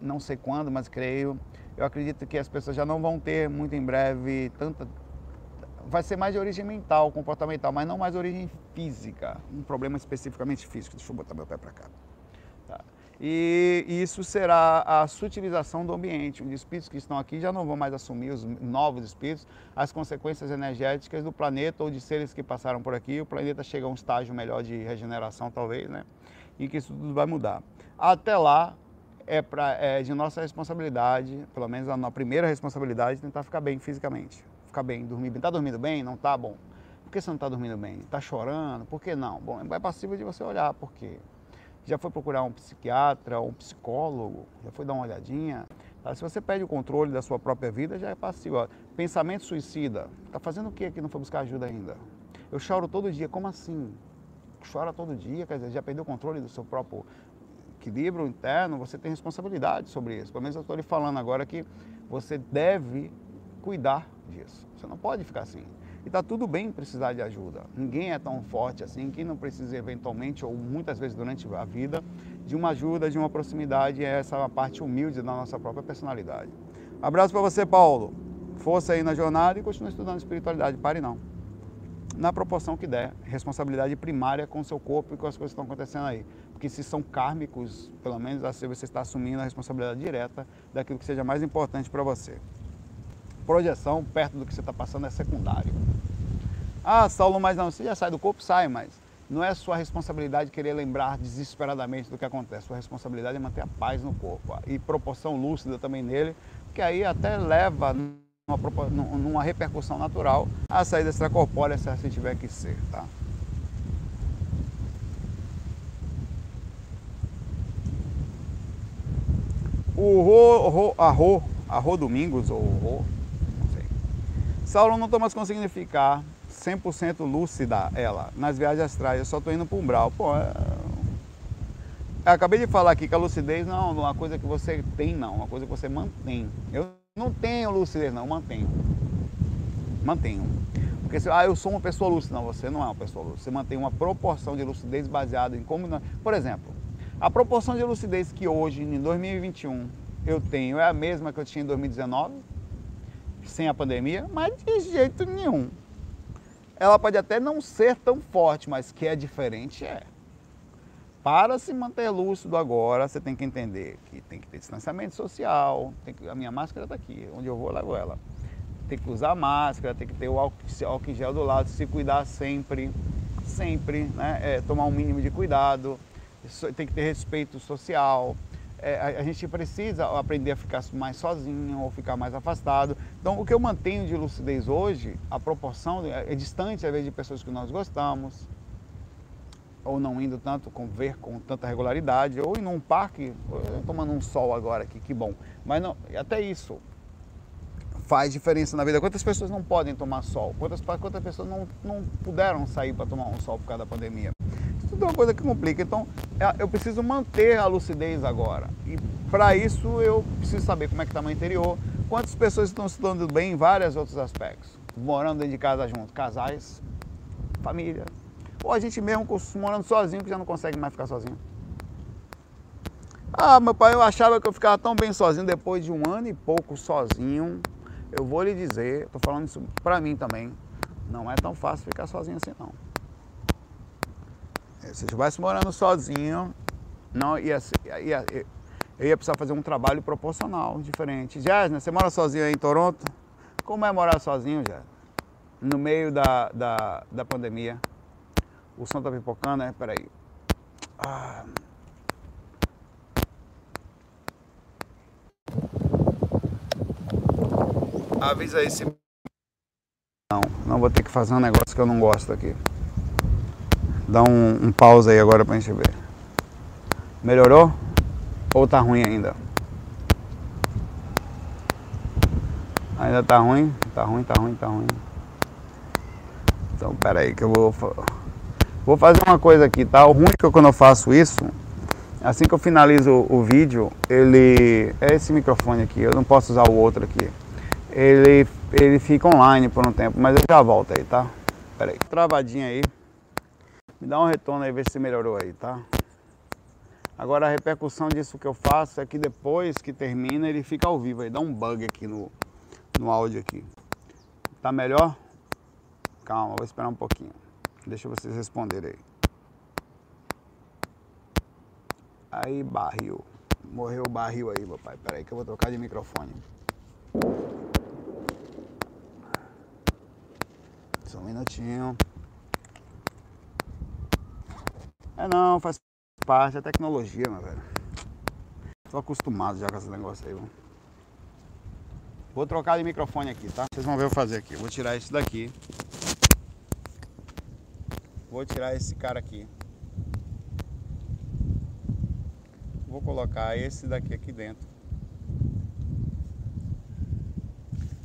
não 0.00 0.18
sei 0.18 0.36
quando, 0.36 0.70
mas 0.70 0.88
creio. 0.88 1.38
Eu 1.76 1.84
acredito 1.84 2.26
que 2.26 2.38
as 2.38 2.48
pessoas 2.48 2.76
já 2.76 2.84
não 2.84 3.00
vão 3.00 3.18
ter 3.18 3.48
muito 3.48 3.74
em 3.74 3.84
breve 3.84 4.50
tanta. 4.58 4.86
Vai 5.86 6.02
ser 6.02 6.16
mais 6.16 6.34
de 6.34 6.38
origem 6.38 6.64
mental, 6.64 7.10
comportamental, 7.10 7.72
mas 7.72 7.86
não 7.86 7.98
mais 7.98 8.12
de 8.12 8.18
origem 8.18 8.50
física. 8.74 9.40
Um 9.50 9.62
problema 9.62 9.96
especificamente 9.96 10.66
físico. 10.66 10.96
Deixa 10.96 11.10
eu 11.10 11.16
botar 11.16 11.34
meu 11.34 11.46
pé 11.46 11.56
para 11.56 11.70
cá. 11.70 12.09
E 13.22 13.84
isso 13.86 14.24
será 14.24 14.82
a 14.86 15.06
sutilização 15.06 15.84
do 15.84 15.92
ambiente. 15.92 16.42
Os 16.42 16.50
espíritos 16.50 16.88
que 16.88 16.96
estão 16.96 17.18
aqui 17.18 17.38
já 17.38 17.52
não 17.52 17.66
vão 17.66 17.76
mais 17.76 17.92
assumir, 17.92 18.30
os 18.30 18.44
novos 18.44 19.04
espíritos, 19.04 19.46
as 19.76 19.92
consequências 19.92 20.50
energéticas 20.50 21.22
do 21.22 21.30
planeta 21.30 21.84
ou 21.84 21.90
de 21.90 22.00
seres 22.00 22.32
que 22.32 22.42
passaram 22.42 22.80
por 22.80 22.94
aqui. 22.94 23.20
O 23.20 23.26
planeta 23.26 23.62
chega 23.62 23.84
a 23.84 23.90
um 23.90 23.94
estágio 23.94 24.32
melhor 24.32 24.62
de 24.62 24.74
regeneração, 24.74 25.50
talvez, 25.50 25.86
né? 25.90 26.04
E 26.58 26.66
que 26.66 26.78
isso 26.78 26.94
tudo 26.94 27.12
vai 27.12 27.26
mudar. 27.26 27.62
Até 27.98 28.38
lá, 28.38 28.74
é, 29.26 29.42
pra, 29.42 29.72
é 29.72 30.02
de 30.02 30.14
nossa 30.14 30.40
responsabilidade, 30.40 31.46
pelo 31.52 31.68
menos 31.68 31.90
a, 31.90 31.94
a 31.94 32.10
primeira 32.10 32.46
responsabilidade, 32.46 33.20
tentar 33.20 33.42
ficar 33.42 33.60
bem 33.60 33.78
fisicamente. 33.78 34.42
Ficar 34.66 34.82
bem, 34.82 35.04
dormir 35.04 35.28
bem. 35.28 35.38
Está 35.40 35.50
dormindo 35.50 35.78
bem? 35.78 36.02
Não 36.02 36.14
está 36.14 36.34
bom. 36.38 36.56
Por 37.04 37.12
que 37.12 37.20
você 37.20 37.28
não 37.28 37.34
está 37.34 37.50
dormindo 37.50 37.76
bem? 37.76 37.98
Está 37.98 38.18
chorando? 38.18 38.86
Por 38.86 38.98
que 38.98 39.14
não? 39.14 39.40
Bom, 39.40 39.60
é 39.70 39.78
passível 39.78 40.16
de 40.16 40.24
você 40.24 40.42
olhar 40.42 40.72
por 40.72 40.90
quê 40.92 41.18
já 41.84 41.98
foi 41.98 42.10
procurar 42.10 42.42
um 42.42 42.52
psiquiatra, 42.52 43.40
um 43.40 43.52
psicólogo, 43.52 44.46
já 44.64 44.70
foi 44.70 44.84
dar 44.84 44.92
uma 44.92 45.02
olhadinha. 45.02 45.66
Tá? 46.02 46.14
Se 46.14 46.22
você 46.22 46.40
perde 46.40 46.64
o 46.64 46.68
controle 46.68 47.10
da 47.10 47.22
sua 47.22 47.38
própria 47.38 47.70
vida, 47.70 47.98
já 47.98 48.10
é 48.10 48.14
passivo. 48.14 48.68
Pensamento 48.96 49.44
suicida, 49.44 50.08
está 50.26 50.38
fazendo 50.38 50.68
o 50.68 50.72
que 50.72 50.90
que 50.90 51.00
não 51.00 51.08
foi 51.08 51.20
buscar 51.20 51.40
ajuda 51.40 51.66
ainda? 51.66 51.96
Eu 52.50 52.58
choro 52.58 52.86
todo 52.86 53.10
dia, 53.10 53.28
como 53.28 53.46
assim? 53.46 53.92
Chora 54.70 54.92
todo 54.92 55.16
dia, 55.16 55.46
quer 55.46 55.58
dizer, 55.58 55.70
já 55.70 55.82
perdeu 55.82 56.02
o 56.02 56.06
controle 56.06 56.40
do 56.40 56.48
seu 56.48 56.64
próprio 56.64 57.04
equilíbrio 57.80 58.26
interno, 58.26 58.76
você 58.76 58.98
tem 58.98 59.10
responsabilidade 59.10 59.88
sobre 59.88 60.18
isso. 60.18 60.30
Pelo 60.30 60.42
menos 60.42 60.54
eu 60.54 60.60
estou 60.60 60.76
lhe 60.76 60.82
falando 60.82 61.18
agora 61.18 61.46
que 61.46 61.64
você 62.10 62.36
deve 62.36 63.10
cuidar 63.62 64.06
disso. 64.28 64.68
Você 64.76 64.86
não 64.86 64.98
pode 64.98 65.24
ficar 65.24 65.42
assim. 65.42 65.64
E 66.04 66.08
está 66.08 66.22
tudo 66.22 66.46
bem 66.46 66.72
precisar 66.72 67.12
de 67.12 67.20
ajuda. 67.20 67.64
Ninguém 67.76 68.12
é 68.12 68.18
tão 68.18 68.42
forte 68.42 68.82
assim 68.82 69.10
que 69.10 69.22
não 69.22 69.36
precisa 69.36 69.76
eventualmente, 69.76 70.44
ou 70.44 70.54
muitas 70.54 70.98
vezes 70.98 71.14
durante 71.14 71.46
a 71.54 71.64
vida, 71.64 72.02
de 72.46 72.56
uma 72.56 72.70
ajuda, 72.70 73.10
de 73.10 73.18
uma 73.18 73.28
proximidade. 73.28 74.02
É 74.02 74.18
essa 74.20 74.48
parte 74.48 74.82
humilde 74.82 75.16
da 75.16 75.22
nossa 75.22 75.58
própria 75.58 75.82
personalidade. 75.82 76.50
Abraço 77.02 77.32
para 77.32 77.42
você, 77.42 77.66
Paulo. 77.66 78.14
Força 78.56 78.94
aí 78.94 79.02
na 79.02 79.14
jornada 79.14 79.58
e 79.58 79.62
continue 79.62 79.90
estudando 79.90 80.18
espiritualidade. 80.18 80.78
Pare 80.78 81.00
não. 81.00 81.18
Na 82.16 82.32
proporção 82.32 82.76
que 82.78 82.86
der. 82.86 83.12
Responsabilidade 83.22 83.94
primária 83.94 84.46
com 84.46 84.60
o 84.60 84.64
seu 84.64 84.80
corpo 84.80 85.14
e 85.14 85.16
com 85.18 85.26
as 85.26 85.36
coisas 85.36 85.54
que 85.54 85.60
estão 85.60 85.64
acontecendo 85.64 86.06
aí. 86.06 86.24
Porque 86.52 86.68
se 86.68 86.82
são 86.82 87.02
kármicos, 87.02 87.90
pelo 88.02 88.18
menos 88.18 88.42
assim 88.42 88.66
você 88.66 88.86
está 88.86 89.02
assumindo 89.02 89.40
a 89.40 89.44
responsabilidade 89.44 90.00
direta 90.00 90.46
daquilo 90.72 90.98
que 90.98 91.04
seja 91.04 91.24
mais 91.24 91.42
importante 91.42 91.90
para 91.90 92.02
você 92.02 92.38
projeção 93.50 94.04
perto 94.04 94.36
do 94.36 94.46
que 94.46 94.54
você 94.54 94.60
está 94.60 94.72
passando 94.72 95.08
é 95.08 95.10
secundário. 95.10 95.72
Ah, 96.84 97.08
Saulo, 97.08 97.40
mas 97.40 97.56
não, 97.56 97.68
você 97.68 97.82
já 97.82 97.96
sai 97.96 98.08
do 98.08 98.16
corpo, 98.16 98.40
sai, 98.40 98.68
mas 98.68 98.90
não 99.28 99.42
é 99.42 99.52
sua 99.56 99.76
responsabilidade 99.76 100.52
querer 100.52 100.72
lembrar 100.72 101.18
desesperadamente 101.18 102.08
do 102.08 102.16
que 102.16 102.24
acontece. 102.24 102.68
Sua 102.68 102.76
responsabilidade 102.76 103.36
é 103.36 103.40
manter 103.40 103.62
a 103.62 103.66
paz 103.66 104.04
no 104.04 104.12
corpo 104.14 104.56
e 104.68 104.78
proporção 104.78 105.36
lúcida 105.36 105.80
também 105.80 106.00
nele, 106.00 106.36
que 106.72 106.80
aí 106.80 107.04
até 107.04 107.36
leva 107.36 107.92
numa, 107.92 108.88
numa 109.18 109.42
repercussão 109.42 109.98
natural 109.98 110.46
a 110.70 110.84
saída 110.84 111.10
extracorpórea 111.10 111.76
se 111.76 111.90
assim 111.90 112.08
tiver 112.08 112.36
que 112.36 112.46
ser, 112.46 112.76
tá? 112.92 113.04
O 119.96 120.22
Rô, 120.22 120.68
Rô, 120.68 120.94
Arro, 120.96 121.42
Arro 121.68 121.96
Domingos, 121.96 122.48
ou 122.48 122.60
Rô, 122.60 123.02
Saulo 124.70 124.96
não 124.96 125.06
estou 125.06 125.18
mais 125.18 125.34
conseguindo 125.34 125.68
ficar 125.68 126.22
100% 126.48 127.28
lúcida 127.28 127.90
ela 127.92 128.30
nas 128.36 128.56
viagens 128.56 128.84
astrais, 128.84 129.18
eu 129.18 129.24
só 129.24 129.38
estou 129.38 129.52
indo 129.52 129.66
para 129.66 129.76
o 129.76 129.80
umbral. 129.80 130.12
Pô, 130.16 130.32
é... 130.36 130.52
acabei 132.24 132.60
de 132.60 132.68
falar 132.68 132.92
aqui 132.92 133.08
que 133.08 133.14
a 133.16 133.18
lucidez 133.18 133.66
não 133.66 133.88
é 133.88 133.92
uma 133.92 134.14
coisa 134.14 134.38
que 134.38 134.46
você 134.46 134.84
tem, 134.96 135.12
não, 135.12 135.34
uma 135.34 135.48
coisa 135.48 135.66
que 135.66 135.70
você 135.70 135.88
mantém. 135.88 136.48
Eu 136.72 136.86
não 137.16 137.32
tenho 137.32 137.72
lucidez, 137.72 138.14
não, 138.14 138.24
mantenho. 138.28 138.68
Mantenho. 140.04 140.46
Porque 141.02 141.18
se 141.18 141.28
ah, 141.28 141.44
eu 141.44 141.56
sou 141.56 141.72
uma 141.72 141.80
pessoa 141.80 142.08
lúcida, 142.08 142.36
não, 142.36 142.44
você 142.44 142.70
não 142.70 142.80
é 142.80 142.84
uma 142.84 142.94
pessoa 142.94 143.24
lúcida. 143.24 143.42
Você 143.42 143.50
mantém 143.50 143.76
uma 143.76 143.90
proporção 143.90 144.56
de 144.56 144.62
lucidez 144.62 145.08
baseada 145.08 145.56
em 145.56 145.64
como. 145.64 146.00
Por 146.22 146.32
exemplo, 146.32 146.72
a 147.20 147.28
proporção 147.28 147.74
de 147.74 147.82
lucidez 147.82 148.30
que 148.30 148.46
hoje, 148.46 148.84
em 148.84 149.00
2021, 149.00 149.88
eu 150.24 150.40
tenho 150.40 150.78
é 150.78 150.88
a 150.88 150.92
mesma 150.92 151.32
que 151.32 151.40
eu 151.40 151.44
tinha 151.44 151.64
em 151.64 151.66
2019 151.66 152.49
sem 153.44 153.68
a 153.68 153.74
pandemia, 153.74 154.28
mas 154.32 154.52
de 154.64 154.80
jeito 154.80 155.24
nenhum. 155.24 155.68
Ela 156.76 156.98
pode 156.98 157.16
até 157.16 157.38
não 157.38 157.60
ser 157.60 157.96
tão 157.96 158.20
forte, 158.20 158.70
mas 158.70 158.90
que 158.90 159.06
é 159.06 159.14
diferente 159.14 159.84
é. 159.84 160.02
Para 161.22 161.58
se 161.58 161.74
manter 161.74 162.08
lúcido 162.08 162.56
agora, 162.56 163.06
você 163.06 163.20
tem 163.20 163.36
que 163.36 163.44
entender 163.44 163.98
que 164.06 164.22
tem 164.22 164.40
que 164.40 164.46
ter 164.46 164.58
distanciamento 164.58 165.14
social, 165.14 165.92
que, 166.16 166.26
a 166.26 166.34
minha 166.34 166.50
máscara 166.50 166.84
está 166.84 166.94
aqui, 166.94 167.28
onde 167.36 167.46
eu 167.46 167.56
vou 167.56 167.68
eu 167.68 167.74
levo 167.74 167.94
ela. 167.94 168.18
Tem 168.88 168.96
que 168.96 169.10
usar 169.10 169.34
máscara, 169.34 169.94
tem 169.94 170.08
que 170.08 170.14
ter 170.14 170.28
o 170.28 170.38
álcool, 170.38 170.56
álcool 170.86 171.10
em 171.10 171.14
gel 171.14 171.34
do 171.34 171.42
lado, 171.42 171.68
se 171.68 171.86
cuidar 171.86 172.24
sempre, 172.24 172.90
sempre, 173.44 174.04
né? 174.14 174.40
É, 174.42 174.60
tomar 174.62 174.86
um 174.86 174.90
mínimo 174.90 175.20
de 175.20 175.30
cuidado, 175.30 176.00
tem 176.74 176.86
que 176.86 176.94
ter 176.94 177.02
respeito 177.02 177.60
social, 177.60 178.34
é, 178.82 178.98
a, 179.00 179.20
a, 179.20 179.22
gente 179.22 179.46
precisa 179.46 180.06
aprender 180.18 180.52
a 180.52 180.56
ficar 180.56 180.82
mais 180.92 181.16
sozinho 181.16 181.80
ou 181.80 181.90
ficar 181.90 182.16
mais 182.16 182.34
afastado. 182.34 182.96
Então, 183.20 183.40
o 183.40 183.44
que 183.44 183.52
eu 183.52 183.60
mantenho 183.60 184.06
de 184.06 184.16
lucidez 184.16 184.68
hoje, 184.68 185.18
a 185.30 185.38
proporção 185.38 186.04
é, 186.04 186.32
é 186.32 186.34
distante, 186.34 186.86
às 186.86 186.92
vezes, 186.92 187.04
de 187.04 187.10
pessoas 187.10 187.42
que 187.42 187.50
nós 187.50 187.70
gostamos, 187.70 188.48
ou 189.84 189.98
não 189.98 190.20
indo 190.20 190.38
tanto 190.38 190.70
com 190.70 190.86
ver 190.86 191.16
com 191.16 191.38
tanta 191.40 191.66
regularidade, 191.66 192.40
ou 192.40 192.56
ir 192.56 192.62
num 192.62 192.80
parque, 192.80 193.32
tomando 193.86 194.12
um 194.12 194.20
sol 194.20 194.54
agora 194.54 194.84
aqui, 194.84 195.00
que 195.00 195.14
bom. 195.14 195.34
Mas 195.64 195.82
não, 195.82 195.96
até 196.18 196.40
isso 196.40 196.78
faz 198.10 198.32
diferença 198.32 198.76
na 198.76 198.84
vida. 198.84 199.00
Quantas 199.00 199.22
pessoas 199.22 199.50
não 199.50 199.62
podem 199.62 199.94
tomar 199.94 200.22
sol? 200.22 200.54
Quantas, 200.58 200.80
quantas 200.80 201.22
pessoas 201.22 201.48
não, 201.48 201.68
não 201.84 202.04
puderam 202.24 202.66
sair 202.66 202.92
para 202.92 203.06
tomar 203.06 203.28
um 203.28 203.40
sol 203.40 203.58
por 203.58 203.66
causa 203.66 203.84
da 203.84 203.86
pandemia? 203.86 204.32
Tudo 204.90 205.04
é 205.04 205.08
uma 205.08 205.14
coisa 205.14 205.32
que 205.32 205.42
complica. 205.42 205.82
Então, 205.82 206.06
é, 206.38 206.56
eu 206.58 206.68
preciso 206.68 207.02
manter 207.02 207.56
a 207.56 207.66
lucidez 207.66 208.24
agora. 208.24 208.68
E 208.86 208.96
para 209.30 209.56
isso 209.56 210.00
eu 210.02 210.24
preciso 210.38 210.66
saber 210.66 210.88
como 210.88 211.00
é 211.00 211.04
que 211.04 211.10
está 211.10 211.22
meu 211.22 211.30
interior, 211.30 211.78
quantas 212.08 212.34
pessoas 212.34 212.68
estão 212.68 212.88
se 212.88 213.00
dando 213.00 213.32
bem 213.32 213.52
em 213.52 213.56
vários 213.56 213.94
outros 213.94 214.18
aspectos. 214.18 214.76
Morando 214.96 215.38
dentro 215.38 215.52
de 215.52 215.58
casa 215.58 215.86
junto, 215.86 216.12
casais, 216.12 216.82
família, 217.62 218.04
ou 218.62 218.72
a 218.72 218.80
gente 218.80 219.00
mesmo 219.00 219.26
morando 219.54 219.84
sozinho 219.84 220.22
que 220.22 220.28
já 220.28 220.36
não 220.36 220.44
consegue 220.44 220.76
mais 220.76 220.92
ficar 220.92 221.06
sozinho. 221.06 221.38
Ah, 223.32 223.60
meu 223.60 223.72
pai, 223.72 223.94
eu 223.94 224.02
achava 224.02 224.40
que 224.40 224.48
eu 224.48 224.52
ficava 224.52 224.76
tão 224.76 224.96
bem 224.96 225.12
sozinho 225.12 225.46
depois 225.46 225.84
de 225.84 225.92
um 225.92 226.02
ano 226.10 226.26
e 226.26 226.34
pouco 226.34 226.76
sozinho. 226.76 227.60
Eu 228.10 228.24
vou 228.24 228.42
lhe 228.42 228.52
dizer, 228.52 229.06
estou 229.06 229.20
falando 229.24 229.46
isso 229.46 229.62
para 229.82 230.00
mim 230.00 230.16
também, 230.16 230.52
não 231.08 231.30
é 231.30 231.36
tão 231.36 231.54
fácil 231.54 231.84
ficar 231.84 232.08
sozinho 232.08 232.36
assim 232.36 232.52
não. 232.58 232.89
É, 234.82 234.94
se 234.94 235.04
eu 235.04 235.06
estivesse 235.06 235.40
morando 235.40 235.72
sozinho, 235.72 236.54
não 237.12 237.38
ia, 237.38 237.58
ia, 238.02 238.24
eu 238.98 239.06
ia 239.06 239.16
precisar 239.16 239.36
fazer 239.36 239.52
um 239.52 239.62
trabalho 239.62 240.00
proporcional, 240.00 240.80
diferente. 240.80 241.40
Jéssica, 241.40 241.80
você 241.80 241.90
mora 241.90 242.08
sozinho 242.10 242.44
aí 242.44 242.52
em 242.52 242.58
Toronto? 242.58 243.04
Como 243.64 243.84
é 243.84 243.92
morar 243.92 244.18
sozinho, 244.20 244.62
Jéssica? 244.66 244.84
No 245.60 245.78
meio 245.78 246.10
da, 246.10 246.48
da, 246.48 247.04
da 247.12 247.24
pandemia. 247.24 247.78
O 248.78 248.86
som 248.86 249.02
tá 249.02 249.10
pipocando, 249.10 249.58
né? 249.58 249.74
Peraí. 249.78 250.08
Ah. 250.98 251.44
Avisa 258.20 258.58
aí 258.58 258.70
se. 258.70 258.84
Não, 260.32 260.40
não 260.66 260.80
vou 260.80 260.90
ter 260.90 261.02
que 261.02 261.10
fazer 261.10 261.34
um 261.34 261.40
negócio 261.40 261.74
que 261.74 261.80
eu 261.80 261.86
não 261.86 262.00
gosto 262.00 262.32
aqui. 262.32 262.56
Dá 264.10 264.24
um, 264.24 264.66
um 264.66 264.72
pausa 264.72 265.12
aí 265.12 265.20
agora 265.20 265.44
pra 265.44 265.54
gente 265.54 265.72
ver. 265.72 265.94
Melhorou? 267.22 267.72
Ou 268.52 268.66
tá 268.66 268.80
ruim 268.80 269.04
ainda? 269.06 269.36
Ainda 272.98 273.22
tá 273.22 273.38
ruim? 273.38 273.72
Tá 273.94 274.02
ruim, 274.02 274.24
tá 274.24 274.34
ruim, 274.34 274.54
tá 274.56 274.66
ruim. 274.66 274.86
Então, 276.74 276.92
pera 276.96 277.20
aí 277.20 277.32
que 277.32 277.44
eu 277.44 277.52
vou 277.52 277.72
Vou 278.84 278.96
fazer 278.96 279.20
uma 279.24 279.38
coisa 279.38 279.66
aqui, 279.66 279.84
tá? 279.84 280.04
O 280.06 280.12
ruim 280.12 280.24
é 280.24 280.32
que 280.36 280.50
quando 280.50 280.66
eu 280.66 280.72
faço 280.72 281.14
isso, 281.14 281.48
assim 282.20 282.46
que 282.46 282.52
eu 282.52 282.58
finalizo 282.58 283.26
o 283.30 283.44
vídeo, 283.44 283.92
ele... 284.08 284.92
É 285.00 285.14
esse 285.14 285.32
microfone 285.32 285.82
aqui, 285.82 286.00
eu 286.00 286.10
não 286.12 286.24
posso 286.24 286.50
usar 286.50 286.68
o 286.68 286.74
outro 286.74 287.04
aqui. 287.04 287.30
Ele, 287.92 288.44
ele 288.72 288.98
fica 288.98 289.28
online 289.28 289.68
por 289.68 289.86
um 289.86 289.92
tempo, 289.92 290.18
mas 290.18 290.34
eu 290.34 290.42
já 290.50 290.60
volto 290.62 290.92
aí, 290.98 291.04
tá? 291.04 291.26
Pera 291.78 291.92
aí. 291.92 291.98
Travadinha 292.10 292.66
aí. 292.66 292.82
Me 294.00 294.06
dá 294.06 294.18
um 294.18 294.26
retorno 294.26 294.64
aí, 294.64 294.72
ver 294.72 294.88
se 294.88 294.98
melhorou 294.98 295.36
aí, 295.36 295.52
tá? 295.52 295.84
Agora 297.18 297.46
a 297.46 297.50
repercussão 297.50 298.08
disso 298.08 298.38
que 298.38 298.46
eu 298.46 298.54
faço 298.54 298.98
é 298.98 299.04
que 299.04 299.18
depois 299.18 299.76
que 299.76 299.92
termina 299.92 300.48
ele 300.48 300.62
fica 300.62 300.88
ao 300.88 300.98
vivo 300.98 301.20
aí, 301.20 301.28
dá 301.28 301.38
um 301.38 301.52
bug 301.52 301.84
aqui 301.84 302.06
no, 302.06 302.32
no 302.98 303.10
áudio 303.10 303.40
aqui. 303.40 303.62
Tá 304.62 304.72
melhor? 304.72 305.14
Calma, 306.24 306.54
vou 306.56 306.64
esperar 306.64 306.88
um 306.88 306.94
pouquinho. 306.94 307.32
Deixa 307.86 308.08
vocês 308.08 308.34
responderem 308.34 308.92
aí. 308.92 308.98
Aí, 312.32 312.62
barril. 312.62 313.22
Morreu 313.64 314.04
o 314.06 314.10
barril 314.10 314.48
aí, 314.48 314.66
papai. 314.66 314.96
Peraí 315.04 315.24
que 315.24 315.32
eu 315.32 315.36
vou 315.36 315.44
trocar 315.44 315.70
de 315.70 315.76
microfone. 315.76 316.32
Só 321.04 321.18
um 321.18 321.24
minutinho. 321.24 321.96
É 325.20 325.28
não, 325.28 325.60
faz 325.60 325.78
parte 326.24 326.54
da 326.54 326.62
tecnologia, 326.62 327.26
meu 327.28 327.42
velho. 327.42 327.62
Tô 328.90 328.96
acostumado 328.96 329.58
já 329.58 329.66
com 329.66 329.76
esse 329.76 329.90
negócio 329.90 330.26
aí, 330.26 330.32
mano. 330.32 330.50
Vou 332.34 332.46
trocar 332.46 332.78
de 332.78 332.84
microfone 332.84 333.28
aqui, 333.28 333.52
tá? 333.52 333.66
Vocês 333.70 333.84
vão 333.84 333.98
ver 333.98 334.04
eu 334.04 334.10
fazer 334.10 334.38
aqui. 334.38 334.56
Vou 334.56 334.70
tirar 334.70 334.96
isso 334.96 335.12
daqui. 335.12 335.52
Vou 338.30 338.46
tirar 338.46 338.74
esse 338.74 338.94
cara 338.94 339.18
aqui. 339.18 339.46
Vou 342.88 343.02
colocar 343.02 343.58
esse 343.58 343.86
daqui 343.86 344.14
aqui 344.14 344.32
dentro. 344.32 344.66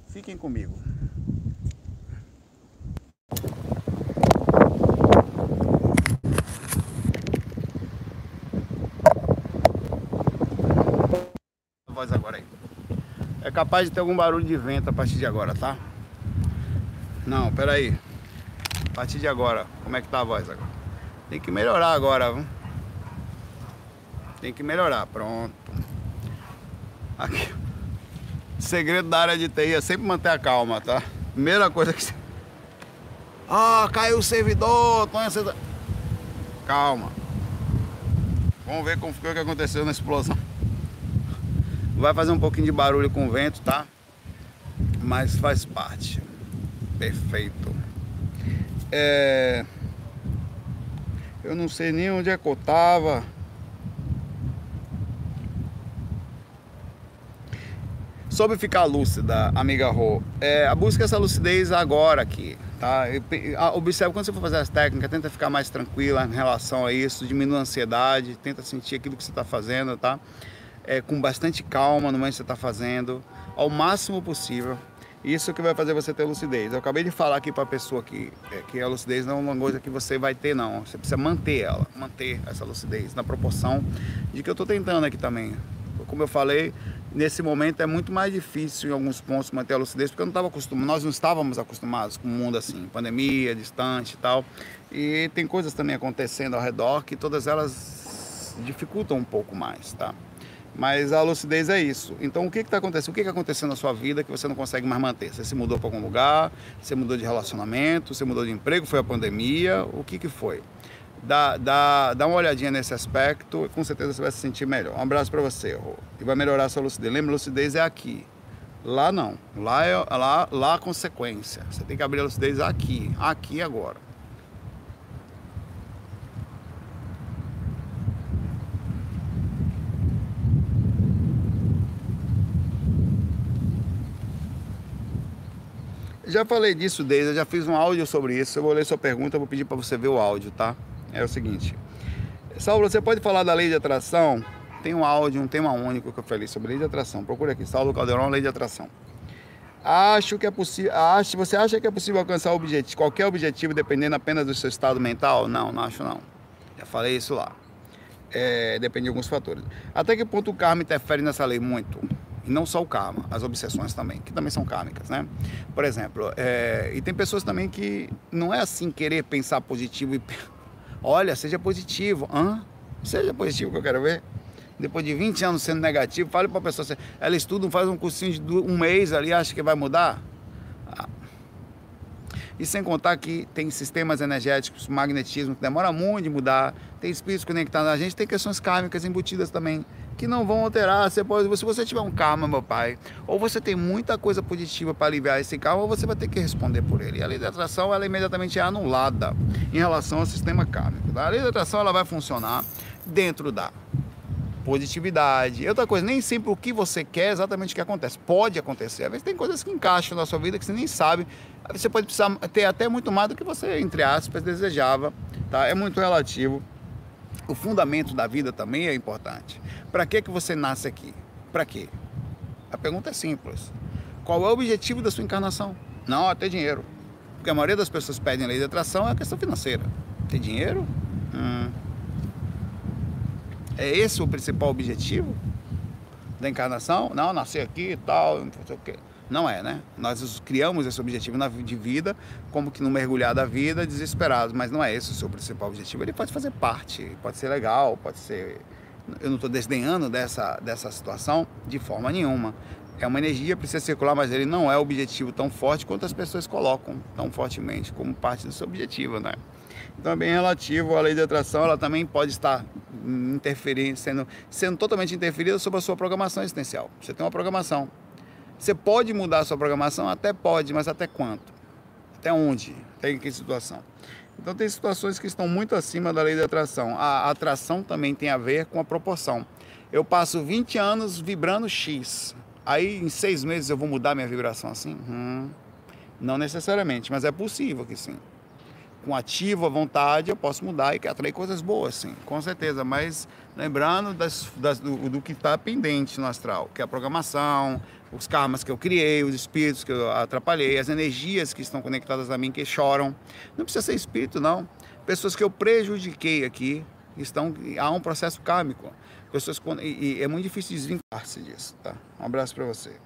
Fiquem 0.09 0.37
comigo. 0.37 0.77
Voz 11.95 12.11
agora 12.11 12.37
aí. 12.37 12.43
É 13.41 13.49
capaz 13.49 13.87
de 13.87 13.93
ter 13.93 14.01
algum 14.01 14.15
barulho 14.15 14.43
de 14.43 14.57
vento 14.57 14.89
a 14.89 14.93
partir 14.93 15.15
de 15.15 15.25
agora, 15.25 15.55
tá? 15.55 15.77
Não, 17.25 17.51
peraí. 17.53 17.87
aí. 17.87 17.97
A 18.91 18.93
partir 18.93 19.17
de 19.17 19.27
agora, 19.27 19.65
como 19.83 19.95
é 19.95 20.01
que 20.01 20.07
tá 20.09 20.19
a 20.19 20.23
voz 20.23 20.49
agora? 20.49 20.67
Tem 21.29 21.39
que 21.39 21.49
melhorar 21.49 21.93
agora, 21.93 22.33
viu? 22.33 22.45
Tem 24.41 24.51
que 24.51 24.61
melhorar, 24.61 25.05
pronto. 25.07 25.53
Aqui. 27.17 27.53
segredo 28.59 29.09
da 29.09 29.19
área 29.19 29.37
de 29.37 29.47
TI 29.47 29.75
é 29.75 29.81
sempre 29.81 30.05
manter 30.05 30.29
a 30.29 30.37
calma, 30.37 30.81
tá? 30.81 31.01
Primeira 31.33 31.69
coisa 31.69 31.93
que. 31.93 32.05
Ah, 33.49 33.87
caiu 33.91 34.17
o 34.17 34.23
servidor, 34.23 35.07
conhece... 35.07 35.39
Calma. 36.65 37.11
Vamos 38.65 38.83
ver 38.83 38.99
como 38.99 39.13
foi 39.13 39.31
o 39.31 39.33
que 39.33 39.39
aconteceu 39.39 39.85
na 39.85 39.91
explosão. 39.91 40.37
Vai 41.95 42.13
fazer 42.13 42.31
um 42.31 42.39
pouquinho 42.39 42.65
de 42.65 42.71
barulho 42.71 43.09
com 43.09 43.27
o 43.27 43.31
vento, 43.31 43.61
tá? 43.61 43.85
Mas 45.01 45.35
faz 45.37 45.63
parte. 45.63 46.21
Perfeito. 46.99 47.73
É... 48.91 49.65
Eu 51.43 51.55
não 51.55 51.69
sei 51.69 51.91
nem 51.91 52.11
onde 52.11 52.29
é 52.29 52.37
que 52.37 52.45
eu 52.45 52.55
tava. 52.55 53.23
Sobre 58.29 58.57
ficar 58.57 58.83
lúcida, 58.83 59.49
amiga 59.55 59.89
Rô, 59.89 60.21
é, 60.41 60.73
busca 60.75 61.05
essa 61.05 61.17
lucidez 61.17 61.71
agora 61.71 62.21
aqui, 62.21 62.57
tá? 62.81 63.05
Observe 63.73 64.11
quando 64.11 64.25
você 64.25 64.33
for 64.33 64.41
fazer 64.41 64.57
as 64.57 64.67
técnicas, 64.67 65.09
tenta 65.09 65.29
ficar 65.29 65.49
mais 65.49 65.69
tranquila 65.69 66.25
em 66.25 66.33
relação 66.33 66.85
a 66.85 66.91
isso, 66.91 67.25
diminua 67.25 67.59
a 67.59 67.61
ansiedade, 67.61 68.35
tenta 68.43 68.61
sentir 68.61 68.95
aquilo 68.95 69.15
que 69.15 69.23
você 69.23 69.31
está 69.31 69.45
fazendo, 69.45 69.95
tá? 69.95 70.19
É, 70.87 71.01
com 71.01 71.19
bastante 71.19 71.63
calma 71.63 72.11
no 72.11 72.17
momento 72.17 72.33
que 72.33 72.37
você 72.37 72.41
está 72.43 72.55
fazendo, 72.55 73.23
ao 73.55 73.69
máximo 73.69 74.21
possível. 74.21 74.77
Isso 75.25 75.51
que 75.55 75.61
vai 75.61 75.73
fazer 75.73 75.91
você 75.95 76.13
ter 76.13 76.23
lucidez. 76.23 76.71
Eu 76.71 76.77
acabei 76.77 77.03
de 77.03 77.09
falar 77.09 77.37
aqui 77.37 77.51
para 77.51 77.63
a 77.63 77.65
pessoa 77.65 78.03
que, 78.03 78.31
é, 78.51 78.61
que 78.67 78.79
a 78.79 78.87
lucidez 78.87 79.25
não 79.25 79.37
é 79.37 79.39
uma 79.39 79.55
coisa 79.55 79.79
que 79.79 79.89
você 79.89 80.19
vai 80.19 80.35
ter, 80.35 80.53
não. 80.53 80.85
Você 80.85 80.99
precisa 80.99 81.17
manter 81.17 81.61
ela, 81.61 81.87
manter 81.95 82.39
essa 82.45 82.63
lucidez 82.63 83.15
na 83.15 83.23
proporção 83.23 83.83
de 84.31 84.43
que 84.43 84.49
eu 84.49 84.51
estou 84.51 84.67
tentando 84.67 85.03
aqui 85.03 85.17
também. 85.17 85.55
Como 86.05 86.21
eu 86.21 86.27
falei, 86.27 86.71
nesse 87.11 87.41
momento 87.41 87.81
é 87.81 87.87
muito 87.87 88.11
mais 88.11 88.31
difícil 88.31 88.91
em 88.91 88.93
alguns 88.93 89.19
pontos 89.19 89.49
manter 89.49 89.73
a 89.73 89.77
lucidez, 89.77 90.11
porque 90.11 90.21
eu 90.21 90.27
não 90.27 90.31
estava 90.31 90.49
acostumado, 90.49 90.85
nós 90.85 91.03
não 91.03 91.09
estávamos 91.09 91.57
acostumados 91.57 92.17
com 92.17 92.27
o 92.27 92.31
mundo 92.31 92.59
assim, 92.59 92.87
pandemia, 92.93 93.55
distante 93.55 94.13
e 94.13 94.17
tal. 94.17 94.45
E 94.91 95.31
tem 95.33 95.47
coisas 95.47 95.73
também 95.73 95.95
acontecendo 95.95 96.53
ao 96.53 96.61
redor 96.61 97.03
que 97.03 97.15
todas 97.15 97.47
elas 97.47 98.55
dificultam 98.63 99.17
um 99.17 99.23
pouco 99.23 99.55
mais, 99.55 99.93
tá? 99.93 100.13
Mas 100.77 101.13
a 101.13 101.21
lucidez 101.21 101.69
é 101.69 101.81
isso. 101.81 102.15
Então 102.19 102.45
o 102.45 102.51
que 102.51 102.59
está 102.59 102.77
acontecendo? 102.77 103.11
O 103.11 103.15
que, 103.15 103.23
que 103.23 103.29
aconteceu 103.29 103.67
na 103.67 103.75
sua 103.75 103.93
vida 103.93 104.23
que 104.23 104.31
você 104.31 104.47
não 104.47 104.55
consegue 104.55 104.85
mais 104.85 105.01
manter? 105.01 105.33
Você 105.33 105.45
se 105.45 105.55
mudou 105.55 105.79
para 105.79 105.87
algum 105.87 106.01
lugar, 106.01 106.51
você 106.81 106.95
mudou 106.95 107.15
de 107.15 107.23
relacionamento, 107.23 108.13
você 108.13 108.25
mudou 108.25 108.45
de 108.45 108.51
emprego, 108.51 108.85
foi 108.85 108.99
a 108.99 109.03
pandemia, 109.03 109.85
o 109.85 110.03
que, 110.03 110.19
que 110.19 110.27
foi? 110.27 110.61
Dá, 111.23 111.57
dá, 111.57 112.13
dá 112.13 112.27
uma 112.27 112.35
olhadinha 112.35 112.69
nesse 112.69 112.93
aspecto 112.93 113.65
e 113.65 113.69
com 113.69 113.83
certeza 113.83 114.13
você 114.13 114.21
vai 114.21 114.31
se 114.31 114.37
sentir 114.37 114.67
melhor. 114.67 114.97
Um 114.97 115.01
abraço 115.01 115.31
para 115.31 115.41
você, 115.41 115.73
Rô. 115.73 115.95
E 116.19 116.23
vai 116.23 116.35
melhorar 116.35 116.65
a 116.65 116.69
sua 116.69 116.83
lucidez. 116.83 117.11
Lembra, 117.11 117.31
lucidez 117.31 117.73
é 117.75 117.81
aqui. 117.81 118.27
Lá 118.83 119.11
não. 119.11 119.37
Lá 119.55 119.85
é 119.85 119.95
lá, 119.95 120.47
lá 120.51 120.75
a 120.75 120.77
consequência. 120.77 121.63
Você 121.71 121.83
tem 121.83 121.97
que 121.97 122.03
abrir 122.03 122.19
a 122.19 122.23
lucidez 122.23 122.59
aqui, 122.59 123.11
aqui 123.17 123.61
agora. 123.61 123.97
Já 136.27 136.43
falei 136.43 136.73
disso 136.73 137.03
desde, 137.03 137.29
eu 137.29 137.35
já 137.35 137.45
fiz 137.45 137.67
um 137.67 137.75
áudio 137.75 138.05
sobre 138.07 138.37
isso. 138.37 138.57
Eu 138.57 138.63
vou 138.63 138.73
ler 138.73 138.85
sua 138.85 138.97
pergunta, 138.97 139.37
vou 139.37 139.47
pedir 139.47 139.65
para 139.65 139.77
você 139.77 139.95
ver 139.97 140.07
o 140.07 140.17
áudio, 140.17 140.51
tá? 140.51 140.75
É 141.13 141.23
o 141.23 141.27
seguinte. 141.27 141.75
Saulo, 142.57 142.89
você 142.89 143.01
pode 143.01 143.21
falar 143.21 143.43
da 143.43 143.53
lei 143.53 143.69
de 143.69 143.75
atração? 143.75 144.43
Tem 144.81 144.93
um 144.93 145.03
áudio, 145.03 145.41
um 145.41 145.47
tema 145.47 145.71
único 145.71 146.11
que 146.11 146.19
eu 146.19 146.23
falei 146.23 146.47
sobre 146.47 146.69
lei 146.69 146.77
de 146.77 146.83
atração. 146.83 147.23
Procura 147.23 147.51
aqui, 147.51 147.65
Saulo 147.65 147.93
Caldeirão, 147.93 148.29
lei 148.29 148.41
de 148.41 148.47
atração. 148.47 148.89
Acho 149.83 150.39
que 150.39 150.47
é 150.47 150.51
possível. 150.51 150.91
Acho, 150.95 151.37
você 151.37 151.55
acha 151.55 151.79
que 151.79 151.85
é 151.85 151.91
possível 151.91 152.19
alcançar 152.19 152.53
objetivo, 152.53 152.97
qualquer 152.97 153.27
objetivo 153.27 153.73
dependendo 153.73 154.15
apenas 154.15 154.45
do 154.45 154.55
seu 154.55 154.67
estado 154.67 154.99
mental? 154.99 155.47
Não, 155.47 155.71
não 155.71 155.83
acho 155.83 156.03
não. 156.03 156.19
Já 156.77 156.85
falei 156.85 157.15
isso 157.15 157.35
lá. 157.35 157.51
É, 158.31 158.79
depende 158.79 159.03
de 159.03 159.09
alguns 159.09 159.27
fatores. 159.27 159.63
Até 159.93 160.15
que 160.15 160.25
ponto 160.25 160.49
o 160.49 160.53
karma 160.55 160.81
interfere 160.81 161.21
nessa 161.21 161.45
lei? 161.45 161.59
Muito. 161.59 161.99
E 162.45 162.51
não 162.51 162.65
só 162.65 162.81
o 162.81 162.85
karma, 162.85 163.25
as 163.31 163.41
obsessões 163.41 163.93
também, 163.93 164.21
que 164.21 164.31
também 164.31 164.51
são 164.51 164.63
kármicas, 164.63 165.09
né? 165.09 165.27
Por 165.73 165.83
exemplo, 165.83 166.31
é, 166.37 166.91
e 166.93 167.01
tem 167.01 167.13
pessoas 167.13 167.43
também 167.43 167.67
que 167.67 168.09
não 168.31 168.53
é 168.53 168.59
assim 168.59 168.91
querer 168.91 169.23
pensar 169.23 169.61
positivo 169.61 170.15
e. 170.15 170.21
Olha, 171.01 171.35
seja 171.35 171.57
positivo. 171.57 172.29
Hã? 172.31 172.63
Seja 173.03 173.33
positivo 173.33 173.71
que 173.71 173.77
eu 173.77 173.83
quero 173.83 174.01
ver. 174.01 174.23
Depois 174.77 175.05
de 175.05 175.13
20 175.13 175.45
anos 175.45 175.61
sendo 175.61 175.79
negativo, 175.79 176.29
fale 176.29 176.47
para 176.47 176.57
a 176.57 176.61
pessoa, 176.61 176.85
ela 177.19 177.35
estuda, 177.35 177.69
faz 177.71 177.87
um 177.87 177.95
cursinho 177.95 178.39
de 178.39 178.53
um 178.53 178.77
mês 178.77 179.13
ali, 179.13 179.31
acha 179.31 179.53
que 179.55 179.63
vai 179.63 179.73
mudar? 179.73 180.21
Ah. 180.87 181.07
E 182.59 182.65
sem 182.65 182.83
contar 182.83 183.15
que 183.17 183.47
tem 183.53 183.69
sistemas 183.69 184.19
energéticos, 184.19 184.87
magnetismo, 184.87 185.55
que 185.55 185.61
demora 185.61 185.93
muito 185.93 186.23
de 186.23 186.29
mudar, 186.29 186.73
tem 186.99 187.09
espíritos 187.09 187.45
conectados 187.45 187.89
a 187.89 187.95
gente, 187.95 188.15
tem 188.15 188.27
questões 188.27 188.59
kármicas 188.59 189.05
embutidas 189.05 189.49
também 189.49 189.85
que 190.17 190.27
não 190.27 190.45
vão 190.45 190.61
alterar. 190.61 191.09
Você 191.09 191.23
pode, 191.23 191.55
se 191.57 191.65
você 191.65 191.85
tiver 191.85 192.01
um 192.01 192.11
karma, 192.11 192.47
meu 192.47 192.61
pai, 192.61 192.97
ou 193.27 193.37
você 193.37 193.59
tem 193.59 193.75
muita 193.75 194.17
coisa 194.17 194.41
positiva 194.41 194.93
para 194.93 195.07
aliviar 195.07 195.39
esse 195.39 195.57
karma, 195.57 195.81
ou 195.81 195.87
você 195.87 196.05
vai 196.05 196.15
ter 196.15 196.27
que 196.27 196.39
responder 196.39 196.81
por 196.81 197.01
ele. 197.01 197.19
E 197.19 197.23
a 197.23 197.27
lei 197.27 197.37
da 197.37 197.49
atração 197.49 197.93
ela 197.93 198.05
imediatamente 198.05 198.57
é 198.59 198.61
anulada 198.61 199.35
em 199.73 199.77
relação 199.77 200.19
ao 200.19 200.25
sistema 200.25 200.65
kármico. 200.65 201.11
Tá? 201.13 201.27
A 201.27 201.29
lei 201.29 201.41
da 201.41 201.49
atração 201.49 201.79
ela 201.79 201.91
vai 201.91 202.05
funcionar 202.05 202.63
dentro 203.05 203.51
da 203.51 203.71
positividade. 204.65 205.67
Outra 205.67 205.85
coisa, 205.85 206.03
nem 206.03 206.19
sempre 206.19 206.49
o 206.49 206.55
que 206.55 206.73
você 206.73 207.03
quer 207.03 207.27
é 207.27 207.31
exatamente 207.31 207.73
o 207.73 207.75
que 207.75 207.81
acontece. 207.81 208.17
Pode 208.17 208.57
acontecer. 208.57 209.03
Às 209.03 209.11
vezes 209.11 209.23
tem 209.23 209.35
coisas 209.35 209.63
que 209.63 209.69
encaixam 209.69 210.17
na 210.17 210.25
sua 210.25 210.39
vida 210.39 210.57
que 210.57 210.65
você 210.65 210.73
nem 210.73 210.87
sabe. 210.87 211.27
Você 211.71 211.87
pode 211.87 212.07
precisar 212.07 212.35
ter 212.51 212.65
até 212.65 212.89
muito 212.89 213.11
mais 213.11 213.29
do 213.29 213.35
que 213.35 213.43
você, 213.43 213.79
entre 213.79 214.01
aspas, 214.01 214.41
desejava. 214.41 215.13
Tá? 215.51 215.67
É 215.67 215.75
muito 215.75 215.99
relativo. 215.99 216.63
O 217.47 217.53
fundamento 217.53 218.15
da 218.15 218.27
vida 218.27 218.51
também 218.51 218.87
é 218.87 218.93
importante. 218.93 219.61
Para 219.91 220.05
que 220.05 220.21
que 220.21 220.31
você 220.31 220.55
nasce 220.55 220.87
aqui? 220.87 221.13
Para 221.51 221.65
quê? 221.65 221.89
A 222.71 222.77
pergunta 222.77 223.09
é 223.09 223.13
simples. 223.13 223.71
Qual 224.23 224.43
é 224.43 224.49
o 224.49 224.53
objetivo 224.53 225.01
da 225.01 225.11
sua 225.11 225.23
encarnação? 225.23 225.75
Não, 226.07 226.29
é 226.29 226.35
ter 226.35 226.49
dinheiro. 226.49 226.83
Porque 227.35 227.49
a 227.49 227.53
maioria 227.53 227.75
das 227.75 227.89
pessoas 227.89 228.17
pedem 228.17 228.47
lei 228.47 228.57
de 228.57 228.63
atração 228.63 229.07
é 229.07 229.11
a 229.11 229.15
questão 229.15 229.37
financeira. 229.37 229.83
Ter 230.27 230.39
dinheiro? 230.39 230.85
Hum. 231.33 231.69
É 233.77 233.89
esse 233.89 234.21
o 234.21 234.27
principal 234.27 234.69
objetivo 234.69 235.35
da 236.39 236.49
encarnação? 236.49 237.11
Não, 237.13 237.33
nascer 237.33 237.61
aqui 237.61 237.91
e 237.91 237.97
tal, 237.97 238.43
não 238.43 238.51
sei 238.65 238.75
o 238.75 238.79
quê. 238.79 238.95
Não 239.29 239.49
é, 239.49 239.63
né? 239.63 239.81
Nós 239.97 240.41
criamos 240.45 240.85
esse 240.85 241.01
objetivo 241.01 241.37
de 241.63 241.75
vida, 241.75 242.15
como 242.51 242.69
que 242.69 242.83
não 242.83 242.91
mergulhar 242.91 243.33
da 243.33 243.45
vida 243.45 243.85
desesperados, 243.85 244.53
mas 244.53 244.69
não 244.69 244.83
é 244.83 244.93
esse 244.93 245.11
o 245.11 245.13
seu 245.13 245.27
principal 245.27 245.69
objetivo. 245.69 246.03
Ele 246.03 246.13
pode 246.13 246.31
fazer 246.31 246.51
parte, 246.51 247.17
pode 247.23 247.37
ser 247.37 247.49
legal, 247.49 247.97
pode 247.97 248.19
ser. 248.19 248.61
Eu 249.19 249.29
não 249.29 249.35
estou 249.35 249.49
desdenhando 249.49 250.09
dessa, 250.09 250.59
dessa 250.61 250.91
situação 250.91 251.47
de 251.67 251.79
forma 251.79 252.11
nenhuma. 252.11 252.53
É 252.99 253.05
uma 253.05 253.19
energia, 253.19 253.57
precisa 253.57 253.83
circular, 253.83 254.15
mas 254.15 254.31
ele 254.31 254.45
não 254.45 254.71
é 254.71 254.77
objetivo 254.77 255.31
tão 255.31 255.49
forte 255.49 255.85
quanto 255.85 256.05
as 256.05 256.13
pessoas 256.13 256.47
colocam 256.47 257.01
tão 257.15 257.29
fortemente 257.31 257.91
como 257.91 258.13
parte 258.13 258.47
do 258.47 258.53
seu 258.53 258.65
objetivo, 258.65 259.19
né? 259.19 259.33
Então 259.99 260.11
é 260.11 260.15
bem 260.15 260.31
relativo 260.31 260.95
à 260.95 261.01
lei 261.01 261.13
de 261.13 261.21
atração, 261.21 261.63
ela 261.63 261.77
também 261.77 262.05
pode 262.05 262.31
estar 262.31 262.65
interferindo, 263.05 263.97
sendo, 263.97 264.27
sendo 264.49 264.77
totalmente 264.77 265.13
interferida 265.13 265.59
sobre 265.59 265.79
a 265.79 265.81
sua 265.81 265.95
programação 265.95 266.41
existencial. 266.41 266.89
Você 267.01 267.13
tem 267.13 267.25
uma 267.25 267.31
programação, 267.31 267.89
você 268.57 268.73
pode 268.73 269.13
mudar 269.13 269.39
a 269.39 269.45
sua 269.45 269.57
programação? 269.57 270.07
Até 270.07 270.33
pode, 270.33 270.73
mas 270.73 270.87
até 270.87 271.07
quanto? 271.07 271.53
Até 272.17 272.31
onde? 272.31 272.75
Até 272.97 273.11
em 273.11 273.19
que 273.19 273.31
situação? 273.31 273.83
Então 274.39 274.53
tem 274.53 274.67
situações 274.67 275.19
que 275.19 275.27
estão 275.27 275.47
muito 275.47 275.75
acima 275.75 276.11
da 276.11 276.21
lei 276.21 276.35
da 276.35 276.45
atração. 276.45 276.95
A 276.97 277.29
atração 277.29 277.83
também 277.83 278.13
tem 278.13 278.29
a 278.29 278.37
ver 278.37 278.65
com 278.65 278.79
a 278.79 278.83
proporção. 278.83 279.45
Eu 279.91 280.03
passo 280.03 280.43
20 280.43 280.77
anos 280.77 281.19
vibrando 281.19 281.69
X. 281.69 282.35
Aí 282.65 282.97
em 282.97 283.09
seis 283.09 283.43
meses 283.43 283.69
eu 283.69 283.77
vou 283.77 283.87
mudar 283.87 284.15
minha 284.15 284.27
vibração 284.27 284.71
assim? 284.71 284.97
Hum, 285.07 285.49
não 286.19 286.37
necessariamente, 286.37 287.11
mas 287.11 287.23
é 287.23 287.31
possível 287.31 287.85
que 287.85 287.95
sim. 287.95 288.17
Com 289.05 289.15
ativo 289.15 289.67
a 289.67 289.69
vontade 289.69 290.31
eu 290.31 290.35
posso 290.35 290.65
mudar 290.65 290.95
e 290.95 291.07
atrair 291.07 291.31
coisas 291.31 291.61
boas, 291.61 291.93
sim, 291.93 292.15
com 292.25 292.41
certeza. 292.41 292.83
Mas 292.83 293.27
lembrando 293.55 294.15
das, 294.15 294.47
das, 294.55 294.79
do, 294.79 294.97
do 295.09 295.21
que 295.21 295.31
está 295.31 295.55
pendente 295.59 296.19
no 296.19 296.25
astral, 296.25 296.71
que 296.73 296.81
é 296.81 296.85
a 296.85 296.87
programação, 296.87 297.79
os 298.11 298.27
karmas 298.27 298.63
que 298.63 298.71
eu 298.71 298.77
criei, 298.77 299.23
os 299.23 299.35
espíritos 299.35 299.83
que 299.83 299.91
eu 299.91 300.11
atrapalhei, 300.11 300.79
as 300.79 300.89
energias 300.89 301.53
que 301.53 301.61
estão 301.61 301.83
conectadas 301.83 302.31
a 302.31 302.37
mim 302.37 302.51
que 302.51 302.65
choram. 302.65 303.15
Não 303.55 303.63
precisa 303.63 303.83
ser 303.83 303.93
espírito, 303.93 304.39
não. 304.41 304.67
Pessoas 305.05 305.35
que 305.35 305.43
eu 305.43 305.51
prejudiquei 305.51 306.43
aqui, 306.43 306.83
estão 307.15 307.53
há 307.79 307.91
um 307.91 307.99
processo 307.99 308.41
kármico. 308.41 308.91
Pessoas 309.31 309.61
e, 309.81 310.17
e 310.17 310.23
é 310.23 310.27
muito 310.27 310.43
difícil 310.43 310.75
desvincular-se 310.75 311.41
disso, 311.41 311.75
tá? 311.83 311.95
Um 312.19 312.25
abraço 312.25 312.55
para 312.55 312.65
você. 312.65 313.04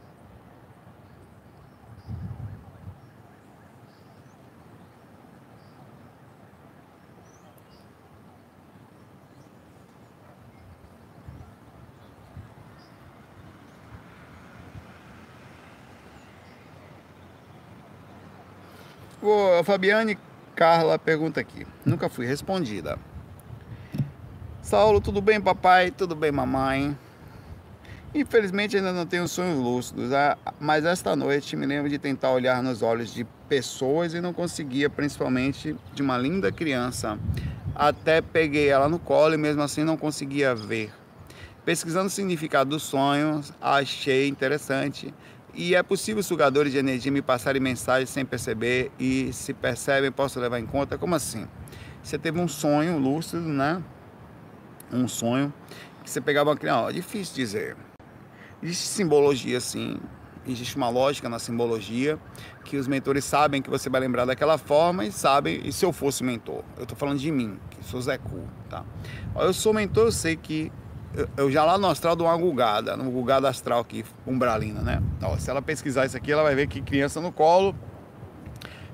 A 19.59 19.63
Fabiane 19.63 20.17
Carla 20.55 20.97
pergunta 20.97 21.39
aqui. 21.39 21.65
Nunca 21.85 22.09
fui 22.09 22.25
respondida. 22.25 22.97
Saulo, 24.61 25.01
tudo 25.01 25.21
bem, 25.21 25.41
papai? 25.41 25.91
Tudo 25.91 26.15
bem, 26.15 26.31
mamãe? 26.31 26.97
Infelizmente 28.13 28.75
ainda 28.75 28.91
não 28.91 29.05
tenho 29.05 29.27
sonhos 29.27 29.59
lúcidos, 29.59 30.09
mas 30.59 30.83
esta 30.83 31.15
noite 31.15 31.55
me 31.55 31.65
lembro 31.65 31.89
de 31.89 31.99
tentar 31.99 32.31
olhar 32.31 32.63
nos 32.63 32.81
olhos 32.81 33.13
de 33.13 33.23
pessoas 33.47 34.13
e 34.13 34.21
não 34.21 34.33
conseguia, 34.33 34.89
principalmente 34.89 35.75
de 35.93 36.01
uma 36.01 36.17
linda 36.17 36.51
criança. 36.51 37.19
Até 37.75 38.21
peguei 38.21 38.67
ela 38.67 38.89
no 38.89 38.99
colo 38.99 39.35
e 39.35 39.37
mesmo 39.37 39.61
assim 39.61 39.83
não 39.83 39.95
conseguia 39.95 40.55
ver. 40.55 40.91
Pesquisando 41.63 42.07
o 42.07 42.09
significado 42.09 42.71
dos 42.71 42.83
sonhos, 42.83 43.53
achei 43.61 44.27
interessante 44.27 45.13
e 45.53 45.75
é 45.75 45.83
possível 45.83 46.21
sugadores 46.23 46.71
de 46.71 46.77
energia 46.77 47.11
me 47.11 47.21
passarem 47.21 47.61
mensagens 47.61 48.09
sem 48.09 48.25
perceber 48.25 48.91
e 48.99 49.31
se 49.33 49.53
percebem, 49.53 50.11
posso 50.11 50.39
levar 50.39 50.59
em 50.59 50.65
conta? 50.65 50.97
Como 50.97 51.15
assim? 51.15 51.47
Você 52.01 52.17
teve 52.17 52.39
um 52.39 52.47
sonho 52.47 52.97
lúcido, 52.97 53.41
né? 53.41 53.83
Um 54.91 55.07
sonho 55.07 55.53
que 56.03 56.09
você 56.09 56.21
pegava 56.21 56.49
uma 56.49 56.57
criança. 56.57 56.89
É 56.89 56.93
difícil 56.93 57.35
dizer. 57.35 57.77
Existe 58.61 58.87
simbologia, 58.87 59.59
sim. 59.59 59.99
Existe 60.47 60.77
uma 60.77 60.89
lógica 60.89 61.27
na 61.27 61.37
simbologia 61.37 62.17
que 62.63 62.77
os 62.77 62.87
mentores 62.87 63.25
sabem 63.25 63.61
que 63.61 63.69
você 63.69 63.89
vai 63.89 64.01
lembrar 64.01 64.25
daquela 64.25 64.57
forma 64.57 65.05
e 65.05 65.11
sabem. 65.11 65.61
E 65.63 65.71
se 65.71 65.85
eu 65.85 65.91
fosse 65.91 66.23
mentor? 66.23 66.63
Eu 66.77 66.83
estou 66.83 66.97
falando 66.97 67.19
de 67.19 67.31
mim, 67.31 67.59
que 67.69 67.83
sou 67.83 68.01
Zé 68.01 68.17
Cu, 68.17 68.43
tá? 68.69 68.83
Eu 69.35 69.53
sou 69.53 69.73
mentor, 69.73 70.05
eu 70.05 70.11
sei 70.11 70.35
que 70.35 70.71
eu 71.35 71.51
já 71.51 71.63
lá 71.63 71.77
no 71.77 71.87
astral 71.87 72.15
dou 72.15 72.27
uma 72.27 72.37
gulgada, 72.37 72.95
no 72.95 73.09
gulgado 73.09 73.47
astral 73.47 73.79
aqui, 73.79 74.05
umbralina, 74.25 74.81
né? 74.81 75.01
Ó, 75.21 75.37
se 75.37 75.49
ela 75.49 75.61
pesquisar 75.61 76.05
isso 76.05 76.15
aqui, 76.15 76.31
ela 76.31 76.43
vai 76.43 76.55
ver 76.55 76.67
que 76.67 76.81
criança 76.81 77.19
no 77.19 77.31
colo, 77.31 77.75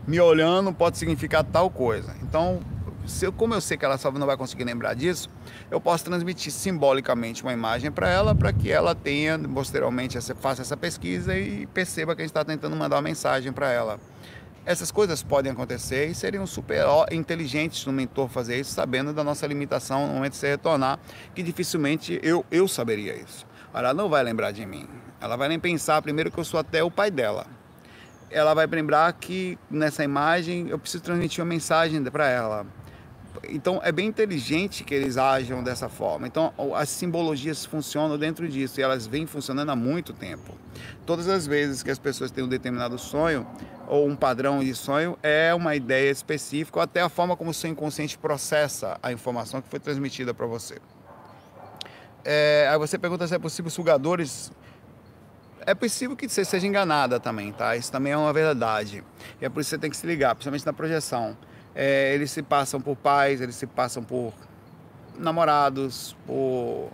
me 0.07 0.19
olhando, 0.19 0.73
pode 0.73 0.97
significar 0.97 1.43
tal 1.43 1.69
coisa. 1.69 2.15
Então, 2.21 2.59
se 3.05 3.25
eu, 3.25 3.33
como 3.33 3.53
eu 3.53 3.61
sei 3.61 3.77
que 3.77 3.85
ela 3.85 3.97
só 3.97 4.11
não 4.11 4.25
vai 4.25 4.37
conseguir 4.37 4.63
lembrar 4.63 4.93
disso, 4.93 5.29
eu 5.69 5.79
posso 5.79 6.05
transmitir 6.05 6.51
simbolicamente 6.51 7.43
uma 7.43 7.53
imagem 7.53 7.91
para 7.91 8.09
ela, 8.09 8.33
para 8.33 8.51
que 8.53 8.71
ela 8.71 8.95
tenha, 8.95 9.37
posteriormente, 9.37 10.17
faça 10.35 10.61
essa 10.61 10.77
pesquisa 10.77 11.37
e 11.37 11.67
perceba 11.67 12.15
que 12.15 12.21
a 12.21 12.23
gente 12.23 12.31
está 12.31 12.43
tentando 12.43 12.75
mandar 12.75 12.95
uma 12.95 13.01
mensagem 13.01 13.51
para 13.51 13.71
ela. 13.71 13.99
Essas 14.65 14.89
coisas 14.89 15.21
podem 15.21 15.51
acontecer 15.51 16.07
e 16.07 16.15
seriam 16.15 16.47
super 16.47 16.79
inteligentes 17.11 17.85
no 17.85 17.93
mentor 17.93 18.27
fazer 18.27 18.59
isso, 18.59 18.71
sabendo 18.71 19.13
da 19.13 19.23
nossa 19.23 19.45
limitação 19.45 20.07
no 20.07 20.13
momento 20.15 20.31
de 20.31 20.39
você 20.39 20.47
retornar, 20.47 20.99
que 21.35 21.43
dificilmente 21.43 22.19
eu, 22.23 22.43
eu 22.49 22.67
saberia 22.67 23.15
isso. 23.15 23.45
Ela 23.71 23.93
não 23.93 24.09
vai 24.09 24.23
lembrar 24.23 24.51
de 24.51 24.65
mim. 24.65 24.87
Ela 25.21 25.35
vai 25.35 25.49
nem 25.49 25.59
pensar 25.59 26.01
primeiro 26.01 26.31
que 26.31 26.39
eu 26.39 26.43
sou 26.43 26.59
até 26.59 26.83
o 26.83 26.89
pai 26.89 27.11
dela. 27.11 27.45
Ela 28.31 28.55
vai 28.55 28.65
lembrar 28.65 29.13
que 29.13 29.55
nessa 29.69 30.03
imagem 30.03 30.67
eu 30.69 30.79
preciso 30.79 31.03
transmitir 31.03 31.43
uma 31.43 31.49
mensagem 31.49 32.03
para 32.05 32.27
ela. 32.27 32.65
Então 33.47 33.79
é 33.83 33.91
bem 33.91 34.07
inteligente 34.07 34.83
que 34.83 34.95
eles 34.95 35.15
ajam 35.15 35.63
dessa 35.63 35.89
forma. 35.89 36.25
Então 36.25 36.51
as 36.75 36.89
simbologias 36.89 37.65
funcionam 37.65 38.17
dentro 38.17 38.49
disso 38.49 38.79
e 38.79 38.83
elas 38.83 39.05
vêm 39.05 39.27
funcionando 39.27 39.69
há 39.69 39.75
muito 39.75 40.11
tempo. 40.11 40.57
Todas 41.05 41.27
as 41.27 41.45
vezes 41.45 41.83
que 41.83 41.91
as 41.91 41.99
pessoas 41.99 42.31
têm 42.31 42.43
um 42.43 42.47
determinado 42.47 42.97
sonho, 42.97 43.45
ou 43.87 44.07
um 44.07 44.15
padrão 44.15 44.63
de 44.63 44.73
sonho 44.73 45.17
é 45.21 45.53
uma 45.53 45.75
ideia 45.75 46.09
específica 46.09 46.79
ou 46.79 46.83
até 46.83 47.01
a 47.01 47.09
forma 47.09 47.35
como 47.35 47.51
o 47.51 47.53
seu 47.53 47.69
inconsciente 47.69 48.17
processa 48.17 48.97
a 49.01 49.11
informação 49.11 49.61
que 49.61 49.69
foi 49.69 49.79
transmitida 49.79 50.33
para 50.33 50.45
você. 50.45 50.77
É, 52.23 52.67
aí 52.71 52.77
você 52.77 52.97
pergunta 52.97 53.27
se 53.27 53.35
é 53.35 53.39
possível 53.39 53.69
sugadores. 53.69 54.51
É 55.67 55.75
possível 55.75 56.15
que 56.15 56.27
você 56.27 56.43
seja 56.43 56.65
enganada 56.65 57.19
também, 57.19 57.51
tá? 57.51 57.75
Isso 57.75 57.91
também 57.91 58.13
é 58.13 58.17
uma 58.17 58.33
verdade. 58.33 59.03
E 59.41 59.45
é 59.45 59.49
por 59.49 59.61
isso 59.61 59.69
que 59.69 59.75
você 59.75 59.81
tem 59.81 59.89
que 59.89 59.97
se 59.97 60.05
ligar, 60.05 60.33
principalmente 60.35 60.65
na 60.65 60.73
projeção. 60.73 61.37
É, 61.73 62.13
eles 62.13 62.31
se 62.31 62.41
passam 62.41 62.79
por 62.79 62.95
pais, 62.95 63.41
eles 63.41 63.55
se 63.55 63.67
passam 63.67 64.03
por 64.03 64.33
namorados, 65.17 66.15
por 66.25 66.89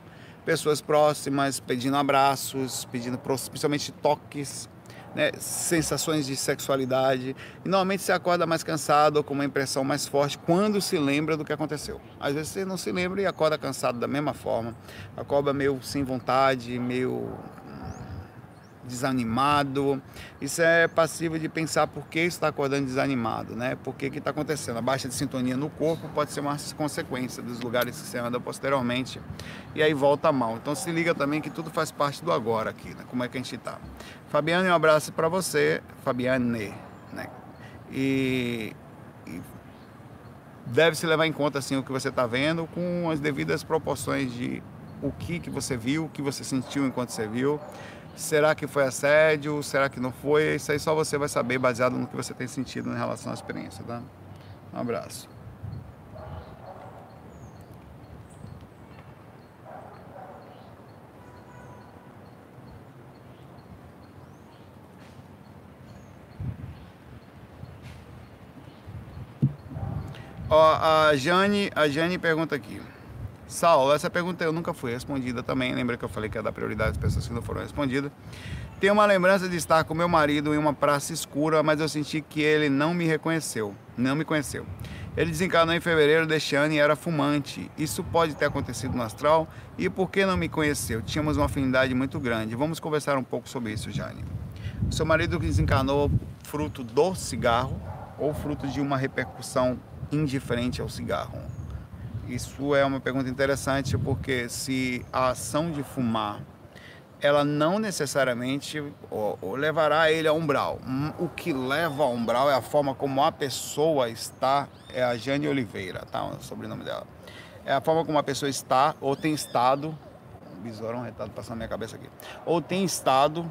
pessoas 0.45 0.81
próximas, 0.81 1.59
pedindo 1.59 1.95
abraços, 1.95 2.85
pedindo 2.85 3.17
principalmente 3.17 3.91
toques 3.91 4.69
né, 5.15 5.31
sensações 5.37 6.25
de 6.25 6.35
sexualidade. 6.35 7.35
E 7.63 7.69
normalmente 7.69 8.03
você 8.03 8.11
acorda 8.11 8.45
mais 8.45 8.63
cansado 8.63 9.17
ou 9.17 9.23
com 9.23 9.33
uma 9.33 9.45
impressão 9.45 9.83
mais 9.83 10.07
forte 10.07 10.37
quando 10.37 10.81
se 10.81 10.97
lembra 10.97 11.35
do 11.35 11.45
que 11.45 11.53
aconteceu. 11.53 11.99
Às 12.19 12.33
vezes 12.33 12.49
você 12.49 12.65
não 12.65 12.77
se 12.77 12.91
lembra 12.91 13.21
e 13.21 13.25
acorda 13.25 13.57
cansado 13.57 13.99
da 13.99 14.07
mesma 14.07 14.33
forma, 14.33 14.75
acorda 15.15 15.53
meio 15.53 15.81
sem 15.81 16.03
vontade, 16.03 16.77
meio 16.79 17.37
desanimado. 18.83 20.01
Isso 20.39 20.61
é 20.61 20.87
passivo 20.87 21.39
de 21.39 21.47
pensar 21.47 21.87
por 21.87 22.07
que 22.07 22.19
está 22.19 22.47
acordando 22.47 22.85
desanimado, 22.85 23.55
né? 23.55 23.75
Por 23.75 23.95
que 23.95 24.07
está 24.07 24.31
acontecendo? 24.31 24.77
A 24.77 24.81
baixa 24.81 25.07
de 25.07 25.13
sintonia 25.13 25.55
no 25.55 25.69
corpo 25.69 26.09
pode 26.09 26.31
ser 26.31 26.41
uma 26.41 26.57
consequência 26.75 27.41
dos 27.41 27.59
lugares 27.59 27.99
que 27.99 28.07
você 28.07 28.17
anda 28.17 28.39
posteriormente 28.39 29.21
e 29.75 29.81
aí 29.81 29.93
volta 29.93 30.31
mal. 30.31 30.57
Então 30.57 30.75
se 30.75 30.91
liga 30.91 31.15
também 31.15 31.41
que 31.41 31.49
tudo 31.49 31.69
faz 31.69 31.91
parte 31.91 32.23
do 32.23 32.31
agora 32.31 32.69
aqui, 32.69 32.89
né? 32.89 33.03
Como 33.07 33.23
é 33.23 33.27
que 33.27 33.37
a 33.37 33.41
gente 33.41 33.55
está. 33.55 33.79
Fabiane, 34.31 34.69
um 34.69 34.73
abraço 34.73 35.11
para 35.11 35.27
você, 35.27 35.83
Fabiane, 36.03 36.73
né? 37.13 37.27
E, 37.91 38.73
e 39.27 39.41
deve 40.65 40.95
se 40.95 41.05
levar 41.05 41.27
em 41.27 41.33
conta 41.33 41.59
assim 41.59 41.75
o 41.75 41.83
que 41.83 41.91
você 41.91 42.09
está 42.09 42.25
vendo 42.25 42.65
com 42.67 43.09
as 43.11 43.19
devidas 43.19 43.63
proporções 43.63 44.33
de 44.33 44.63
o 45.01 45.11
que 45.11 45.39
que 45.39 45.49
você 45.49 45.75
viu, 45.75 46.05
o 46.05 46.09
que 46.09 46.21
você 46.21 46.43
sentiu 46.43 46.85
enquanto 46.87 47.09
você 47.09 47.27
viu 47.27 47.59
Será 48.15 48.53
que 48.53 48.67
foi 48.67 48.83
assédio? 48.83 49.63
Será 49.63 49.89
que 49.89 49.99
não 49.99 50.11
foi? 50.11 50.55
Isso 50.55 50.71
aí 50.71 50.79
só 50.79 50.93
você 50.93 51.17
vai 51.17 51.29
saber 51.29 51.57
baseado 51.57 51.93
no 51.93 52.07
que 52.07 52.15
você 52.15 52.33
tem 52.33 52.47
sentido 52.47 52.89
em 52.91 52.97
relação 52.97 53.31
à 53.31 53.33
experiência, 53.33 53.83
tá? 53.83 54.01
Um 54.73 54.79
abraço. 54.79 55.27
Ó, 70.53 70.75
a 70.75 71.15
Jane, 71.15 71.71
a 71.73 71.87
Jane 71.87 72.17
pergunta 72.17 72.53
aqui. 72.53 72.81
Saulo, 73.47 73.93
essa 73.93 74.09
pergunta 74.09 74.43
eu 74.43 74.51
nunca 74.51 74.73
fui 74.73 74.91
respondida 74.91 75.41
também. 75.41 75.73
Lembra 75.73 75.95
que 75.95 76.03
eu 76.03 76.09
falei 76.09 76.29
que 76.29 76.37
ia 76.37 76.43
dar 76.43 76.51
prioridade 76.51 76.91
às 76.91 76.97
pessoas 76.97 77.25
que 77.25 77.33
não 77.33 77.41
foram 77.41 77.61
respondidas. 77.61 78.11
Tenho 78.77 78.91
uma 78.91 79.05
lembrança 79.05 79.47
de 79.47 79.55
estar 79.55 79.85
com 79.85 79.93
meu 79.93 80.09
marido 80.09 80.53
em 80.53 80.57
uma 80.57 80.73
praça 80.73 81.13
escura, 81.13 81.63
mas 81.63 81.79
eu 81.79 81.87
senti 81.87 82.19
que 82.19 82.41
ele 82.41 82.67
não 82.67 82.93
me 82.93 83.05
reconheceu, 83.05 83.73
não 83.95 84.13
me 84.13 84.25
conheceu. 84.25 84.65
Ele 85.15 85.31
desencarnou 85.31 85.73
em 85.73 85.79
fevereiro 85.79 86.27
deste 86.27 86.53
ano 86.53 86.73
e 86.73 86.79
era 86.79 86.97
fumante. 86.97 87.71
Isso 87.77 88.03
pode 88.03 88.35
ter 88.35 88.43
acontecido 88.43 88.93
no 88.93 89.03
astral. 89.03 89.47
E 89.77 89.89
por 89.89 90.11
que 90.11 90.25
não 90.25 90.35
me 90.35 90.49
conheceu? 90.49 91.01
Tínhamos 91.01 91.37
uma 91.37 91.45
afinidade 91.45 91.95
muito 91.95 92.19
grande. 92.19 92.57
Vamos 92.57 92.77
conversar 92.77 93.17
um 93.17 93.23
pouco 93.23 93.47
sobre 93.47 93.71
isso, 93.71 93.89
Jane. 93.89 94.25
Seu 94.89 95.05
marido 95.05 95.39
desencarnou 95.39 96.11
fruto 96.43 96.83
do 96.83 97.15
cigarro 97.15 97.81
ou 98.19 98.33
fruto 98.33 98.67
de 98.67 98.81
uma 98.81 98.97
repercussão 98.97 99.79
indiferente 100.11 100.81
ao 100.81 100.89
cigarro? 100.89 101.39
Isso 102.27 102.75
é 102.75 102.85
uma 102.85 102.99
pergunta 102.99 103.29
interessante 103.29 103.97
porque 103.97 104.47
se 104.47 105.05
a 105.11 105.29
ação 105.29 105.71
de 105.71 105.83
fumar 105.83 106.41
ela 107.21 107.43
não 107.43 107.77
necessariamente 107.77 108.83
levará 109.55 110.11
ele 110.11 110.27
a 110.27 110.33
umbral. 110.33 110.79
Hum, 110.85 111.13
o 111.19 111.29
que 111.29 111.53
leva 111.53 112.03
a 112.03 112.07
umbral 112.07 112.49
é 112.49 112.55
a 112.55 112.61
forma 112.61 112.95
como 112.95 113.23
a 113.23 113.31
pessoa 113.31 114.09
está, 114.09 114.67
é 114.91 115.03
a 115.03 115.15
Jane 115.15 115.47
Oliveira, 115.47 116.03
tá? 116.11 116.25
O 116.25 116.41
sobrenome 116.41 116.83
dela. 116.83 117.05
É 117.63 117.73
a 117.73 117.79
forma 117.79 118.03
como 118.03 118.17
a 118.17 118.23
pessoa 118.23 118.49
está 118.49 118.95
ou 118.99 119.15
tem 119.15 119.33
estado, 119.33 119.95
um 120.57 120.61
besourão 120.63 121.03
retado 121.03 121.29
passando 121.29 121.51
na 121.51 121.55
minha 121.57 121.67
cabeça 121.67 121.95
aqui, 121.95 122.09
ou 122.43 122.59
tem 122.59 122.83
estado, 122.83 123.49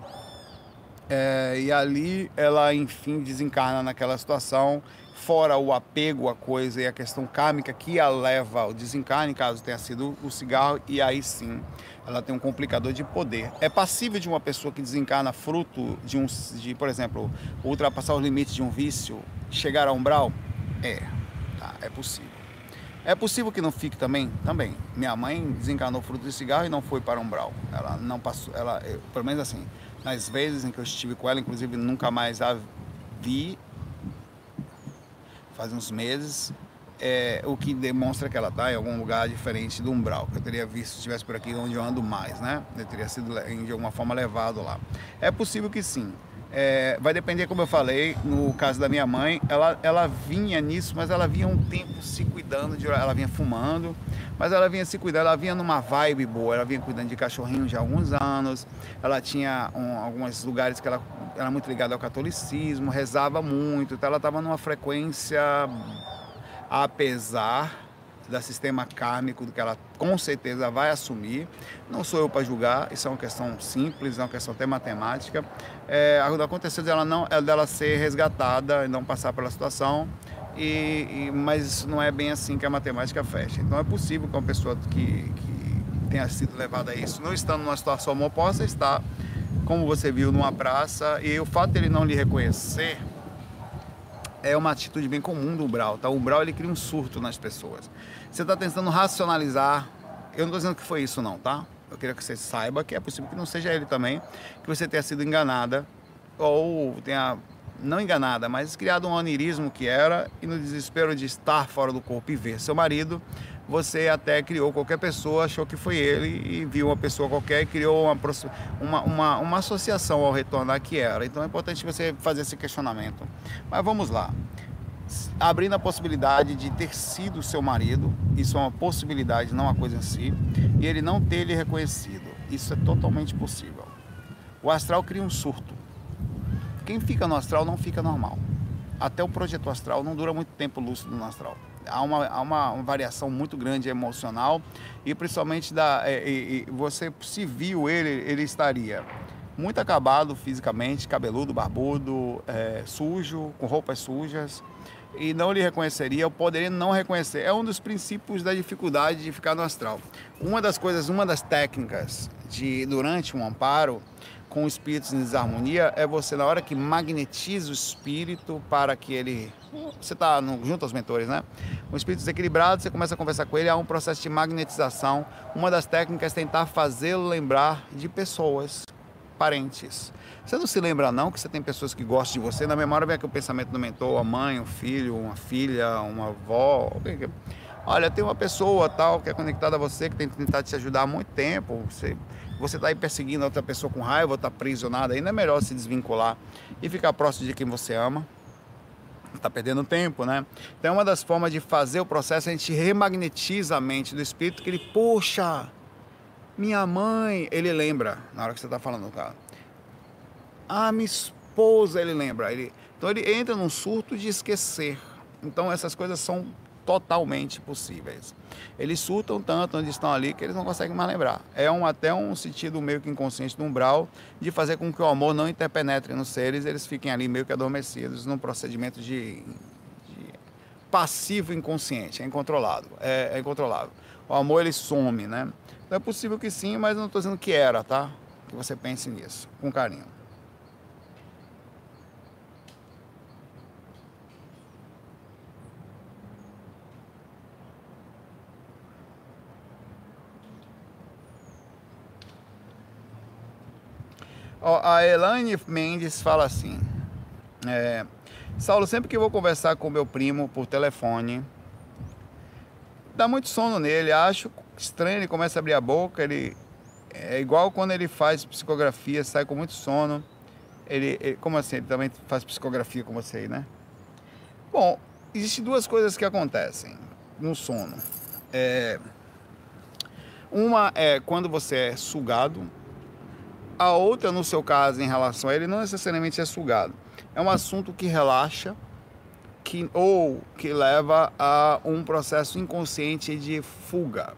é, 1.08 1.56
e 1.60 1.70
ali 1.70 2.30
ela 2.36 2.74
enfim 2.74 3.20
desencarna 3.20 3.84
naquela 3.84 4.18
situação 4.18 4.82
fora 5.20 5.58
o 5.58 5.72
apego 5.72 6.28
à 6.28 6.34
coisa 6.34 6.80
e 6.80 6.86
a 6.86 6.92
questão 6.92 7.26
kármica 7.26 7.72
que 7.72 8.00
a 8.00 8.08
leva 8.08 8.62
ao 8.62 8.72
desencarne, 8.72 9.34
caso 9.34 9.62
tenha 9.62 9.76
sido 9.76 10.16
o 10.22 10.30
cigarro, 10.30 10.80
e 10.88 11.00
aí 11.00 11.22
sim 11.22 11.60
ela 12.06 12.22
tem 12.22 12.34
um 12.34 12.38
complicador 12.38 12.92
de 12.92 13.04
poder. 13.04 13.52
É 13.60 13.68
passível 13.68 14.18
de 14.18 14.28
uma 14.28 14.40
pessoa 14.40 14.72
que 14.72 14.80
desencarna 14.80 15.32
fruto 15.32 15.98
de 16.04 16.16
um, 16.16 16.24
de, 16.26 16.74
por 16.74 16.88
exemplo, 16.88 17.30
ultrapassar 17.62 18.14
os 18.14 18.22
limites 18.22 18.54
de 18.54 18.62
um 18.62 18.70
vício, 18.70 19.20
chegar 19.50 19.86
a 19.86 19.92
umbral? 19.92 20.32
É, 20.82 21.02
tá, 21.58 21.74
é 21.82 21.90
possível. 21.90 22.30
É 23.04 23.14
possível 23.14 23.52
que 23.52 23.60
não 23.60 23.70
fique 23.70 23.96
também? 23.96 24.30
Também. 24.44 24.74
Minha 24.96 25.14
mãe 25.14 25.52
desencarnou 25.52 26.00
fruto 26.00 26.24
de 26.24 26.32
cigarro 26.32 26.64
e 26.64 26.68
não 26.68 26.80
foi 26.80 27.00
para 27.00 27.20
umbral. 27.20 27.52
Ela 27.72 27.96
não 27.98 28.18
passou, 28.18 28.54
ela, 28.56 28.82
eu, 28.86 29.00
pelo 29.12 29.24
menos 29.24 29.40
assim, 29.42 29.66
nas 30.02 30.28
vezes 30.28 30.64
em 30.64 30.70
que 30.70 30.78
eu 30.78 30.84
estive 30.84 31.14
com 31.14 31.28
ela, 31.28 31.38
inclusive 31.38 31.76
nunca 31.76 32.10
mais 32.10 32.40
a 32.42 32.56
vi 33.20 33.58
faz 35.60 35.74
uns 35.74 35.90
meses, 35.90 36.54
é, 36.98 37.42
o 37.44 37.54
que 37.54 37.74
demonstra 37.74 38.30
que 38.30 38.36
ela 38.36 38.48
está 38.48 38.72
em 38.72 38.76
algum 38.76 38.96
lugar 38.96 39.28
diferente 39.28 39.82
do 39.82 39.90
umbral, 39.90 40.26
que 40.26 40.38
eu 40.38 40.40
teria 40.40 40.64
visto 40.64 40.92
se 40.92 40.96
estivesse 40.96 41.22
por 41.22 41.36
aqui 41.36 41.54
onde 41.54 41.74
eu 41.74 41.84
ando 41.84 42.02
mais, 42.02 42.40
né? 42.40 42.62
Eu 42.78 42.86
teria 42.86 43.06
sido 43.10 43.34
de 43.34 43.70
alguma 43.70 43.90
forma 43.90 44.14
levado 44.14 44.62
lá. 44.62 44.80
É 45.20 45.30
possível 45.30 45.68
que 45.68 45.82
sim. 45.82 46.14
É, 46.52 46.98
vai 47.00 47.14
depender, 47.14 47.46
como 47.46 47.62
eu 47.62 47.66
falei, 47.66 48.16
no 48.24 48.52
caso 48.54 48.80
da 48.80 48.88
minha 48.88 49.06
mãe, 49.06 49.40
ela, 49.48 49.78
ela 49.84 50.08
vinha 50.08 50.60
nisso, 50.60 50.94
mas 50.96 51.08
ela 51.08 51.28
vinha 51.28 51.46
um 51.46 51.56
tempo 51.56 52.02
se 52.02 52.24
cuidando, 52.24 52.76
de, 52.76 52.88
ela 52.88 53.14
vinha 53.14 53.28
fumando, 53.28 53.94
mas 54.36 54.52
ela 54.52 54.68
vinha 54.68 54.84
se 54.84 54.98
cuidando, 54.98 55.26
ela 55.26 55.36
vinha 55.36 55.54
numa 55.54 55.80
vibe 55.80 56.26
boa, 56.26 56.56
ela 56.56 56.64
vinha 56.64 56.80
cuidando 56.80 57.08
de 57.08 57.14
cachorrinho 57.14 57.68
já 57.68 57.78
há 57.78 57.80
alguns 57.80 58.12
anos, 58.12 58.66
ela 59.00 59.20
tinha 59.20 59.70
um, 59.76 59.96
alguns 59.98 60.42
lugares 60.42 60.80
que 60.80 60.88
ela 60.88 61.00
era 61.36 61.50
muito 61.52 61.68
ligada 61.68 61.94
ao 61.94 62.00
catolicismo, 62.00 62.90
rezava 62.90 63.40
muito, 63.40 63.94
então 63.94 64.08
ela 64.08 64.16
estava 64.16 64.42
numa 64.42 64.58
frequência, 64.58 65.40
apesar 66.68 67.89
do 68.30 68.40
sistema 68.42 68.86
kármico 68.86 69.44
que 69.46 69.60
ela 69.60 69.76
com 69.98 70.16
certeza 70.16 70.70
vai 70.70 70.90
assumir. 70.90 71.48
Não 71.90 72.04
sou 72.04 72.20
eu 72.20 72.28
para 72.28 72.44
julgar, 72.44 72.92
isso 72.92 73.08
é 73.08 73.10
uma 73.10 73.16
questão 73.16 73.58
simples, 73.60 74.18
é 74.18 74.22
uma 74.22 74.28
questão 74.28 74.54
até 74.54 74.64
matemática. 74.64 75.44
É, 75.88 76.22
aconteceu 76.42 76.84
dela 76.84 77.04
não 77.04 77.26
é 77.28 77.42
dela 77.42 77.66
ser 77.66 77.96
resgatada 77.96 78.84
e 78.84 78.88
não 78.88 79.04
passar 79.04 79.32
pela 79.32 79.50
situação. 79.50 80.08
E, 80.56 81.28
e, 81.28 81.30
mas 81.32 81.84
não 81.86 82.02
é 82.02 82.10
bem 82.10 82.30
assim 82.30 82.58
que 82.58 82.66
a 82.66 82.70
matemática 82.70 83.22
fecha. 83.24 83.60
Então 83.60 83.78
é 83.78 83.84
possível 83.84 84.28
que 84.28 84.36
uma 84.36 84.42
pessoa 84.42 84.76
que, 84.90 85.30
que 85.30 85.84
tenha 86.10 86.28
sido 86.28 86.56
levada 86.56 86.92
a 86.92 86.94
isso, 86.94 87.22
não 87.22 87.32
estando 87.32 87.62
numa 87.62 87.76
situação 87.76 88.16
boa, 88.16 88.28
possa 88.28 88.64
estar, 88.64 89.02
como 89.64 89.86
você 89.86 90.10
viu, 90.10 90.32
numa 90.32 90.52
praça, 90.52 91.20
e 91.22 91.38
o 91.38 91.46
fato 91.46 91.70
dele 91.70 91.88
não 91.88 92.04
lhe 92.04 92.14
reconhecer 92.14 92.98
é 94.42 94.56
uma 94.56 94.70
atitude 94.70 95.08
bem 95.08 95.20
comum 95.20 95.56
do 95.56 95.64
umbral, 95.64 95.98
tá? 95.98 96.08
O 96.08 96.14
umbral 96.14 96.42
ele 96.42 96.52
cria 96.52 96.70
um 96.70 96.76
surto 96.76 97.20
nas 97.20 97.36
pessoas. 97.36 97.90
Você 98.30 98.42
está 98.42 98.56
tentando 98.56 98.90
racionalizar. 98.90 99.88
Eu 100.32 100.40
não 100.40 100.46
estou 100.46 100.58
dizendo 100.58 100.74
que 100.74 100.82
foi 100.82 101.02
isso, 101.02 101.20
não, 101.20 101.38
tá? 101.38 101.64
Eu 101.90 101.98
queria 101.98 102.14
que 102.14 102.22
você 102.22 102.36
saiba 102.36 102.84
que 102.84 102.94
é 102.94 103.00
possível 103.00 103.28
que 103.28 103.36
não 103.36 103.44
seja 103.44 103.72
ele 103.72 103.84
também, 103.84 104.22
que 104.62 104.68
você 104.68 104.86
tenha 104.86 105.02
sido 105.02 105.22
enganada 105.22 105.86
ou 106.38 106.94
tenha 107.02 107.36
não 107.82 108.00
enganada, 108.00 108.48
mas 108.48 108.76
criado 108.76 109.08
um 109.08 109.12
onirismo 109.12 109.70
que 109.70 109.88
era 109.88 110.30
e 110.40 110.46
no 110.46 110.58
desespero 110.58 111.14
de 111.16 111.24
estar 111.24 111.66
fora 111.66 111.92
do 111.92 112.00
corpo 112.00 112.30
e 112.30 112.36
ver 112.36 112.60
seu 112.60 112.74
marido, 112.74 113.20
você 113.70 114.08
até 114.08 114.42
criou 114.42 114.72
qualquer 114.72 114.98
pessoa, 114.98 115.44
achou 115.44 115.64
que 115.64 115.76
foi 115.76 115.96
ele 115.96 116.42
e 116.44 116.64
viu 116.64 116.88
uma 116.88 116.96
pessoa 116.96 117.28
qualquer 117.28 117.62
e 117.62 117.66
criou 117.66 118.02
uma, 118.02 118.18
uma, 118.80 119.02
uma, 119.02 119.38
uma 119.38 119.58
associação 119.58 120.24
ao 120.24 120.32
retornar 120.32 120.80
que 120.80 120.98
era. 120.98 121.24
Então 121.24 121.40
é 121.40 121.46
importante 121.46 121.86
você 121.86 122.12
fazer 122.18 122.40
esse 122.40 122.56
questionamento. 122.56 123.22
Mas 123.70 123.84
vamos 123.84 124.10
lá. 124.10 124.32
Abrindo 125.38 125.74
a 125.74 125.78
possibilidade 125.78 126.56
de 126.56 126.68
ter 126.72 126.92
sido 126.92 127.44
seu 127.44 127.62
marido, 127.62 128.12
isso 128.36 128.56
é 128.56 128.60
uma 128.60 128.72
possibilidade, 128.72 129.54
não 129.54 129.64
uma 129.64 129.74
coisa 129.74 129.96
em 129.96 130.02
si, 130.02 130.34
e 130.80 130.86
ele 130.86 131.00
não 131.00 131.20
ter 131.20 131.44
lhe 131.44 131.54
reconhecido. 131.54 132.28
Isso 132.50 132.72
é 132.72 132.76
totalmente 132.76 133.32
possível. 133.36 133.86
O 134.64 134.70
astral 134.70 135.04
cria 135.04 135.22
um 135.22 135.30
surto. 135.30 135.74
Quem 136.84 136.98
fica 136.98 137.28
no 137.28 137.36
astral 137.36 137.64
não 137.64 137.76
fica 137.76 138.02
normal. 138.02 138.36
Até 138.98 139.22
o 139.22 139.28
projeto 139.28 139.70
astral 139.70 140.02
não 140.02 140.16
dura 140.16 140.34
muito 140.34 140.48
tempo 140.48 140.80
lúcido 140.80 141.14
no 141.14 141.24
astral 141.24 141.56
há 141.86 142.02
uma, 142.02 142.26
há 142.26 142.40
uma, 142.40 142.82
variação 142.82 143.30
muito 143.30 143.56
grande 143.56 143.88
emocional 143.88 144.60
e 145.04 145.14
principalmente 145.14 145.72
da, 145.72 146.02
é, 146.04 146.28
e, 146.28 146.66
e 146.68 146.70
você 146.70 147.12
se 147.20 147.44
viu 147.44 147.88
ele, 147.88 148.08
ele 148.08 148.42
estaria 148.42 149.04
muito 149.56 149.78
acabado 149.78 150.34
fisicamente, 150.34 151.06
cabeludo, 151.06 151.52
barbudo, 151.52 152.42
é, 152.46 152.82
sujo, 152.86 153.52
com 153.58 153.66
roupas 153.66 153.98
sujas, 153.98 154.62
e 155.18 155.34
não 155.34 155.52
lhe 155.52 155.60
reconheceria, 155.60 156.26
ou 156.26 156.30
poderia 156.30 156.70
não 156.70 156.90
reconhecer. 156.90 157.40
É 157.40 157.52
um 157.52 157.64
dos 157.64 157.78
princípios 157.78 158.42
da 158.42 158.54
dificuldade 158.54 159.22
de 159.22 159.32
ficar 159.32 159.54
no 159.54 159.62
astral. 159.62 160.00
Uma 160.40 160.62
das 160.62 160.78
coisas, 160.78 161.08
uma 161.08 161.26
das 161.26 161.42
técnicas 161.42 162.30
de 162.48 162.86
durante 162.86 163.36
um 163.36 163.44
amparo 163.44 164.00
com 164.48 164.66
espíritos 164.66 165.12
em 165.12 165.18
desarmonia 165.18 165.92
é 165.96 166.06
você 166.06 166.36
na 166.36 166.44
hora 166.44 166.60
que 166.60 166.74
magnetiza 166.74 167.70
o 167.70 167.72
espírito 167.72 168.62
para 168.68 168.96
que 168.96 169.14
ele 169.14 169.52
você 170.00 170.14
está 170.14 170.40
junto 170.64 170.84
aos 170.84 170.92
mentores, 170.92 171.28
né? 171.28 171.42
Um 171.92 171.96
espírito 171.96 172.20
desequilibrado, 172.20 172.82
você 172.82 172.90
começa 172.90 173.14
a 173.14 173.16
conversar 173.16 173.46
com 173.46 173.56
ele, 173.56 173.68
há 173.68 173.76
um 173.76 173.84
processo 173.84 174.20
de 174.20 174.28
magnetização. 174.28 175.24
Uma 175.54 175.70
das 175.70 175.86
técnicas 175.86 176.32
é 176.32 176.34
tentar 176.34 176.66
fazê-lo 176.66 177.28
lembrar 177.28 177.86
de 177.92 178.08
pessoas, 178.08 178.84
parentes. 179.38 180.12
Você 180.44 180.56
não 180.56 180.66
se 180.66 180.80
lembra 180.80 181.12
não 181.12 181.30
que 181.30 181.38
você 181.38 181.48
tem 181.48 181.62
pessoas 181.62 181.94
que 181.94 182.02
gostam 182.02 182.42
de 182.42 182.50
você, 182.50 182.66
na 182.66 182.74
memória 182.74 183.06
vem 183.06 183.14
aqui 183.14 183.26
o 183.26 183.28
pensamento 183.28 183.68
do 183.68 183.78
mentor, 183.78 184.20
a 184.20 184.24
mãe, 184.24 184.58
um 184.58 184.66
filho, 184.66 185.16
uma 185.16 185.36
filha, 185.36 186.00
uma 186.00 186.28
avó, 186.30 186.90
olha, 187.86 188.10
tem 188.10 188.24
uma 188.24 188.34
pessoa 188.34 188.88
tal 188.88 189.20
que 189.20 189.30
é 189.30 189.34
conectada 189.34 189.76
a 189.76 189.78
você, 189.78 190.08
que 190.08 190.16
tem 190.16 190.28
tentado 190.28 190.64
te 190.64 190.74
ajudar 190.74 191.02
há 191.02 191.06
muito 191.06 191.28
tempo, 191.28 191.84
você 191.88 192.16
você 192.58 192.76
está 192.76 192.88
aí 192.88 192.94
perseguindo 192.94 193.42
outra 193.42 193.62
pessoa 193.62 193.90
com 193.90 194.00
raiva, 194.00 194.34
está 194.34 194.48
aprisionado, 194.48 195.14
ainda 195.14 195.30
é 195.30 195.32
melhor 195.32 195.62
se 195.62 195.72
desvincular 195.72 196.36
e 196.82 196.90
ficar 196.90 197.10
próximo 197.14 197.46
de 197.46 197.54
quem 197.54 197.66
você 197.66 197.94
ama. 197.94 198.26
Está 199.34 199.48
perdendo 199.48 199.84
tempo, 199.84 200.24
né? 200.24 200.44
Então, 200.78 200.94
uma 200.94 201.04
das 201.04 201.22
formas 201.22 201.52
de 201.52 201.60
fazer 201.60 202.00
o 202.00 202.06
processo, 202.06 202.48
a 202.48 202.52
gente 202.52 202.72
remagnetiza 202.72 203.76
a 203.76 203.80
mente 203.80 204.14
do 204.14 204.20
espírito, 204.20 204.62
que 204.62 204.70
ele, 204.70 204.78
poxa, 204.92 205.70
minha 206.58 206.86
mãe, 206.86 207.48
ele 207.50 207.72
lembra, 207.72 208.18
na 208.34 208.44
hora 208.44 208.54
que 208.54 208.60
você 208.60 208.66
está 208.66 208.78
falando, 208.78 209.10
cara. 209.10 209.34
Ah, 210.68 210.92
minha 210.92 211.06
esposa, 211.06 212.00
ele 212.00 212.12
lembra. 212.12 212.52
Ele, 212.52 212.72
então, 212.98 213.10
ele 213.10 213.32
entra 213.32 213.54
num 213.54 213.70
surto 213.70 214.16
de 214.16 214.28
esquecer. 214.28 214.98
Então, 215.42 215.72
essas 215.72 215.94
coisas 215.94 216.20
são 216.20 216.46
totalmente 216.90 217.60
possíveis. 217.60 218.34
Eles 218.76 218.98
surtam 218.98 219.40
tanto 219.40 219.78
onde 219.78 219.90
estão 219.90 220.12
ali 220.12 220.34
que 220.34 220.42
eles 220.42 220.56
não 220.56 220.64
conseguem 220.64 220.96
mais 220.96 221.08
lembrar. 221.08 221.40
É 221.54 221.70
um, 221.70 221.86
até 221.86 222.12
um 222.12 222.34
sentido 222.34 222.82
meio 222.82 223.00
que 223.00 223.08
inconsciente 223.08 223.56
do 223.56 223.62
umbral 223.62 224.08
de 224.40 224.50
fazer 224.50 224.76
com 224.76 224.92
que 224.92 225.00
o 225.00 225.06
amor 225.06 225.32
não 225.32 225.48
interpenetre 225.48 226.14
nos 226.14 226.26
seres, 226.26 226.64
eles 226.64 226.84
fiquem 226.88 227.12
ali 227.12 227.28
meio 227.28 227.46
que 227.46 227.52
adormecidos 227.52 228.26
num 228.26 228.36
procedimento 228.36 229.00
de, 229.00 229.36
de 229.36 230.34
passivo 230.90 231.52
inconsciente, 231.52 232.24
é 232.24 232.26
incontrolado, 232.26 232.88
é, 232.98 233.30
é 233.34 233.38
incontrolável. 233.38 233.92
O 234.28 234.34
amor 234.34 234.62
ele 234.62 234.72
some, 234.72 235.28
né? 235.28 235.48
Então 235.86 235.94
é 235.96 236.00
possível 236.00 236.40
que 236.40 236.50
sim, 236.50 236.76
mas 236.76 236.96
não 236.96 237.06
estou 237.06 237.20
dizendo 237.20 237.38
que 237.38 237.52
era, 237.52 237.84
tá? 237.84 238.10
Que 238.48 238.56
você 238.56 238.74
pense 238.74 239.08
nisso, 239.08 239.48
com 239.60 239.70
carinho. 239.70 240.19
A 254.62 255.06
Elaine 255.06 255.56
Mendes 255.66 256.20
fala 256.20 256.44
assim: 256.44 256.78
é, 257.66 258.04
Saulo, 258.58 258.86
sempre 258.86 259.08
que 259.08 259.18
vou 259.18 259.30
conversar 259.30 259.76
com 259.76 259.88
meu 259.88 260.04
primo 260.04 260.48
por 260.48 260.66
telefone, 260.66 261.42
dá 263.14 263.26
muito 263.26 263.48
sono 263.48 263.78
nele. 263.78 264.12
Acho 264.12 264.50
estranho, 264.76 265.18
ele 265.18 265.28
começa 265.28 265.58
a 265.58 265.60
abrir 265.60 265.74
a 265.74 265.80
boca. 265.80 266.22
Ele 266.22 266.56
é 267.12 267.40
igual 267.40 267.70
quando 267.70 267.92
ele 267.92 268.06
faz 268.06 268.44
psicografia, 268.44 269.24
sai 269.24 269.44
com 269.44 269.54
muito 269.54 269.72
sono. 269.72 270.22
Ele, 270.86 271.18
ele 271.20 271.36
como 271.36 271.56
assim? 271.56 271.76
Ele 271.76 271.86
também 271.86 272.10
faz 272.26 272.44
psicografia 272.44 273.04
com 273.04 273.14
você 273.14 273.48
né? 273.48 273.64
Bom, 274.72 274.98
existem 275.34 275.64
duas 275.64 275.86
coisas 275.86 276.16
que 276.16 276.24
acontecem 276.24 276.96
no 277.38 277.54
sono. 277.54 277.96
É, 278.52 278.98
uma 280.50 280.92
é 280.94 281.20
quando 281.20 281.48
você 281.48 281.76
é 281.76 281.96
sugado 281.96 282.70
a 283.80 283.92
outra, 283.92 284.30
no 284.30 284.44
seu 284.44 284.62
caso, 284.62 285.00
em 285.00 285.06
relação 285.06 285.48
a 285.48 285.54
ele, 285.54 285.66
não 285.66 285.80
necessariamente 285.80 286.38
é 286.38 286.44
sugado. 286.44 286.92
É 287.34 287.40
um 287.40 287.48
assunto 287.48 287.94
que 287.94 288.06
relaxa 288.06 288.76
que, 289.64 289.88
ou 289.94 290.42
que 290.58 290.70
leva 290.70 291.32
a 291.38 291.80
um 291.82 292.04
processo 292.04 292.58
inconsciente 292.58 293.34
de 293.36 293.62
fuga. 293.62 294.34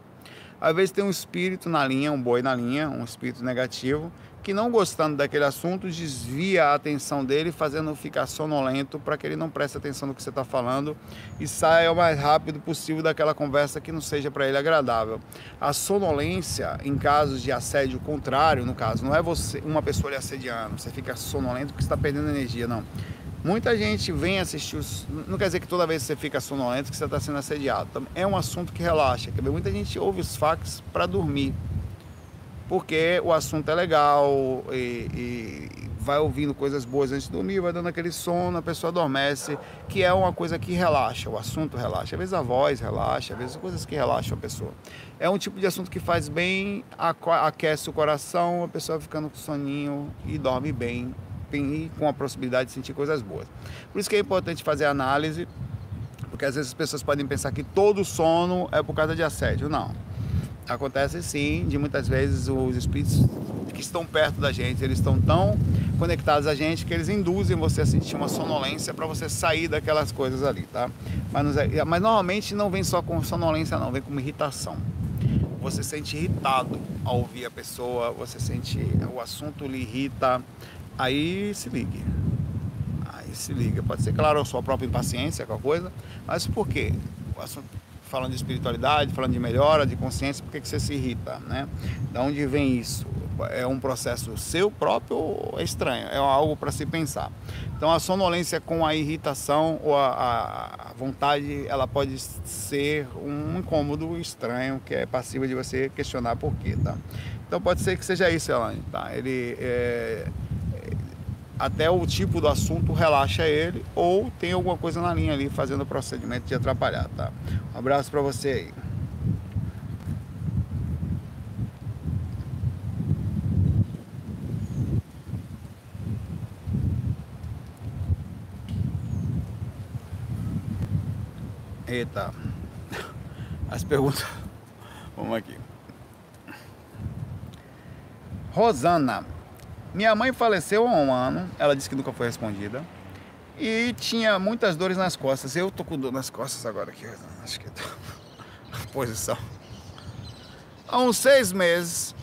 Às 0.61 0.77
vezes 0.77 0.93
tem 0.93 1.03
um 1.03 1.11
espírito 1.11 1.69
na 1.69 1.85
linha, 1.85 2.13
um 2.13 2.23
boi 2.23 2.41
na 2.41 2.55
linha, 2.55 2.89
um 2.89 3.03
espírito 3.03 3.43
negativo, 3.43 4.13
que 4.43 4.53
não 4.53 4.71
gostando 4.71 5.17
daquele 5.17 5.45
assunto 5.45 5.89
desvia 5.89 6.67
a 6.67 6.75
atenção 6.75 7.25
dele, 7.25 7.53
fazendo 7.53 7.95
ficar 7.95 8.27
sonolento 8.27 8.99
para 8.99 9.17
que 9.17 9.27
ele 9.27 9.37
não 9.37 9.49
preste 9.49 9.77
atenção 9.77 10.09
no 10.09 10.15
que 10.15 10.23
você 10.23 10.31
está 10.31 10.45
falando 10.45 10.97
e 11.39 11.47
saia 11.47 11.93
o 11.93 11.97
mais 11.97 12.19
rápido 12.19 12.59
possível 12.59 13.03
daquela 13.03 13.35
conversa 13.35 13.81
que 13.81 13.93
não 13.93 14.01
seja 14.01 14.31
para 14.31 14.49
ele 14.49 14.57
agradável. 14.57 15.21
A 15.61 15.73
sonolência, 15.73 16.79
em 16.83 16.99
casos 16.99 17.41
de 17.41 17.53
assédio 17.53 18.01
contrário, 18.01 18.67
no 18.67 18.75
caso, 18.75 19.05
não 19.05 19.15
é 19.15 19.23
você 19.23 19.63
uma 19.65 19.81
pessoa 19.81 20.11
lhe 20.11 20.17
assediando, 20.17 20.79
você 20.79 20.91
fica 20.91 21.15
sonolento 21.15 21.73
porque 21.73 21.85
está 21.85 21.97
perdendo 21.97 22.29
energia, 22.29 22.67
não. 22.67 22.85
Muita 23.45 23.77
gente 23.77 24.13
vem 24.13 24.39
assistir 24.39 24.77
os. 24.77 25.05
Não 25.27 25.37
quer 25.37 25.47
dizer 25.47 25.59
que 25.59 25.67
toda 25.67 25.85
vez 25.85 26.03
você 26.03 26.15
fica 26.15 26.41
sonolento 26.41 26.93
que 26.93 26.97
você 26.97 27.05
está 27.05 27.19
sendo 27.19 27.39
assediado. 27.39 28.07
É 28.15 28.25
um 28.25 28.37
assunto 28.37 28.73
que 28.73 28.81
relaxa. 28.81 29.33
Muita 29.43 29.71
gente 29.71 29.99
ouve 29.99 30.21
os 30.21 30.37
fax 30.37 30.81
para 30.93 31.07
dormir 31.07 31.53
porque 32.73 33.21
o 33.23 33.31
assunto 33.35 33.69
é 33.69 33.75
legal 33.75 34.65
e, 34.73 35.07
e, 35.15 35.69
vai 36.01 36.19
ouvindo 36.19 36.55
coisas 36.55 36.87
boas 36.87 37.13
antes 37.13 37.27
de 37.27 37.33
dormir, 37.33 37.61
vai 37.61 37.71
dando 37.71 37.91
aquele 37.91 38.11
sono, 38.11 38.57
a 38.57 38.63
pessoa 38.63 38.91
adormece, 38.91 39.59
que 39.91 40.03
é 40.03 40.11
uma 40.11 40.33
coisa 40.33 40.59
que 40.59 40.73
relaxa, 40.73 41.29
o 41.29 41.37
assunto 41.37 41.77
relaxa. 41.77 42.17
Às 42.17 42.19
vezes 42.19 42.33
a 42.33 42.41
voz 42.41 42.81
relaxa, 42.81 43.35
às 43.35 43.39
vezes 43.39 43.57
coisas 43.57 43.85
que 43.85 43.95
relaxam 43.95 44.39
a 44.39 44.41
pessoa. 44.41 44.71
É 45.21 45.29
um 45.29 45.37
tipo 45.37 45.61
de 45.61 45.67
assunto 45.67 45.91
que 45.91 46.01
faz 46.01 46.31
bem, 46.31 46.83
aquece 46.97 47.91
o 47.91 47.93
coração, 47.93 48.65
a 48.65 48.69
pessoa 48.69 48.99
ficando 48.99 49.29
com 49.29 49.37
soninho 49.37 50.11
e 50.25 50.39
dorme 50.39 50.73
bem, 50.73 51.15
e 51.53 51.91
com 51.99 52.09
a 52.09 52.13
possibilidade 52.15 52.69
de 52.69 52.73
sentir 52.73 52.95
coisas 52.95 53.21
boas. 53.21 53.47
Por 53.93 53.99
isso 53.99 54.09
que 54.09 54.17
é 54.17 54.21
importante 54.21 54.65
fazer 54.65 54.87
análise, 54.87 55.47
porque 56.31 56.47
às 56.47 56.55
vezes 56.55 56.71
as 56.71 56.75
pessoas 56.75 57.03
podem 57.03 57.27
pensar 57.27 57.53
que 57.53 57.63
todo 57.63 58.03
sono 58.03 58.67
é 58.73 58.83
por 58.83 58.95
causa 58.95 59.15
de 59.15 59.23
assédio. 59.23 59.69
Não 59.69 60.11
Acontece 60.69 61.23
sim, 61.23 61.67
de 61.69 61.77
muitas 61.77 62.07
vezes 62.07 62.49
os 62.49 62.77
espíritos 62.77 63.27
que 63.75 63.81
estão 63.81 64.07
perto 64.07 64.41
da 64.41 64.53
gente, 64.53 64.83
eles 64.83 64.99
estão 64.99 65.21
tão 65.21 65.59
conectados 65.99 66.47
a 66.47 66.55
gente 66.55 66.87
que 66.87 66.95
eles 66.95 67.09
induzem 67.09 67.57
você 67.57 67.83
a 67.83 67.87
sentir 67.87 68.15
uma 68.17 68.29
sonolência 68.29 68.95
para 68.95 69.07
você 69.07 69.29
sair 69.29 69.69
daquelas 69.69 70.13
coisas 70.13 70.43
ali, 70.43 70.63
tá? 70.63 70.91
Mas, 71.33 71.57
é, 71.57 71.85
mas 71.85 72.01
normalmente 72.01 72.55
não 72.55 72.71
vem 72.71 72.85
só 72.85 73.03
com 73.03 73.23
sonolência 73.23 73.79
não, 73.79 73.91
vem 73.91 74.03
com 74.03 74.19
irritação. 74.19 74.77
Você 75.61 75.83
sente 75.83 76.17
irritado 76.17 76.79
ao 77.05 77.19
ouvir 77.19 77.45
a 77.47 77.51
pessoa, 77.51 78.11
você 78.11 78.41
sente 78.41 78.79
o 79.13 79.21
assunto 79.21 79.67
lhe 79.67 79.79
irrita, 79.79 80.43
aí 80.99 81.53
se 81.55 81.69
ligue. 81.69 82.03
Aí 83.13 83.35
se 83.35 83.53
liga. 83.53 83.83
Pode 83.83 84.03
ser, 84.03 84.13
claro, 84.13 84.41
a 84.41 84.45
sua 84.45 84.63
própria 84.63 84.87
impaciência, 84.87 85.47
qualquer 85.47 85.63
coisa, 85.63 85.93
mas 86.27 86.47
por 86.47 86.67
quê? 86.67 86.93
O 87.37 87.41
assunto 87.41 87.67
falando 88.13 88.29
de 88.29 88.37
espiritualidade, 88.37 89.15
falando 89.15 89.33
de 89.33 89.39
melhora, 89.39 89.87
de 89.87 89.97
consciência, 89.97 90.45
por 90.45 90.53
que, 90.53 90.61
que 90.61 90.69
você 90.69 90.79
se 90.79 90.93
irrita, 90.93 91.39
né? 91.49 91.67
Da 92.13 92.21
onde 92.21 92.45
vem 92.45 92.77
isso? 92.77 93.07
É 93.51 93.67
um 93.67 93.81
processo 93.81 94.37
seu 94.37 94.71
próprio 94.71 95.17
ou 95.17 95.55
é 95.57 95.63
estranho? 95.63 96.07
É 96.09 96.19
algo 96.19 96.55
para 96.55 96.71
se 96.71 96.85
pensar. 96.85 97.33
Então 97.75 97.91
a 97.91 97.99
sonolência 97.99 98.61
com 98.61 98.85
a 98.85 98.95
irritação 98.95 99.81
ou 99.83 99.97
a, 99.97 100.91
a, 100.91 100.93
vontade, 100.93 101.67
ela 101.67 101.89
pode 101.89 102.19
ser 102.19 103.09
um 103.17 103.59
incômodo 103.59 104.19
estranho 104.19 104.79
que 104.85 104.95
é 104.95 105.07
passível 105.07 105.49
de 105.49 105.55
você 105.55 105.89
questionar 105.89 106.37
por 106.37 106.55
quê, 106.57 106.77
tá? 106.77 106.95
Então 107.49 107.63
pode 107.63 107.81
ser 107.81 107.97
que 107.97 108.05
seja 108.05 108.29
isso, 108.29 108.53
Elaine, 108.53 108.83
tá? 108.93 109.11
Ele 109.17 109.57
é, 109.59 110.27
até 111.63 111.89
o 111.89 112.05
tipo 112.05 112.41
do 112.41 112.49
assunto 112.49 112.93
relaxa 112.93 113.47
ele 113.47 113.85
ou 113.95 114.33
tem 114.33 114.51
alguma 114.51 114.77
coisa 114.77 115.01
na 115.01 115.15
linha 115.15 115.33
ali 115.33 115.49
fazendo 115.49 115.83
o 115.83 115.87
procedimento 115.87 116.45
de 116.45 116.57
atrapalhar, 116.57 117.09
tá? 117.17 117.31
Um 117.73 117.79
abraço 117.79 118.11
para 118.11 118.21
você 118.21 118.49
aí. 118.49 118.75
Eita. 131.87 132.35
As 133.71 133.85
perguntas. 133.85 134.27
Vamos 135.17 135.37
aqui. 135.37 135.57
Rosana. 138.51 139.32
Minha 139.95 140.15
mãe 140.15 140.33
faleceu 140.33 140.87
há 140.87 140.91
um 140.91 141.13
ano, 141.13 141.51
ela 141.59 141.77
disse 141.77 141.89
que 141.89 141.95
nunca 141.95 142.13
foi 142.13 142.27
respondida. 142.27 142.83
E 143.59 143.93
tinha 143.93 144.39
muitas 144.39 144.77
dores 144.77 144.97
nas 144.97 145.15
costas. 145.15 145.55
Eu 145.55 145.71
tô 145.71 145.85
com 145.85 145.99
dor 145.99 146.11
nas 146.11 146.31
costas 146.31 146.65
agora 146.65 146.91
aqui. 146.91 147.07
Acho 147.43 147.61
que 147.61 147.71
tô... 147.71 147.83
posição. 148.93 149.37
Há 150.89 150.99
uns 150.99 151.17
seis 151.17 151.53
meses, 151.53 152.15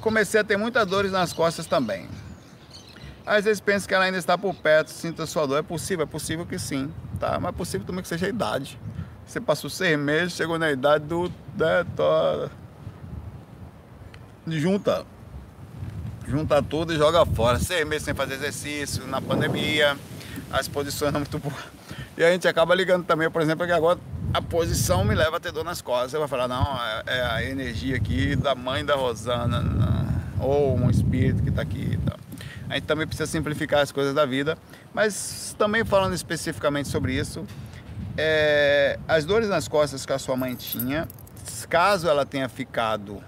comecei 0.00 0.40
a 0.40 0.44
ter 0.44 0.56
muitas 0.56 0.86
dores 0.86 1.12
nas 1.12 1.32
costas 1.32 1.66
também. 1.66 2.08
Às 3.24 3.44
vezes 3.44 3.60
penso 3.60 3.86
que 3.86 3.94
ela 3.94 4.04
ainda 4.04 4.18
está 4.18 4.36
por 4.36 4.54
perto, 4.54 4.88
sinta 4.88 5.26
sua 5.26 5.46
dor. 5.46 5.58
É 5.58 5.62
possível, 5.62 6.02
é 6.02 6.06
possível 6.06 6.44
que 6.44 6.58
sim, 6.58 6.92
tá? 7.20 7.38
Mas 7.38 7.50
é 7.50 7.56
possível 7.56 7.86
também 7.86 8.02
que 8.02 8.08
seja 8.08 8.26
a 8.26 8.28
idade. 8.28 8.78
Você 9.24 9.40
passou 9.40 9.70
seis 9.70 9.98
meses, 9.98 10.32
chegou 10.34 10.58
na 10.58 10.70
idade 10.70 11.04
do. 11.04 11.32
Né, 11.56 11.84
tô... 11.96 12.50
Junta. 14.48 15.06
Junta 16.26 16.62
tudo 16.62 16.92
e 16.92 16.96
joga 16.96 17.24
fora. 17.26 17.58
Seis 17.58 17.86
meses 17.86 18.04
sem 18.04 18.14
fazer 18.14 18.34
exercício, 18.34 19.06
na 19.06 19.20
pandemia, 19.20 19.96
as 20.50 20.68
posições 20.68 21.12
não 21.12 21.20
muito 21.20 21.38
boas. 21.38 21.54
E 22.16 22.24
a 22.24 22.30
gente 22.30 22.46
acaba 22.46 22.74
ligando 22.74 23.04
também, 23.04 23.30
por 23.30 23.42
exemplo, 23.42 23.66
que 23.66 23.72
agora 23.72 23.98
a 24.32 24.40
posição 24.40 25.04
me 25.04 25.14
leva 25.14 25.38
a 25.38 25.40
ter 25.40 25.52
dor 25.52 25.64
nas 25.64 25.80
costas. 25.80 26.12
Você 26.12 26.18
vai 26.18 26.28
falar, 26.28 26.48
não, 26.48 26.78
é, 27.06 27.18
é 27.18 27.22
a 27.22 27.44
energia 27.44 27.96
aqui 27.96 28.36
da 28.36 28.54
mãe 28.54 28.84
da 28.84 28.94
Rosana, 28.94 29.60
não. 29.60 30.06
ou 30.38 30.76
um 30.76 30.90
espírito 30.90 31.42
que 31.42 31.48
está 31.48 31.62
aqui 31.62 31.92
e 31.92 31.96
tal 31.98 32.18
a 32.72 32.76
gente 32.76 32.86
também 32.86 33.06
precisa 33.06 33.30
simplificar 33.30 33.80
as 33.80 33.92
coisas 33.92 34.14
da 34.14 34.24
vida. 34.24 34.56
Mas 34.94 35.54
também 35.58 35.84
falando 35.84 36.14
especificamente 36.14 36.88
sobre 36.88 37.14
isso, 37.14 37.44
é, 38.16 38.98
as 39.06 39.26
dores 39.26 39.50
nas 39.50 39.68
costas 39.68 40.06
que 40.06 40.12
a 40.12 40.18
sua 40.18 40.36
mãe 40.36 40.54
tinha, 40.54 41.06
caso 41.68 42.08
ela 42.08 42.24
tenha 42.24 42.48
ficado 42.48 43.22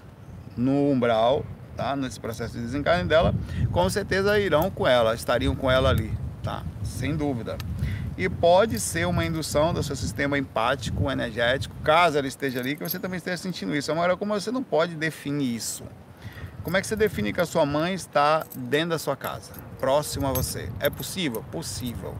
no 0.57 0.89
umbral, 0.89 1.45
tá? 1.75 1.95
Nesse 1.95 2.19
processo 2.19 2.53
de 2.53 2.61
desencarne 2.61 3.07
dela, 3.07 3.33
com 3.71 3.89
certeza 3.89 4.39
irão 4.39 4.69
com 4.71 4.87
ela, 4.87 5.13
estariam 5.13 5.55
com 5.55 5.69
ela 5.69 5.89
ali, 5.89 6.11
tá? 6.41 6.63
Sem 6.83 7.15
dúvida. 7.15 7.57
E 8.17 8.29
pode 8.29 8.79
ser 8.79 9.05
uma 9.05 9.25
indução 9.25 9.73
do 9.73 9.83
seu 9.83 9.95
sistema 9.95 10.37
empático, 10.37 11.11
energético, 11.11 11.75
caso 11.83 12.17
ela 12.17 12.27
esteja 12.27 12.59
ali, 12.61 12.75
que 12.75 12.83
você 12.83 12.97
também 12.97 13.17
esteja 13.17 13.37
sentindo 13.37 13.75
isso. 13.75 13.91
Agora, 13.91 14.15
como 14.15 14.33
você 14.33 14.51
não 14.51 14.63
pode 14.63 14.95
definir 14.95 15.53
isso, 15.53 15.83
como 16.63 16.77
é 16.77 16.81
que 16.81 16.87
você 16.87 16.95
define 16.95 17.33
que 17.33 17.41
a 17.41 17.45
sua 17.45 17.65
mãe 17.65 17.93
está 17.93 18.45
dentro 18.55 18.89
da 18.89 18.99
sua 18.99 19.15
casa, 19.15 19.51
próximo 19.79 20.27
a 20.27 20.33
você? 20.33 20.69
É 20.79 20.89
possível? 20.89 21.43
Possível. 21.51 22.15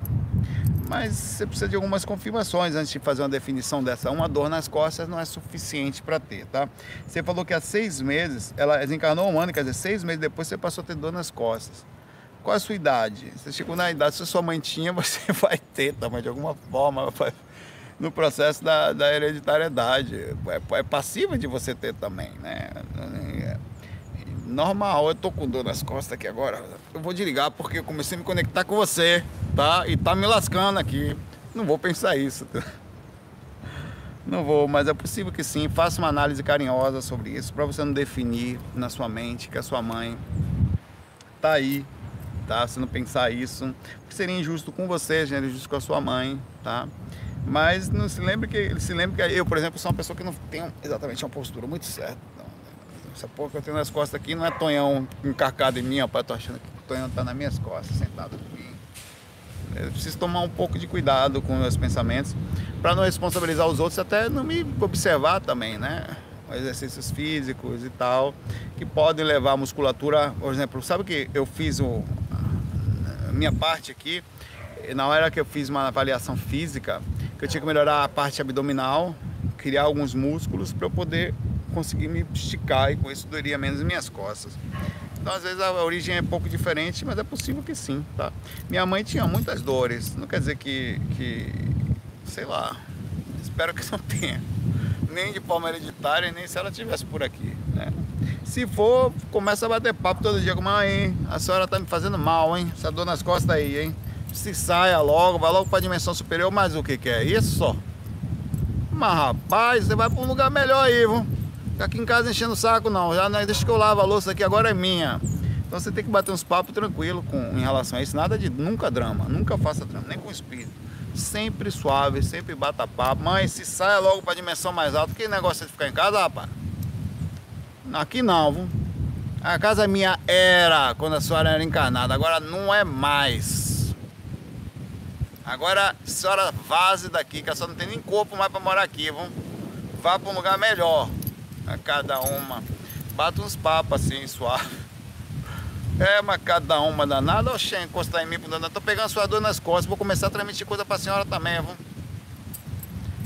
Mas 0.88 1.14
você 1.14 1.46
precisa 1.46 1.68
de 1.68 1.76
algumas 1.76 2.06
confirmações 2.06 2.76
antes 2.76 2.92
de 2.92 3.00
fazer 3.00 3.24
uma 3.24 3.30
definição 3.30 3.84
dessa. 3.84 4.12
Uma 4.12 4.30
dor 4.30 4.50
nas 4.50 4.68
costas 4.68 5.08
não 5.08 5.20
é 5.20 5.26
suficiente 5.26 6.02
para 6.02 6.20
ter, 6.20 6.46
tá? 6.46 6.70
Você 7.08 7.24
falou 7.24 7.44
que 7.44 7.54
há 7.54 7.60
seis 7.60 8.00
meses 8.02 8.54
ela 8.56 8.78
desencarnou 8.78 9.30
um 9.32 9.40
ano, 9.40 9.52
quer 9.52 9.62
dizer, 9.62 9.74
seis 9.74 10.04
meses 10.04 10.22
depois 10.22 10.48
você 10.48 10.58
passou 10.58 10.84
a 10.84 10.86
ter 10.86 10.96
dor 10.96 11.12
nas 11.12 11.32
costas. 11.32 11.86
Qual 12.44 12.56
a 12.56 12.60
sua 12.60 12.76
idade? 12.76 13.34
Você 13.36 13.52
chegou 13.52 13.76
na 13.76 13.90
idade, 13.90 14.16
se 14.16 14.26
sua 14.28 14.44
mãe 14.44 14.60
tinha, 14.60 14.94
você 14.94 15.32
vai 15.34 15.58
ter 15.58 15.96
também, 15.96 16.22
de 16.22 16.30
alguma 16.30 16.54
forma, 16.70 17.12
no 18.00 18.12
processo 18.12 18.64
da, 18.64 18.94
da 18.94 19.12
hereditariedade. 19.12 20.16
É, 20.16 20.78
é 20.78 20.84
passiva 20.84 21.38
de 21.38 21.48
você 21.48 21.74
ter 21.74 21.96
também, 21.96 22.32
né? 22.42 22.70
Normal, 24.46 25.10
eu 25.10 25.16
tô 25.16 25.32
com 25.32 25.48
dor 25.48 25.64
nas 25.64 25.82
costas 25.84 26.14
aqui 26.14 26.28
agora. 26.28 26.64
Eu 26.94 27.00
vou 27.00 27.14
desligar 27.14 27.52
porque 27.52 27.80
eu 27.80 27.84
comecei 27.84 28.16
a 28.16 28.20
me 28.20 28.24
conectar 28.24 28.64
com 28.64 28.76
você, 28.76 29.24
tá? 29.56 29.88
E 29.88 29.98
tá 29.98 30.16
me 30.16 30.28
lascando 30.28 30.80
aqui. 30.80 31.16
Não 31.54 31.66
vou 31.66 31.80
pensar 31.80 32.16
isso. 32.16 32.46
Tá? 32.46 32.64
Não 34.26 34.44
vou, 34.44 34.68
mas 34.68 34.88
é 34.88 34.94
possível 34.94 35.32
que 35.32 35.44
sim. 35.44 35.70
Faça 35.70 36.02
uma 36.02 36.08
análise 36.08 36.42
carinhosa 36.42 37.02
sobre 37.02 37.30
isso, 37.30 37.54
para 37.54 37.66
você 37.66 37.84
não 37.84 37.94
definir 37.94 38.60
na 38.74 38.90
sua 38.90 39.08
mente 39.08 39.50
que 39.50 39.58
a 39.58 39.64
sua 39.64 39.82
mãe 39.82 40.18
tá 41.40 41.54
aí, 41.54 41.86
tá? 42.48 42.68
Você 42.68 42.80
não 42.80 42.88
pensar 42.88 43.32
isso, 43.32 43.74
seria 44.10 44.36
injusto 44.36 44.72
com 44.72 44.88
você, 44.88 45.28
seria 45.28 45.48
injusto 45.48 45.70
com 45.70 45.76
a 45.76 45.82
sua 45.82 46.02
mãe, 46.02 46.42
tá? 46.64 46.88
Mas 47.46 47.90
não 47.90 48.10
se 48.10 48.20
lembre 48.20 48.48
que 48.48 48.80
se 48.80 48.94
lembre 48.94 49.16
que 49.16 49.34
eu, 49.34 49.46
por 49.46 49.58
exemplo, 49.58 49.78
sou 49.78 49.92
uma 49.92 49.98
pessoa 49.98 50.18
que 50.18 50.24
não 50.24 50.34
tem 50.50 50.66
exatamente 50.84 51.24
uma 51.24 51.30
postura 51.30 51.68
muito 51.68 51.86
certa. 51.86 52.35
Essa 53.16 53.30
porra 53.30 53.52
que 53.52 53.58
eu 53.58 53.62
tenho 53.62 53.78
nas 53.78 53.90
costas 53.90 54.20
aqui 54.20 54.36
não 54.36 54.46
é 54.46 54.52
Tonhão 54.52 55.08
encarcado 55.24 55.80
em 55.80 55.82
mim, 55.82 56.00
rapaz. 56.00 56.26
Tô 56.26 56.34
achando 56.34 56.60
que 56.60 56.68
o 56.68 56.82
Tonhão 56.86 57.10
tá 57.10 57.24
nas 57.24 57.34
minhas 57.34 57.58
costas, 57.58 57.96
sentado 57.96 58.36
aqui. 58.36 58.76
Eu 59.74 59.90
preciso 59.92 60.18
tomar 60.18 60.42
um 60.42 60.50
pouco 60.50 60.78
de 60.78 60.86
cuidado 60.86 61.42
com 61.42 61.56
meus 61.56 61.78
pensamentos 61.78 62.36
para 62.82 62.94
não 62.94 63.04
responsabilizar 63.04 63.68
os 63.68 63.80
outros, 63.80 63.98
até 64.00 64.28
não 64.28 64.44
me 64.44 64.66
observar 64.82 65.40
também, 65.40 65.78
né? 65.78 66.06
Exercícios 66.52 67.10
físicos 67.10 67.86
e 67.86 67.90
tal, 67.90 68.34
que 68.78 68.86
podem 68.86 69.26
levar 69.26 69.54
a 69.54 69.58
musculatura, 69.58 70.34
por 70.40 70.54
exemplo, 70.54 70.82
sabe 70.82 71.04
que 71.04 71.30
eu 71.34 71.46
fiz 71.46 71.80
o, 71.80 72.04
a 73.30 73.32
minha 73.32 73.52
parte 73.52 73.92
aqui, 73.92 74.22
na 74.94 75.08
hora 75.08 75.32
que 75.32 75.40
eu 75.40 75.46
fiz 75.46 75.70
uma 75.70 75.88
avaliação 75.88 76.36
física, 76.38 77.02
que 77.40 77.46
eu 77.46 77.50
tinha 77.50 77.62
que 77.62 77.68
melhorar 77.68 78.04
a 78.04 78.10
parte 78.10 78.42
abdominal, 78.42 79.16
criar 79.58 79.84
alguns 79.84 80.14
músculos 80.14 80.72
para 80.72 80.86
eu 80.86 80.92
poder 80.92 81.34
conseguir 81.76 82.08
me 82.08 82.26
esticar 82.34 82.92
e 82.92 82.96
com 82.96 83.12
isso 83.12 83.28
doeria 83.28 83.58
menos 83.58 83.84
minhas 83.84 84.08
costas. 84.08 84.54
Então, 85.20 85.34
às 85.34 85.44
vezes, 85.44 85.60
a 85.60 85.72
origem 85.84 86.16
é 86.16 86.22
um 86.22 86.26
pouco 86.26 86.48
diferente, 86.48 87.04
mas 87.04 87.18
é 87.18 87.24
possível 87.24 87.62
que 87.62 87.76
sim, 87.76 88.06
tá? 88.16 88.32
Minha 88.70 88.86
mãe 88.86 89.04
tinha 89.04 89.28
muitas 89.28 89.62
dores, 89.62 90.16
não 90.16 90.26
quer 90.26 90.40
dizer 90.40 90.56
que, 90.56 91.02
que 91.18 91.52
sei 92.26 92.46
lá, 92.46 92.78
espero 93.44 93.74
que 93.74 93.84
não 93.92 94.00
tenha, 94.00 94.42
nem 95.12 95.34
de 95.34 95.40
forma 95.40 95.68
hereditária, 95.68 96.32
nem 96.32 96.48
se 96.48 96.58
ela 96.58 96.72
tivesse 96.72 97.04
por 97.06 97.22
aqui, 97.22 97.54
né? 97.74 97.92
Se 98.46 98.66
for, 98.68 99.12
começa 99.32 99.66
a 99.66 99.70
bater 99.70 99.94
papo 99.94 100.22
todo 100.24 100.40
dia 100.40 100.56
com 100.56 100.62
mãe, 100.62 101.16
a 101.30 101.40
senhora 101.40 101.68
tá 101.68 101.80
me 101.80 101.88
fazendo 101.88 102.18
mal, 102.18 102.56
hein? 102.58 102.72
Essa 102.78 102.92
dor 102.92 103.06
nas 103.06 103.22
costas 103.22 103.50
aí, 103.50 103.80
hein? 103.80 103.96
Se 104.32 104.54
saia 104.54 105.00
logo, 105.02 105.40
vai 105.40 105.52
logo 105.52 105.68
para 105.68 105.80
a 105.80 105.82
dimensão 105.82 106.14
superior, 106.14 106.52
mas 106.52 106.76
o 106.76 106.84
que 106.84 106.98
que 106.98 107.10
é 107.10 107.24
isso 107.24 107.58
só? 107.58 107.76
Mas 108.92 109.14
rapaz, 109.14 109.86
você 109.86 109.96
vai 109.96 110.10
para 110.10 110.22
um 110.22 110.26
lugar 110.26 110.50
melhor 110.52 110.86
aí, 110.86 111.00
viu? 111.00 111.26
Ficar 111.76 111.86
aqui 111.86 112.00
em 112.00 112.06
casa 112.06 112.32
enchendo 112.32 112.54
o 112.54 112.56
saco 112.56 112.90
não, 112.90 113.14
já 113.14 113.28
não, 113.28 113.46
deixa 113.46 113.66
que 113.66 113.70
eu 113.70 113.76
lavo 113.76 114.00
a 114.00 114.06
louça 114.06 114.32
aqui, 114.32 114.42
agora 114.42 114.70
é 114.70 114.74
minha. 114.74 115.20
Então 115.68 115.78
você 115.78 115.92
tem 115.92 116.06
que 116.06 116.10
bater 116.10 116.32
uns 116.32 116.42
papos 116.42 116.74
tranquilo 116.74 117.22
com, 117.22 117.38
em 117.38 117.60
relação 117.60 118.00
a 118.00 118.02
isso, 118.02 118.16
nada 118.16 118.38
de 118.38 118.50
nunca 118.50 118.90
drama, 118.90 119.26
nunca 119.26 119.58
faça 119.58 119.84
drama, 119.84 120.08
nem 120.08 120.18
com 120.18 120.32
espírito. 120.32 120.72
Sempre 121.14 121.70
suave, 121.70 122.24
sempre 122.24 122.56
bata 122.56 122.88
papo. 122.88 123.22
Mãe, 123.22 123.46
se 123.50 123.66
saia 123.66 124.00
logo 124.00 124.22
para 124.22 124.36
dimensão 124.36 124.72
mais 124.72 124.96
alta, 124.96 125.14
que 125.14 125.28
negócio 125.28 125.64
é 125.64 125.66
de 125.66 125.74
ficar 125.74 125.90
em 125.90 125.92
casa, 125.92 126.18
rapaz? 126.18 126.50
Aqui 127.92 128.22
não, 128.22 128.54
viu? 128.54 128.70
A 129.42 129.60
casa 129.60 129.86
minha 129.86 130.18
era 130.26 130.96
quando 130.96 131.18
a 131.18 131.22
senhora 131.22 131.50
era 131.50 131.62
encarnada, 131.64 132.14
agora 132.14 132.40
não 132.40 132.74
é 132.74 132.86
mais. 132.86 133.94
Agora 135.46 135.90
a 135.90 136.10
senhora 136.10 136.54
vaze 136.70 137.10
daqui, 137.10 137.42
que 137.42 137.50
a 137.50 137.54
senhora 137.54 137.74
não 137.74 137.78
tem 137.78 137.90
nem 137.90 138.00
corpo 138.00 138.38
mais 138.38 138.50
para 138.50 138.62
morar 138.62 138.84
aqui, 138.84 139.12
viu? 139.12 139.28
Vá 140.02 140.18
para 140.18 140.32
um 140.32 140.36
lugar 140.36 140.58
melhor 140.58 141.10
a 141.68 141.78
cada 141.78 142.20
uma. 142.20 142.64
Bata 143.16 143.42
uns 143.42 143.56
papos 143.56 144.02
assim, 144.02 144.26
suave. 144.28 144.86
É, 146.00 146.22
mas 146.22 146.42
cada 146.44 146.82
uma 146.82 147.08
danada, 147.08 147.54
oxe, 147.54 147.78
encostar 147.82 148.22
em 148.22 148.26
mim, 148.26 148.38
danado. 148.38 148.74
tô 148.74 148.82
pegando 148.82 149.08
sua 149.08 149.26
dor 149.26 149.40
nas 149.40 149.60
costas, 149.60 149.86
vou 149.86 149.96
começar 149.96 150.28
a 150.28 150.30
transmitir 150.30 150.68
coisa 150.68 150.84
pra 150.84 150.98
senhora 150.98 151.24
também, 151.24 151.62
viu? 151.62 151.76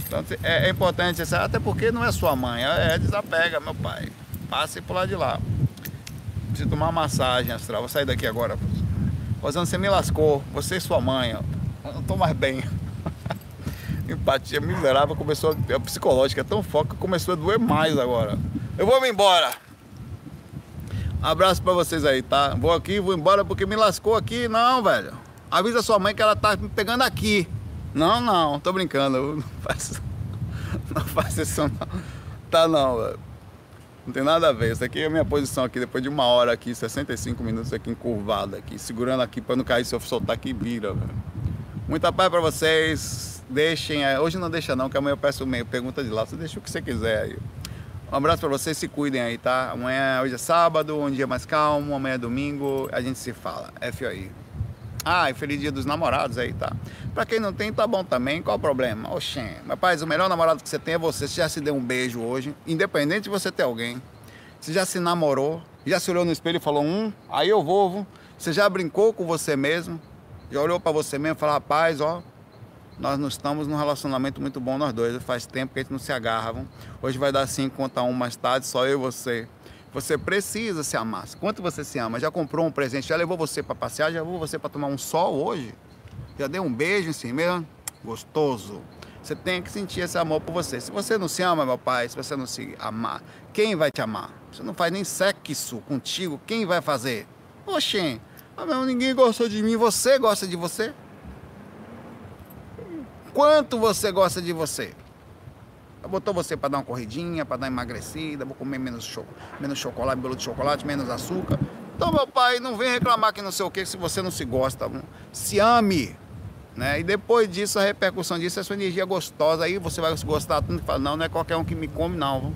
Então 0.06 0.24
é, 0.44 0.68
é 0.68 0.70
importante, 0.70 1.22
até 1.34 1.60
porque 1.60 1.92
não 1.92 2.06
é 2.06 2.12
sua 2.12 2.36
mãe, 2.36 2.64
é, 2.64 2.94
é 2.94 2.98
desapega, 3.00 3.60
meu 3.60 3.74
pai. 3.74 4.10
Passe 4.50 4.82
por 4.82 4.94
lá 4.94 5.06
de 5.06 5.16
lá. 5.16 5.40
Preciso 6.50 6.70
tomar 6.70 6.88
uma 6.88 7.02
massagem 7.02 7.52
astral, 7.52 7.82
vou 7.82 7.90
sair 7.90 8.06
daqui 8.06 8.28
agora. 8.28 8.58
Rosana, 9.42 9.66
você 9.66 9.78
me 9.78 9.90
lascou, 9.90 10.44
você 10.54 10.78
e 10.78 10.82
sua 10.82 11.02
mãe, 11.02 11.36
ó. 11.36 11.88
Eu 11.88 11.96
não 11.96 12.04
tô 12.04 12.16
mais 12.16 12.36
bem 12.36 12.64
empatia 14.14 14.60
miserável 14.60 15.16
começou 15.16 15.52
a, 15.52 15.76
a 15.76 15.80
psicológica 15.80 16.42
é 16.42 16.44
tão 16.44 16.64
que 16.64 16.96
começou 16.96 17.34
a 17.34 17.36
doer 17.36 17.60
mais 17.60 17.98
agora. 17.98 18.38
Eu 18.78 18.86
vou 18.86 19.00
me 19.02 19.10
embora. 19.10 19.52
Abraço 21.22 21.62
pra 21.62 21.74
vocês 21.74 22.06
aí, 22.06 22.22
tá? 22.22 22.56
Vou 22.56 22.72
aqui, 22.72 23.00
vou 23.00 23.14
embora 23.14 23.44
porque 23.44 23.66
me 23.66 23.76
lascou 23.76 24.16
aqui. 24.16 24.48
Não, 24.48 24.82
velho. 24.82 25.14
Avisa 25.52 25.82
sua 25.82 26.00
mãe 26.00 26.16
que 26.16 26.22
ela 26.22 26.36
tá 26.36 26.56
me 26.56 26.70
pegando 26.70 27.02
aqui. 27.02 27.48
Não, 27.94 28.22
não, 28.22 28.60
tô 28.60 28.72
brincando. 28.72 29.36
Não 29.36 29.44
faz, 29.62 30.02
não 30.96 31.04
faz 31.04 31.38
isso 31.38 31.62
não. 31.62 31.88
Tá 32.50 32.68
não, 32.68 32.98
velho. 32.98 33.20
Não 34.06 34.14
tem 34.14 34.24
nada 34.24 34.50
a 34.50 34.54
ver. 34.54 34.72
Isso 34.72 34.84
aqui 34.84 35.02
é 35.02 35.06
a 35.06 35.10
minha 35.10 35.26
posição 35.26 35.64
aqui, 35.64 35.80
depois 35.80 36.02
de 36.02 36.10
uma 36.10 36.24
hora 36.24 36.54
aqui, 36.54 36.74
65 36.74 37.44
minutos 37.44 37.74
aqui 37.74 37.90
encurvado 37.90 38.56
aqui, 38.56 38.80
segurando 38.80 39.22
aqui 39.22 39.42
para 39.42 39.56
não 39.56 39.64
cair 39.64 39.86
se 39.86 39.94
eu 39.94 40.00
soltar 40.00 40.36
aqui 40.36 40.54
vira, 40.54 40.94
velho. 40.94 41.12
Muita 41.88 42.12
paz 42.12 42.30
para 42.30 42.40
vocês 42.40 43.39
deixem, 43.50 44.06
hoje 44.18 44.38
não 44.38 44.50
deixa 44.50 44.76
não, 44.76 44.90
que 44.90 44.98
amanhã 44.98 45.14
eu 45.14 45.18
peço 45.18 45.46
meio 45.46 45.66
pergunta 45.66 46.04
de 46.04 46.10
lá, 46.10 46.26
você 46.26 46.36
deixa 46.36 46.60
o 46.60 46.62
que 46.62 46.70
você 46.70 46.82
quiser 46.82 47.24
aí. 47.24 47.38
Um 48.12 48.16
abraço 48.16 48.40
para 48.40 48.50
vocês, 48.50 48.78
se 48.78 48.88
cuidem 48.88 49.22
aí, 49.22 49.38
tá? 49.38 49.72
Amanhã, 49.72 50.22
hoje 50.24 50.34
é 50.34 50.38
sábado, 50.38 51.00
um 51.00 51.12
dia 51.12 51.28
mais 51.28 51.46
calmo, 51.46 51.94
amanhã 51.94 52.16
é 52.16 52.18
domingo, 52.18 52.90
a 52.92 53.02
gente 53.02 53.20
se 53.20 53.34
fala. 53.34 53.72
FOI. 53.94 54.32
Ah, 55.06 55.30
e 55.30 55.34
feliz 55.34 55.60
dia 55.60 55.72
dos 55.72 55.86
namorados 55.86 56.38
aí, 56.38 56.52
tá? 56.54 56.74
Pra 57.14 57.26
quem 57.26 57.40
não 57.40 57.54
tem, 57.54 57.72
tá 57.72 57.86
bom 57.88 58.04
também, 58.04 58.42
qual 58.42 58.58
o 58.58 58.60
problema? 58.60 59.14
Oxê, 59.14 59.56
pai, 59.80 59.96
o 59.98 60.08
melhor 60.08 60.28
namorado 60.28 60.62
que 60.62 60.68
você 60.68 60.80
tem 60.80 60.96
é 60.96 60.98
você. 60.98 61.28
Você 61.28 61.36
já 61.36 61.48
se 61.48 61.62
deu 61.62 61.76
um 61.76 61.84
beijo 61.84 62.20
hoje, 62.20 62.54
independente 62.68 63.24
de 63.24 63.30
você 63.30 63.52
ter 63.52 63.64
alguém. 63.64 64.02
Você 64.60 64.74
já 64.74 64.86
se 64.86 65.00
namorou, 65.00 65.62
já 65.86 66.00
se 66.00 66.12
olhou 66.12 66.26
no 66.26 66.32
espelho 66.32 66.58
e 66.58 66.60
falou, 66.60 66.84
hum, 66.84 67.14
aí 67.30 67.48
eu 67.48 67.64
vou. 67.64 68.06
Você 68.38 68.52
já 68.52 68.68
brincou 68.68 69.14
com 69.14 69.26
você 69.26 69.56
mesmo, 69.56 70.02
já 70.52 70.60
olhou 70.60 70.80
para 70.80 70.92
você 70.92 71.18
mesmo 71.18 71.38
e 71.38 71.40
falou, 71.40 71.54
rapaz, 71.54 72.02
ó, 72.02 72.22
nós 73.00 73.18
não 73.18 73.30
estamos 73.30 73.66
num 73.66 73.78
relacionamento 73.78 74.42
muito 74.42 74.60
bom 74.60 74.78
nós 74.78 74.92
dois. 74.92 75.22
Faz 75.24 75.46
tempo 75.46 75.74
que 75.74 75.80
a 75.80 75.84
gente 75.84 75.92
não 75.92 76.00
se 76.00 76.12
agarra. 76.12 76.66
Hoje 77.02 77.18
vai 77.18 77.32
dar 77.32 77.48
5 77.48 77.76
contra 77.76 78.04
1 78.04 78.12
mais 78.12 78.36
tarde, 78.36 78.68
só 78.68 78.86
eu 78.86 79.00
e 79.00 79.02
você. 79.02 79.48
Você 79.94 80.18
precisa 80.18 80.84
se 80.84 80.98
amar. 80.98 81.26
Quanto 81.40 81.62
você 81.62 81.84
se 81.84 81.98
ama? 81.98 82.20
Já 82.20 82.30
comprou 82.30 82.66
um 82.66 82.72
presente? 82.72 83.08
Já 83.08 83.16
levou 83.16 83.38
você 83.38 83.64
para 83.64 83.74
passear? 83.74 84.12
Já 84.12 84.20
levou 84.20 84.38
você 84.38 84.60
para 84.60 84.70
tomar 84.70 84.88
um 84.88 84.98
sol 84.98 85.44
hoje? 85.44 85.74
Já 86.38 86.48
deu 86.48 86.62
um 86.62 86.74
beijo 86.74 87.10
em 87.10 87.14
si 87.14 87.32
mesmo? 87.32 87.66
Gostoso. 88.04 88.82
Você 89.24 89.36
tem 89.36 89.62
que 89.62 89.72
sentir 89.72 90.02
esse 90.02 90.18
amor 90.18 90.42
por 90.42 90.54
você. 90.54 90.80
Se 90.80 90.92
você 90.92 91.18
não 91.18 91.28
se 91.28 91.42
ama, 91.42 91.66
meu 91.66 91.78
pai, 91.78 92.08
se 92.08 92.16
você 92.16 92.36
não 92.36 92.46
se 92.46 92.76
amar, 92.80 93.22
quem 93.54 93.76
vai 93.76 93.92
te 93.92 94.02
amar? 94.02 94.30
Você 94.52 94.62
não 94.62 94.74
faz 94.74 94.92
nem 94.92 95.04
sexo 95.04 95.78
contigo, 95.88 96.40
quem 96.46 96.66
vai 96.66 96.82
fazer? 96.82 97.28
Oxê, 97.66 98.20
ah, 98.58 98.86
ninguém 98.86 99.14
gostou 99.14 99.48
de 99.48 99.62
mim, 99.62 99.76
você 99.76 100.18
gosta 100.18 100.48
de 100.48 100.56
você? 100.56 100.94
Quanto 103.40 103.80
você 103.80 104.12
gosta 104.12 104.42
de 104.42 104.52
você? 104.52 104.94
Botou 106.10 106.34
você 106.34 106.58
para 106.58 106.68
dar 106.68 106.80
uma 106.80 106.84
corridinha, 106.84 107.46
para 107.46 107.56
dar 107.56 107.68
emagrecida, 107.68 108.44
vou 108.44 108.54
comer 108.54 108.78
menos, 108.78 109.06
cho 109.06 109.24
menos 109.62 109.80
chocolate, 109.80 110.20
bolo 110.20 110.36
de 110.36 110.44
chocolate, 110.44 110.86
menos 110.86 111.10
açúcar. 111.10 111.58
Então, 111.96 112.12
meu 112.12 112.28
pai, 112.28 112.60
não 112.60 112.76
vem 112.76 112.92
reclamar 112.92 113.32
que 113.32 113.42
não 113.42 113.50
sei 113.50 113.66
o 113.66 113.72
que, 113.72 113.86
se 113.86 113.96
você 113.96 114.22
não 114.22 114.30
se 114.30 114.44
gosta. 114.44 114.92
Se 115.32 115.58
ame. 115.58 116.18
Né? 116.76 117.00
E 117.00 117.04
depois 117.06 117.50
disso, 117.50 117.80
a 117.80 117.82
repercussão 117.82 118.38
disso 118.38 118.60
é 118.60 118.64
sua 118.64 118.76
energia 118.76 119.06
gostosa. 119.06 119.64
Aí 119.64 119.78
você 119.78 120.02
vai 120.02 120.14
gostar 120.26 120.62
tanto 120.62 120.82
que 120.82 120.86
fala, 120.86 121.00
não, 121.00 121.16
não 121.16 121.26
é 121.26 121.30
qualquer 121.30 121.56
um 121.56 121.64
que 121.64 121.76
me 121.76 121.88
come, 121.88 122.18
não. 122.18 122.54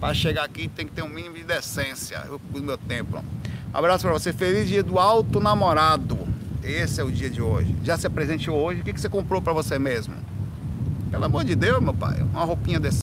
Para 0.00 0.12
chegar 0.12 0.42
aqui 0.42 0.66
tem 0.66 0.88
que 0.88 0.92
ter 0.92 1.02
um 1.02 1.08
mínimo 1.08 1.36
de 1.36 1.44
decência. 1.44 2.20
Eu 2.26 2.40
cuido 2.50 2.66
meu 2.66 2.78
tempo. 2.78 3.24
Abraço 3.72 4.02
para 4.02 4.12
você. 4.12 4.32
Feliz 4.32 4.66
dia 4.66 4.82
do 4.82 4.98
alto 4.98 5.38
namorado. 5.38 6.33
Esse 6.64 7.00
é 7.00 7.04
o 7.04 7.12
dia 7.12 7.28
de 7.28 7.42
hoje. 7.42 7.76
Já 7.84 7.98
se 7.98 8.06
apresentou 8.06 8.56
hoje. 8.56 8.80
O 8.80 8.84
que, 8.84 8.92
que 8.92 9.00
você 9.00 9.08
comprou 9.08 9.42
para 9.42 9.52
você 9.52 9.78
mesmo? 9.78 10.14
Pelo 11.10 11.24
amor 11.24 11.44
de 11.44 11.54
Deus, 11.54 11.82
meu 11.82 11.92
pai. 11.92 12.22
Uma 12.22 12.44
roupinha 12.44 12.80
desse. 12.80 13.02